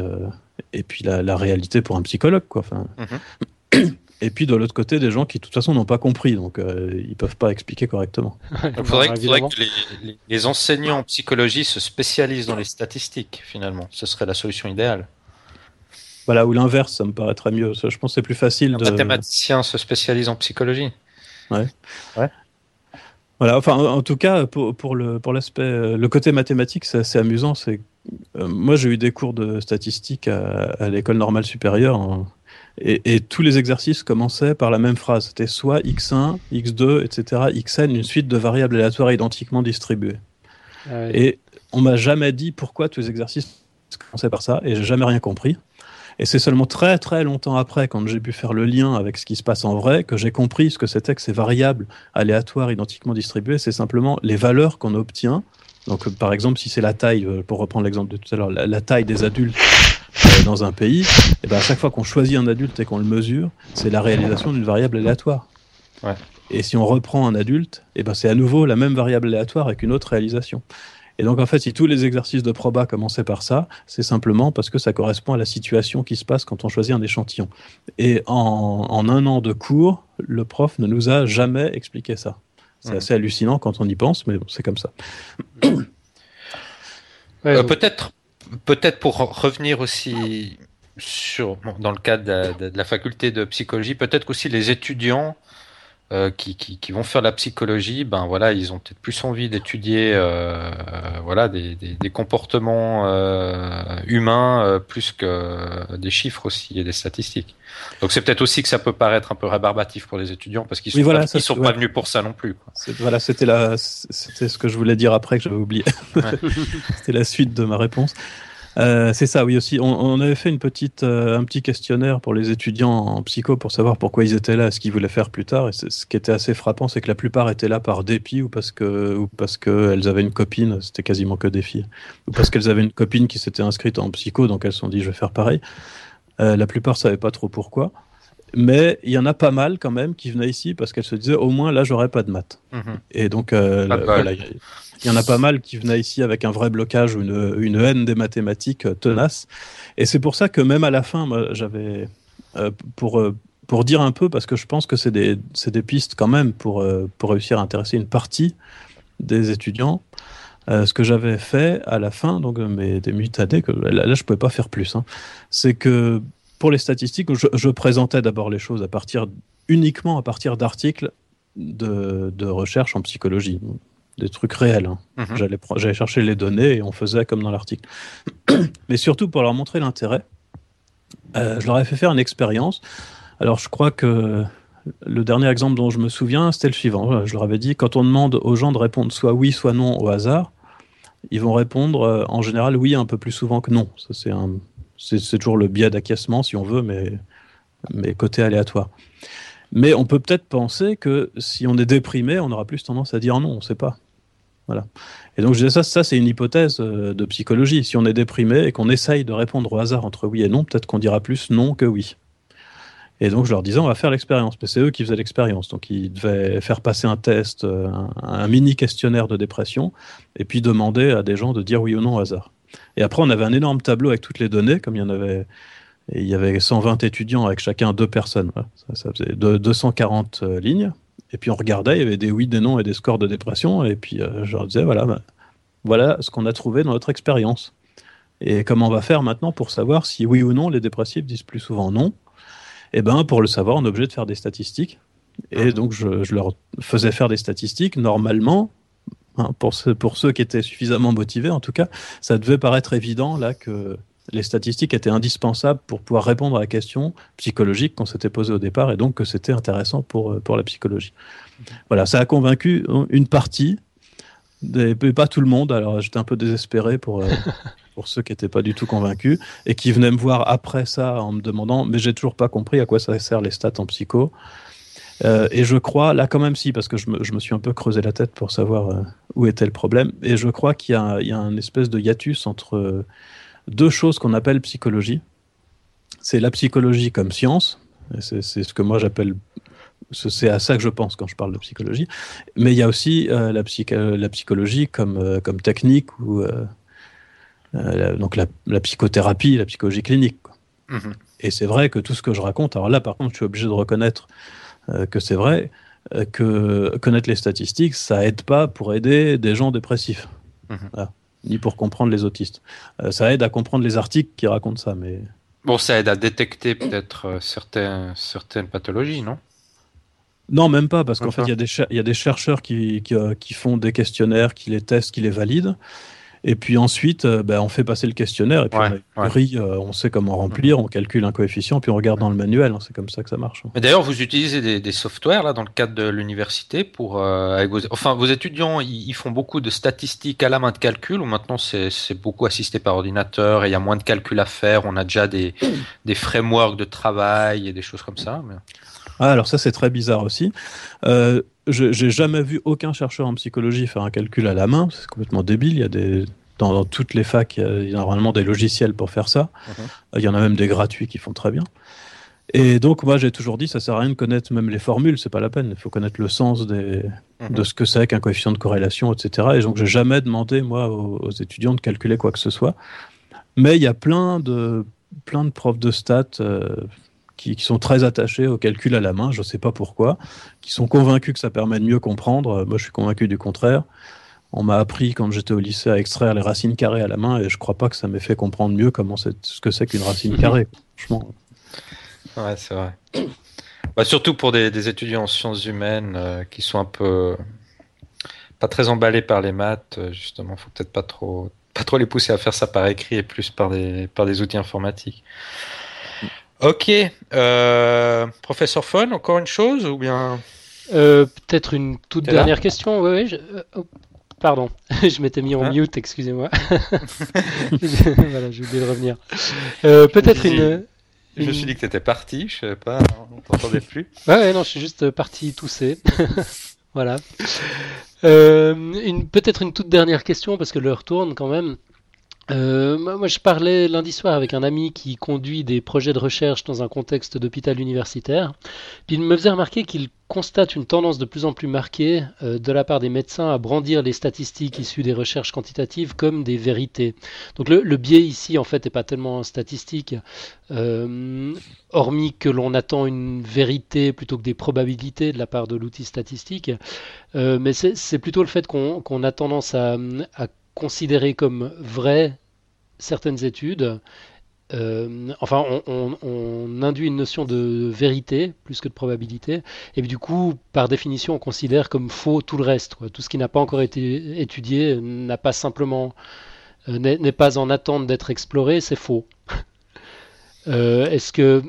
[0.73, 2.43] et puis la, réalité pour un psychologue.
[2.47, 2.61] Quoi.
[2.61, 3.95] Enfin, mhm.
[4.19, 6.59] Et puis de l'autre côté, des gens qui de toute façon n'ont pas compris, donc
[6.59, 8.39] ils peuvent pas expliquer correctement.
[8.77, 9.59] Il faudrait, que
[10.03, 13.87] les, les, enseignants en psychologie se spécialisent dans les statistiques, finalement.
[13.91, 15.07] Ce serait la solution idéale.
[16.27, 17.73] Voilà, ou l'inverse, ça me paraîtrait mieux.
[17.73, 18.75] Je pense que c'est plus facile.
[18.75, 18.83] Un de...
[18.83, 20.91] mathématicien se spécialise en psychologie.
[21.49, 21.67] Ouais.
[22.17, 22.29] ouais.
[23.39, 26.97] Voilà, enfin, en, tout cas, pour, pour le pour l'aspect, euh, le côté mathématique, c'est
[26.97, 27.55] assez amusant.
[27.55, 27.77] C'est euh,
[28.35, 32.27] moi, j'ai eu des cours de statistique à, l'école normale supérieure, hein,
[32.79, 35.27] et, tous les exercices commençaient par la même phrase.
[35.27, 40.17] C'était soit x1, x2, etc., xn, une suite de variables aléatoires identiquement distribuées.
[40.89, 41.39] Ah et
[41.73, 43.65] on m'a jamais dit pourquoi tous les exercices
[43.97, 45.57] commençaient par ça, et j'ai jamais rien compris.
[46.19, 49.25] Et c'est seulement très très longtemps après, quand j'ai pu faire le lien avec ce
[49.25, 52.71] qui se passe en vrai, que j'ai compris ce que c'était que ces variables aléatoires
[52.71, 53.59] identiquement distribuées.
[53.59, 55.43] C'est simplement les valeurs qu'on obtient.
[55.87, 58.51] Donc, par exemple, si c'est la taille, euh, pour reprendre l'exemple de tout à l'heure,
[58.51, 59.55] la, taille des adultes
[60.25, 61.05] euh, dans un pays, et
[61.43, 64.01] eh ben à chaque fois qu'on choisit un adulte et qu'on le mesure, c'est la
[64.01, 65.47] réalisation d'une variable aléatoire.
[66.03, 66.15] Ouais.
[66.51, 69.27] Et si on reprend un adulte, et eh ben c'est à nouveau la même variable
[69.27, 70.61] aléatoire avec une autre réalisation.
[71.19, 74.51] Et donc, en fait, si tous les exercices de proba commençaient par ça, c'est simplement
[74.51, 77.49] parce que ça correspond à la situation qui se passe quand on choisit un échantillon.
[77.97, 82.37] Et en, un an de cours, le prof ne nous a jamais expliqué ça.
[82.79, 84.91] C'est assez hallucinant quand on y pense, mais bon, c'est comme ça.
[87.45, 88.11] Euh, peut-être,
[88.65, 90.57] peut-être pour revenir aussi
[90.97, 95.37] sur, dans le cadre de, de la faculté de psychologie, peut-être aussi les étudiants
[96.13, 99.49] euh, qui, qui, qui, vont faire la psychologie, ben voilà, ils ont peut-être plus envie
[99.49, 100.71] d'étudier, euh,
[101.25, 106.93] voilà, des, des, des comportements euh, humains euh, plus que des chiffres aussi et des
[106.93, 107.55] statistiques.
[107.99, 110.79] Donc c'est peut-être aussi que ça peut paraître un peu rébarbatif pour les étudiants parce
[110.79, 112.53] qu'ils sont, pas, ils sont pas venus pour ça non plus.
[112.53, 112.71] Quoi.
[112.99, 115.83] Voilà, c'était la, c'était ce que je voulais dire après que j'avais oublié.
[116.95, 118.13] c'était la suite de ma réponse.
[118.77, 119.79] Euh, c'est ça, oui aussi.
[119.81, 123.71] On, avait fait une petite, euh, un petit questionnaire pour les étudiants en psycho pour
[123.71, 125.69] savoir pourquoi ils étaient là, ce qu'ils voulaient faire plus tard.
[125.69, 128.49] Et ce qui était assez frappant, c'est que la plupart étaient là par dépit ou
[128.49, 129.27] parce que,
[129.61, 130.79] qu'elles avaient une copine.
[130.81, 131.87] C'était quasiment que des filles,
[132.27, 134.89] ou parce qu'elles avaient une copine qui s'était inscrite en psycho, donc elles se sont
[134.89, 135.59] dit je vais faire pareil.
[136.39, 137.91] Euh, la plupart savaient pas trop pourquoi.
[138.55, 141.15] Mais il y en a pas mal quand même qui venaient ici parce qu'elles se
[141.15, 142.59] disaient au moins là j'aurais pas de maths.
[142.71, 142.99] Mhm.
[143.11, 144.33] Et donc voilà,
[145.03, 147.55] il y en a pas mal qui venaient ici avec un vrai blocage ou une,
[147.59, 149.47] une haine des mathématiques euh, tenace.
[149.97, 152.09] Et c'est pour ça que même à la fin, j'avais,
[152.55, 153.35] euh, pour, euh,
[153.67, 156.53] pour dire un peu, parce que je pense que c'est des, des, pistes quand même
[156.53, 156.85] pour,
[157.17, 158.55] pour réussir à intéresser une partie
[159.19, 160.01] des étudiants.
[160.69, 164.23] ce que j'avais fait à la fin donc mes, des mutadés, que là, là je
[164.23, 165.03] pouvais pas faire plus, hein,
[165.49, 166.21] c'est que
[166.59, 169.27] pour les statistiques, je, je présentais d'abord les choses à partir
[169.67, 171.11] uniquement à partir d'articles
[171.55, 173.59] de, de, recherche en psychologie
[174.17, 174.85] des trucs réels.
[174.85, 174.97] Hein.
[175.17, 175.57] Mhm.
[175.77, 177.87] J'allais chercher les données et on faisait comme dans l'article.
[178.89, 180.23] Mais surtout pour leur montrer l'intérêt,
[181.35, 182.81] euh, je leur ai fait faire une expérience.
[183.39, 184.43] Alors je crois que
[185.05, 187.25] le dernier exemple dont je me souviens, c'était le suivant.
[187.25, 189.99] Je leur avais dit, quand on demande aux gens de répondre soit oui, soit non
[189.99, 190.51] au hasard,
[191.31, 193.89] ils vont répondre euh, en général oui un peu plus souvent que non.
[194.11, 194.31] C'est
[194.97, 197.13] c'est toujours le biais d'acquiescement si on veut, mais,
[197.93, 198.89] mais côté aléatoire.
[199.71, 203.19] Mais on peut peut-être penser que si on est déprimé, on aura plus tendance à
[203.19, 203.97] dire non, on ne sait pas.
[204.67, 204.85] Voilà.
[205.37, 207.83] Et donc je disais ça, ça c'est une hypothèse euh, de psychologie.
[207.83, 210.63] Si on est déprimé et qu'on essaye de répondre au hasard entre oui et non,
[210.65, 212.15] peut-être qu'on dira plus non que oui.
[213.19, 214.55] Et donc je leur disais, on va faire l'expérience.
[214.61, 215.69] Mais c'est eux qui faisaient l'expérience.
[215.69, 217.89] Donc ils devaient faire passer un test, euh,
[218.21, 219.93] un, mini questionnaire de dépression,
[220.35, 222.51] et puis demander à des gens de dire oui ou non au hasard.
[222.95, 225.09] Et après, on avait un énorme tableau avec toutes les données, comme il y en
[225.09, 225.45] avait,
[226.11, 228.51] Et il y avait 120 étudiants avec chacun deux personnes.
[228.93, 230.91] Ça, faisait 240 lignes.
[231.33, 233.27] Et puis on regardait, il y avait des oui, des non et des scores de
[233.27, 233.83] dépression.
[233.83, 235.21] Et puis je leur disais, voilà, bah,
[235.83, 237.73] voilà ce qu'on a trouvé dans notre expérience.
[238.39, 241.43] Et comment on va faire maintenant pour savoir si oui ou non les dépressifs disent
[241.43, 242.13] plus souvent non?
[242.93, 244.99] Eh bien, pour le savoir, on est obligé de faire des statistiques.
[245.51, 245.71] Et mhm.
[245.71, 247.97] donc, je, leur faisais faire des statistiques.
[247.97, 248.71] Normalement,
[249.37, 251.87] hein, pour, pour ceux qui étaient suffisamment motivés, en tout cas,
[252.21, 253.97] ça devait paraître évident là que
[254.31, 258.59] les statistiques étaient indispensables pour pouvoir répondre à la question psychologique qu'on s'était posée au
[258.59, 261.13] départ et donc que c'était intéressant pour, pour la psychologie.
[261.89, 263.79] Voilà, ça a convaincu une partie,
[265.15, 267.29] pas tout le monde, alors j'étais un peu désespéré pour, euh,
[267.95, 271.21] pour ceux qui n'étaient pas du tout convaincus et qui venaient me voir après ça
[271.21, 273.85] en me demandant mais j'ai toujours pas compris à quoi ça sert les stats en
[273.85, 274.31] psycho.
[275.25, 277.55] Euh, et je crois, là quand même si, parce que je me, je me suis
[277.55, 279.01] un peu creusé la tête pour savoir euh,
[279.35, 282.45] où était le problème, et je crois qu'il y, y, a un espèce de hiatus
[282.45, 283.05] entre
[283.67, 285.21] deux choses qu'on appelle psychologie.
[286.21, 287.79] C'est la psychologie comme science,
[288.19, 289.35] c'est ce que moi j'appelle
[290.11, 292.07] c'est à ça que je pense quand je parle de psychologie.
[292.55, 293.63] Mais il y a aussi euh, la,
[294.17, 296.65] la, psychologie comme, euh, comme technique ou euh,
[298.15, 300.37] donc la, psychothérapie, la psychologie clinique.
[300.89, 301.13] Mhm.
[301.41, 303.45] Et c'est vrai que tout ce que je raconte, alors là par contre, je suis
[303.45, 304.27] obligé de reconnaître
[305.09, 305.71] que c'est vrai
[306.31, 310.27] que connaître les statistiques, ça aide pas pour aider des gens dépressifs,
[310.69, 311.07] mhm.
[311.43, 312.61] ni pour comprendre les autistes.
[313.11, 315.21] ça aide à comprendre les articles qui racontent ça, mais
[315.65, 319.37] bon, ça aide à détecter peut-être certaines certaines pathologies, non?
[320.49, 323.77] Non, même pas, parce qu'en fait, il y, a des chercheurs qui, euh, qui, font
[323.77, 325.75] des questionnaires, qui les testent, qui les valident.
[326.47, 330.09] Et puis ensuite, euh, ben, on fait passer le questionnaire, et puis euh, on, sait
[330.09, 332.71] comment remplir, on calcule un coefficient, puis on regarde dans le manuel.
[332.71, 333.63] Hein, c'est comme ça que ça marche.
[333.75, 337.17] Mais d'ailleurs, vous utilisez des, des, softwares là, dans le cadre de l'université pour.
[337.17, 341.25] vos, enfin, vos étudiants, ils, font beaucoup de statistiques à la main de calcul, ou
[341.25, 344.85] maintenant c'est beaucoup assisté par ordinateur, et il y a moins de calcul à faire,
[344.85, 345.53] on a déjà des,
[346.05, 348.41] des frameworks de travail et des choses comme ça.
[348.47, 348.55] Mais...
[349.19, 350.51] Ah, alors ça, c'est très bizarre aussi.
[351.05, 354.87] Euh, je j'ai jamais vu aucun chercheur en psychologie faire un calcul à la main.
[354.91, 355.73] C'est complètement débile.
[355.73, 356.25] Il y a des
[356.57, 359.49] dans, toutes les facs, il y, a, normalement des logiciels pour faire ça.
[359.67, 359.85] Mhm.
[360.17, 361.63] Il y en a même des gratuits qui font très bien.
[362.53, 365.17] Et donc, moi, j'ai toujours dit, ça sert à rien de connaître même les formules,
[365.17, 365.69] c'est pas la peine.
[365.71, 367.03] Il faut connaître le sens des,
[367.41, 367.49] mhm.
[367.51, 369.49] de ce que c'est qu'un coefficient de corrélation, etc.
[369.55, 372.75] Et donc, j'ai jamais demandé, moi, aux, étudiants de calculer quoi que ce soit.
[373.57, 374.85] Mais il y a plein de,
[375.25, 376.75] plein de profs de stats, euh,
[377.37, 380.17] qui, sont très attachés au calcul à la main, je ne sais pas pourquoi,
[380.61, 382.65] qui sont convaincus que ça permet de mieux comprendre.
[382.65, 383.83] Moi, je suis convaincu du contraire.
[384.51, 387.39] On m'a appris quand j'étais au lycée à extraire les racines carrées à la main
[387.39, 389.29] et je ne crois pas que ça m'ait fait comprendre mieux comment ce
[389.61, 390.67] que c'est qu'une racine carrée.
[390.95, 391.33] Franchement.
[392.37, 392.97] Ouais, c'est vrai.
[393.95, 397.35] Bah, surtout pour des, étudiants en sciences humaines euh, qui sont un peu
[398.59, 402.07] pas très emballés par les maths, euh, justement, faut peut-être pas trop pas trop les
[402.07, 405.23] pousser à faire ça par écrit et plus par des par des outils informatiques.
[406.61, 406.91] Ok.
[407.33, 410.39] Euh, professeur Fon, encore une chose ou bien?
[410.93, 413.01] Euh, Peut-être une toute dernière question.
[413.01, 413.85] Oui, euh, oh,
[414.39, 414.69] pardon,
[415.03, 415.71] je m'étais mis en hein?
[415.71, 416.49] mute, excusez-moi.
[417.71, 419.17] voilà, j'ai oublié de revenir.
[419.81, 420.83] Peut-être une,
[421.35, 422.99] Je me suis dit que tu étais parti, je sais pas,
[423.31, 424.09] on t'entendait plus.
[424.27, 425.99] Ouais, non, je suis juste parti tousser.
[426.93, 427.17] voilà.
[428.23, 431.77] une, peut-être une toute dernière question parce que l'heure tourne quand même.
[432.49, 436.63] Euh, moi, je parlais lundi soir avec un ami qui conduit des projets de recherche
[436.63, 438.53] dans un contexte d'hôpital universitaire.
[439.09, 442.71] Il me faisait remarquer qu'il constate une tendance de plus en plus marquée euh, de
[442.71, 447.15] la part des médecins à brandir les statistiques issues des recherches quantitatives comme des vérités.
[447.55, 450.15] Donc le, biais ici, en fait, n'est pas tellement statistique,
[450.71, 451.53] euh,
[451.91, 456.05] hormis que l'on attend une vérité plutôt que des probabilités de la part de l'outil
[456.05, 456.71] statistique.
[457.33, 459.97] mais c'est plutôt le fait qu'on a tendance à
[460.77, 462.37] considérer comme vraies
[462.99, 463.99] certaines études.
[464.73, 469.63] Euh, enfin, on, induit une notion de vérité plus que de probabilité,
[469.95, 472.95] et du coup, par définition, on considère comme faux tout le reste.
[473.11, 476.13] Tout ce qui n'a pas encore été étudié n'a pas simplement
[476.89, 479.25] euh, n'est pas en attente d'être exploré, c'est faux.
[480.69, 481.63] Euh, est-ce que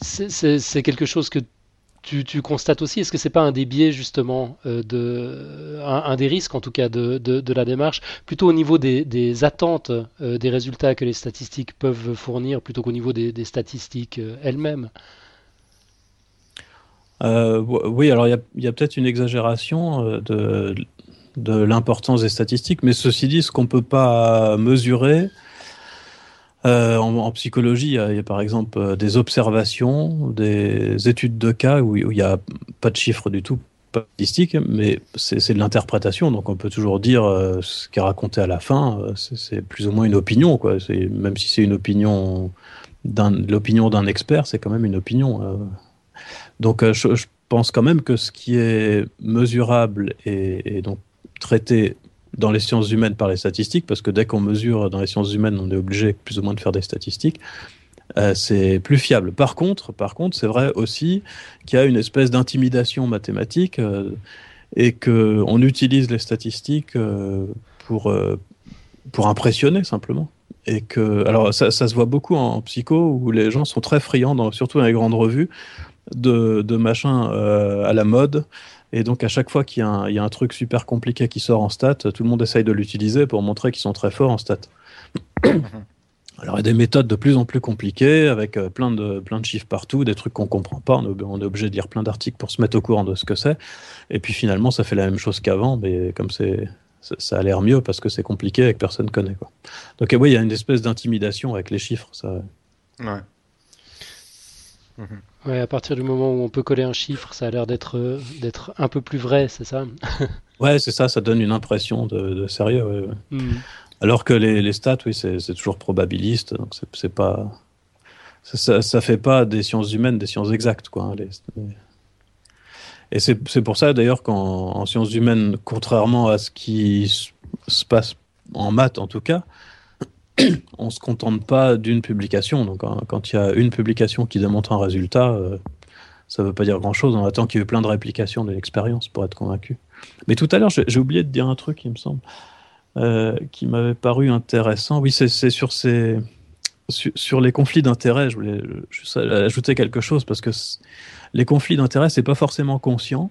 [0.00, 1.40] c'est quelque chose que
[2.24, 6.26] tu, constates aussi, est-ce que c'est pas un des biais justement euh, de un, des
[6.26, 9.90] risques en tout cas de, de, la démarche, plutôt au niveau des, attentes
[10.20, 14.90] euh, des résultats que les statistiques peuvent fournir, plutôt qu'au niveau des, statistiques euh, elles-mêmes?
[17.20, 20.74] Oui, alors il y a, peut-être une exagération de,
[21.36, 25.28] de l'importance des statistiques, mais ceci dit, ce qu'on peut pas mesurer,
[26.66, 31.80] euh, en, psychologie, il y, a, par exemple euh, des observations, des études de cas
[31.80, 32.38] où, il n'y a
[32.80, 33.58] pas de chiffres du tout,
[33.92, 36.32] pas de statistiques, mais c'est de l'interprétation.
[36.32, 39.86] Donc on peut toujours dire euh, ce qui est raconté à la fin, c'est plus
[39.86, 40.58] ou moins une opinion.
[40.88, 42.50] Même si c'est une opinion
[43.04, 45.60] l'opinion d'un expert, c'est quand même une opinion.
[46.60, 50.98] donc je, pense quand même que ce qui est mesurable et, donc
[51.40, 51.96] traité
[52.36, 55.32] dans les sciences humaines par les statistiques, parce que dès qu'on mesure dans les sciences
[55.32, 57.40] humaines, on est obligé plus ou moins de faire des statistiques.
[58.16, 59.32] Euh, c'est plus fiable.
[59.32, 61.22] Par contre, par contre, c'est vrai aussi
[61.66, 64.10] qu'il y a une espèce d'intimidation mathématique euh,
[64.76, 67.46] et que on utilise les statistiques euh,
[67.86, 68.12] pour
[69.12, 70.30] pour impressionner simplement.
[70.66, 74.52] Et que, alors ça, se voit beaucoup en, psycho où les gens sont très friands,
[74.52, 75.48] surtout dans les grandes revues,
[76.14, 77.30] de, de machins
[77.84, 78.44] à la mode.
[78.92, 81.62] Et donc à chaque fois qu'il y, y, a un truc super compliqué qui sort
[81.62, 84.38] en stats, tout le monde essaye de l'utiliser pour montrer qu'ils sont très forts en
[84.38, 84.56] stats.
[85.44, 85.84] Mhm.
[86.40, 89.18] Alors, il y a des méthodes de plus en plus compliquées, avec euh, plein de,
[89.18, 90.96] plein de chiffres partout, des trucs qu'on ne comprend pas.
[90.96, 93.34] On est, obligé de lire plein d'articles pour se mettre au courant de ce que
[93.34, 93.58] c'est.
[94.10, 96.68] Et puis finalement, ça fait la même chose qu'avant, mais comme c'est,
[97.00, 99.34] ça, a l'air mieux parce que c'est compliqué et que personne ne connaît.
[99.34, 99.50] Quoi.
[99.98, 102.08] Donc, oui, il y a une espèce d'intimidation avec les chiffres.
[102.12, 102.40] Ça...
[103.00, 103.20] Ouais.
[105.46, 107.96] Ouais, à partir du moment où on peut coller un chiffre, ça a l'air d'être,
[107.96, 109.84] euh, d'être un peu plus vrai, c'est ça
[110.60, 113.10] Ouais, c'est ça, ça donne une impression de, sérieux.
[113.30, 113.52] Hmm.
[114.00, 117.50] Alors que les, stats, oui, c'est toujours probabiliste, donc c'est pas.
[118.42, 121.04] Ça, ça, fait pas des sciences humaines des sciences exactes, quoi.
[121.04, 121.16] Hein,
[123.10, 127.08] et c'est pour ça, d'ailleurs, qu'en sciences humaines, contrairement à ce qui
[127.66, 128.14] se passe
[128.54, 129.44] en maths, en tout cas,
[130.78, 132.64] on se contente pas d'une publication.
[132.64, 135.58] Donc, hein, quand il y a une publication qui démontre un résultat, euh,
[136.28, 137.14] ça veut pas dire grand-chose.
[137.14, 139.78] On attend qu'il y ait plein de réplications de l'expérience pour être convaincu.
[140.26, 142.20] Mais tout à l'heure, j'ai oublié de dire un truc, il me semble.
[142.96, 144.98] Euh, qui m'avait paru intéressant.
[144.98, 146.18] Oui, c'est sur ces
[146.88, 148.28] sur, les conflits d'intérêts.
[148.28, 148.60] Je voulais
[149.44, 150.50] ajouter quelque chose parce que
[151.34, 153.30] les conflits d'intérêts c'est pas forcément conscient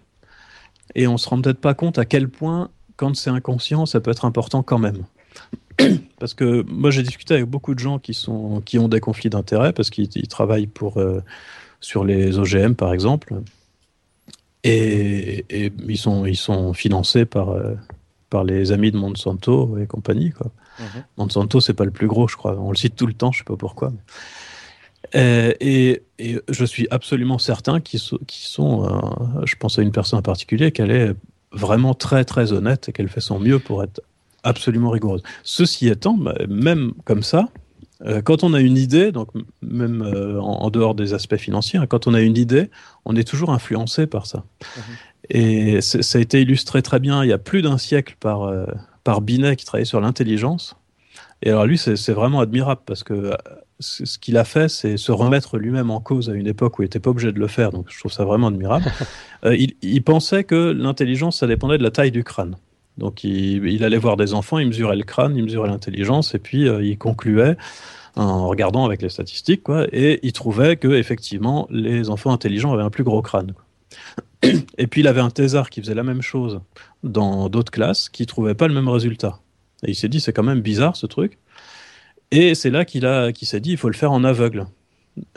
[0.96, 4.12] et on se rend peut-être pas compte à quel point quand c'est inconscient ça peut
[4.12, 5.04] être important quand même.
[6.20, 9.30] Parce que moi j'ai discuté avec beaucoup de gens qui sont qui ont des conflits
[9.30, 11.22] d'intérêts parce qu'ils travaillent pour euh,
[11.80, 13.36] sur les OGM par exemple
[14.64, 15.46] et,
[15.88, 17.76] ils sont ils sont financés par euh,
[18.30, 20.32] par les amis de Monsanto et compagnie.
[20.32, 20.52] Quoi.
[20.80, 21.04] Mhm.
[21.18, 22.58] Monsanto, c'est pas le plus gros, je crois.
[22.60, 23.94] On le cite tout le temps, je sais pas pourquoi.
[25.16, 26.04] Euh, et,
[26.50, 28.20] je suis absolument certain qu'ils sont,
[28.84, 31.14] euh, je pense à une personne en particulier, qu'elle est
[31.52, 34.02] vraiment très très honnête et qu'elle fait son mieux pour être
[34.48, 35.24] absolument rigoureuse.
[35.44, 37.50] Ceci étant, bah, même comme ça,
[38.06, 39.30] euh, quand on a une idée, donc
[39.62, 40.04] même
[40.40, 42.70] en, dehors des aspects financiers, hein, quand on a une idée,
[43.06, 44.44] on est toujours influencé par ça.
[44.78, 44.84] Mhm.
[45.30, 48.66] Et ça a été illustré très bien il y a plus d'un siècle par, euh,
[49.04, 50.76] par Binet qui travaillait sur l'intelligence.
[51.44, 53.36] Et alors lui, c'est vraiment admirable parce que euh,
[53.80, 56.86] ce qu'il a fait, c'est se remettre lui-même en cause à une époque où il
[56.86, 57.72] n'était pas obligé de le faire.
[57.72, 58.86] Donc je trouve ça vraiment admirable.
[59.46, 62.56] Euh, il, pensait que l'intelligence, ça dépendait de la taille du crâne.
[62.98, 66.66] Donc il, allait voir des enfants, il mesurait le crâne, il mesurait l'intelligence, et puis
[66.66, 67.56] il concluait
[68.16, 72.84] en regardant avec les statistiques, quoi, et il trouvait que effectivement les enfants intelligents avaient
[72.84, 73.54] un plus gros crâne.
[74.78, 76.62] Et puis il avait un thésard qui faisait la même chose
[77.04, 79.40] dans d'autres classes, qui trouvait pas le même résultat.
[79.84, 81.38] Et il s'est dit, c'est quand même bizarre ce truc.
[82.32, 84.66] Et c'est là qu'il a, qu'il s'est dit, il faut le faire en aveugle.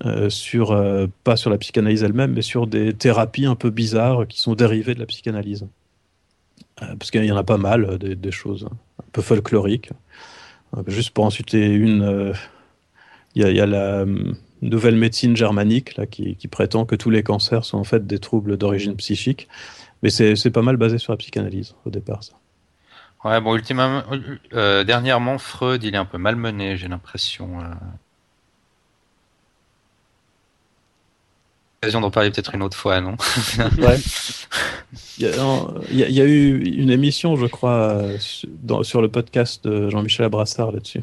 [0.06, 4.28] euh, sur, euh, pas sur la psychanalyse elle-même, mais sur des thérapies un peu bizarres
[4.28, 5.68] qui sont dérivées de la psychanalyse.
[6.98, 8.68] Parce qu'il y en a pas mal, des, choses
[9.00, 9.92] un peu folkloriques.
[10.88, 12.34] juste pour en citer une,
[13.36, 14.06] il y, a la
[14.62, 18.58] nouvelle médecine germanique là, qui, prétend que tous les cancers sont en fait des troubles
[18.58, 19.48] d'origine psychique.
[20.04, 22.34] Mais c'est pas mal basé sur la psychanalyse au départ, ça.
[23.24, 24.02] Ouais, bon, ultimement,
[24.54, 27.60] euh, dernièrement, Freud, il est un peu malmené, j'ai l'impression.
[31.84, 31.88] Euh...
[31.88, 33.16] Occasion d'en parler peut-être une autre fois, non
[33.80, 33.98] Ouais.
[35.18, 38.04] Il y, a, eu une émission, je crois,
[38.84, 41.02] sur le podcast de Jean-Michel Abrassard là-dessus.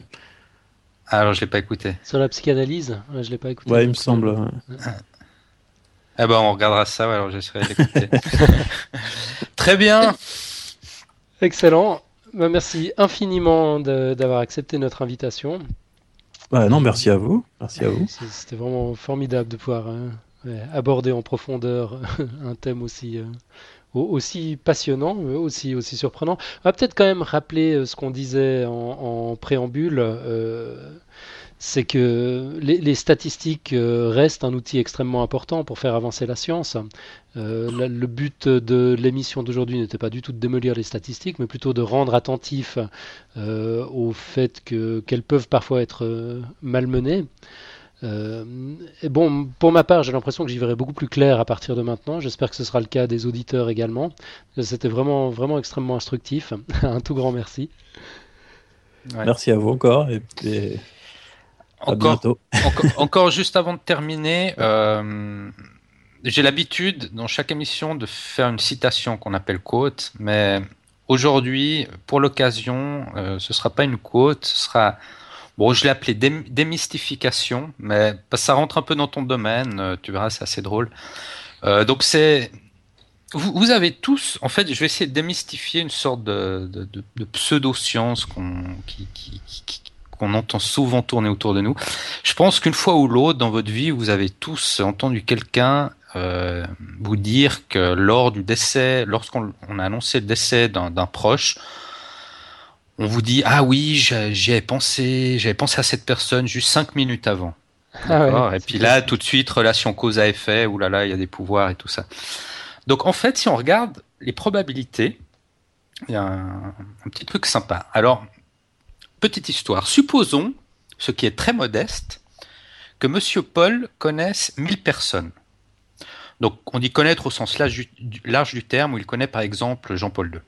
[1.09, 1.97] Ah, alors je l'ai pas écouté.
[2.05, 3.01] Sur la psychanalyse?
[3.13, 3.71] Ouais, Je l'ai pas écouté.
[3.71, 4.37] Ouais, il me semble.
[6.17, 8.09] Ah ben, on regardera ça, alors j'essaierai d'écouter.
[9.57, 10.15] Très bien.
[11.41, 12.03] Excellent.
[12.35, 15.61] Bah, merci infiniment d'avoir accepté notre invitation.
[16.53, 17.45] Bah, non, merci à vous.
[17.61, 18.07] Merci à vous.
[18.09, 20.11] C'était vraiment formidable de pouvoir hein,
[20.73, 22.01] aborder en profondeur
[22.45, 26.39] un thème aussi, euh, passionnant, aussi, aussi surprenant.
[26.65, 29.99] On va peut-être quand même rappeler euh, ce qu'on disait en, préambule.
[29.99, 30.99] Euh,
[31.59, 36.77] c'est que les, statistiques euh, restent un outil extrêmement important pour faire avancer la science.
[37.37, 41.47] Euh, le but de l'émission d'aujourd'hui n'était pas du tout de démolir les statistiques, mais
[41.47, 42.79] plutôt de rendre attentif
[43.37, 47.25] euh, au fait qu'elles peuvent parfois être malmenées.
[48.03, 51.75] Et bon, pour ma part, j'ai l'impression que j'y verrai beaucoup plus clair à partir
[51.75, 52.21] de maintenant.
[52.21, 54.13] J'espère que ce sera le cas des auditeurs également.
[54.61, 56.53] C'était vraiment, vraiment extrêmement instructif.
[56.83, 57.71] un tout grand merci.
[59.15, 60.09] Merci à vous encore.
[60.11, 60.79] Et,
[61.81, 62.21] encore,
[62.97, 65.51] encore, juste avant de terminer, euh,
[66.25, 70.61] j'ai l'habitude dans chaque émission de faire une citation qu'on appelle quote, mais
[71.07, 74.99] aujourd'hui, pour l'occasion, euh, ce sera pas une quote, ce sera
[75.59, 80.13] Bon, je l'ai appelé démystification, mais ça rentre un peu dans ton domaine, euh, tu
[80.13, 80.89] verras, c'est assez drôle.
[81.65, 82.53] Euh, donc c'est
[83.35, 86.71] vous, avez tous, en fait, je vais essayer de démystifier une sorte de,
[87.33, 91.75] pseudo-science qu'on entend souvent tourner autour de nous.
[92.23, 96.65] Je pense qu'une fois ou l'autre dans votre vie, vous avez tous entendu quelqu'un euh,
[97.01, 101.59] vous dire que lors du décès, lorsqu'on a annoncé le décès d'un proche,
[102.99, 107.27] on vous dit ah oui, j'avais pensé, j'avais pensé à cette personne juste cinq minutes
[107.27, 107.55] avant.
[108.09, 111.11] Ah et puis là, tout de suite, relation cause à effet, oulala, là là, il
[111.11, 112.07] y a des pouvoirs et tout ça.
[112.87, 115.19] Donc en fait, si on regarde les probabilités,
[116.07, 116.75] il y a un,
[117.11, 117.87] petit truc sympa.
[117.93, 118.25] Alors,
[119.21, 119.87] petite histoire.
[119.87, 120.55] Supposons,
[120.99, 122.21] ce qui est très modeste,
[122.99, 125.31] que Monsieur Paul connaisse 1000 personnes.
[126.41, 130.31] Donc on dit connaître au sens large du, terme, où il connaît par exemple Jean-Paul
[130.35, 130.41] II.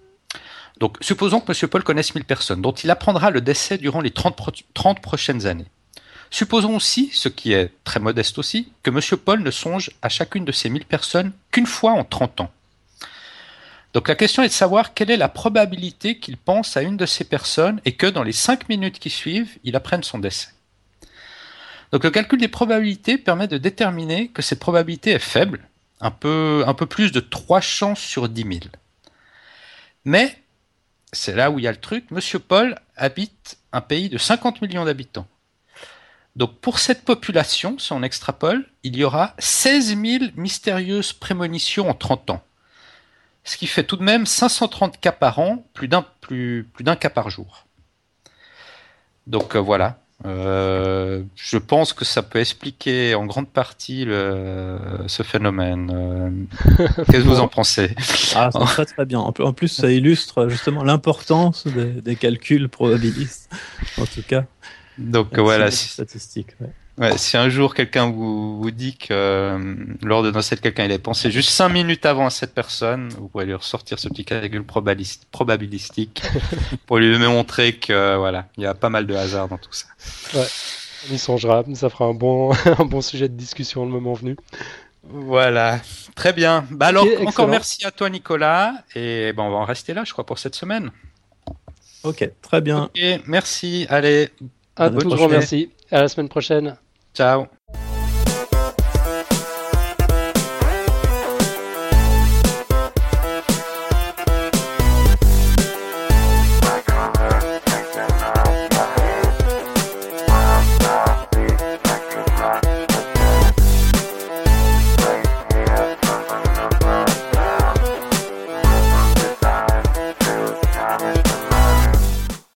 [0.80, 1.68] Donc supposons que M.
[1.68, 5.66] Paul connaisse 1000 personnes, dont il apprendra le décès durant les 30, 30 prochaines années.
[6.30, 9.00] Supposons aussi, ce qui est très modeste aussi, que M.
[9.18, 12.50] Paul ne songe à chacune de ces 1000 personnes qu'une fois en 30 ans.
[13.92, 17.06] Donc la question est de savoir quelle est la probabilité qu'il pense à une de
[17.06, 20.48] ces personnes et que dans les 5 minutes qui suivent, il apprenne son décès.
[21.92, 25.68] Donc le calcul des probabilités permet de déterminer que cette probabilité est faible,
[26.00, 28.60] un peu, un peu plus de 3 chances sur 10 000.
[30.04, 30.39] Mais,
[31.12, 32.20] c'est là où il y a le truc, M.
[32.40, 35.26] Paul habite un pays de 50 millions d'habitants.
[36.36, 41.94] Donc pour cette population, si on extrapole, il y aura 16 000 mystérieuses prémonitions en
[41.94, 42.42] 30 ans.
[43.42, 47.10] Ce qui fait tout de même 530 cas par an, plus d'un plus, plus cas
[47.10, 47.66] par jour.
[49.26, 49.98] Donc euh, voilà.
[50.26, 55.90] Euh, je pense que ça peut expliquer en grande partie ce phénomène.
[55.94, 57.94] Euh, qu'est-ce que vous en pensez?
[58.34, 59.20] Ah, ça très très bien.
[59.20, 63.50] En plus, ça illustre justement l'importance des, des calculs probabilistes,
[63.98, 64.44] en tout cas.
[64.98, 65.66] Donc voilà.
[66.60, 66.70] Ouais.
[67.16, 70.98] Si un jour quelqu'un vous, vous dit que euh, lors de cette quelqu'un il a
[70.98, 74.64] pensé juste 5 minutes avant à cette personne, vous pouvez lui ressortir ce petit calcul
[74.64, 76.22] probabilistique
[76.86, 79.86] pour lui montrer que voilà, il y a pas mal de hasard dans tout ça.
[80.34, 80.46] Ouais.
[81.10, 84.36] Il songera, ça fera un bon, un bon sujet de discussion le moment venu.
[85.02, 85.80] Voilà,
[86.14, 86.66] très bien.
[86.70, 90.12] Bah alors, encore merci à toi Nicolas, et ben, on va en rester là, je
[90.12, 90.90] crois, pour cette semaine.
[92.02, 92.84] Ok, très bien.
[92.84, 93.86] Ok, merci.
[93.88, 94.28] Allez,
[94.76, 95.70] à, tous, merci.
[95.90, 96.76] À la semaine prochaine.
[97.14, 97.59] Ciao.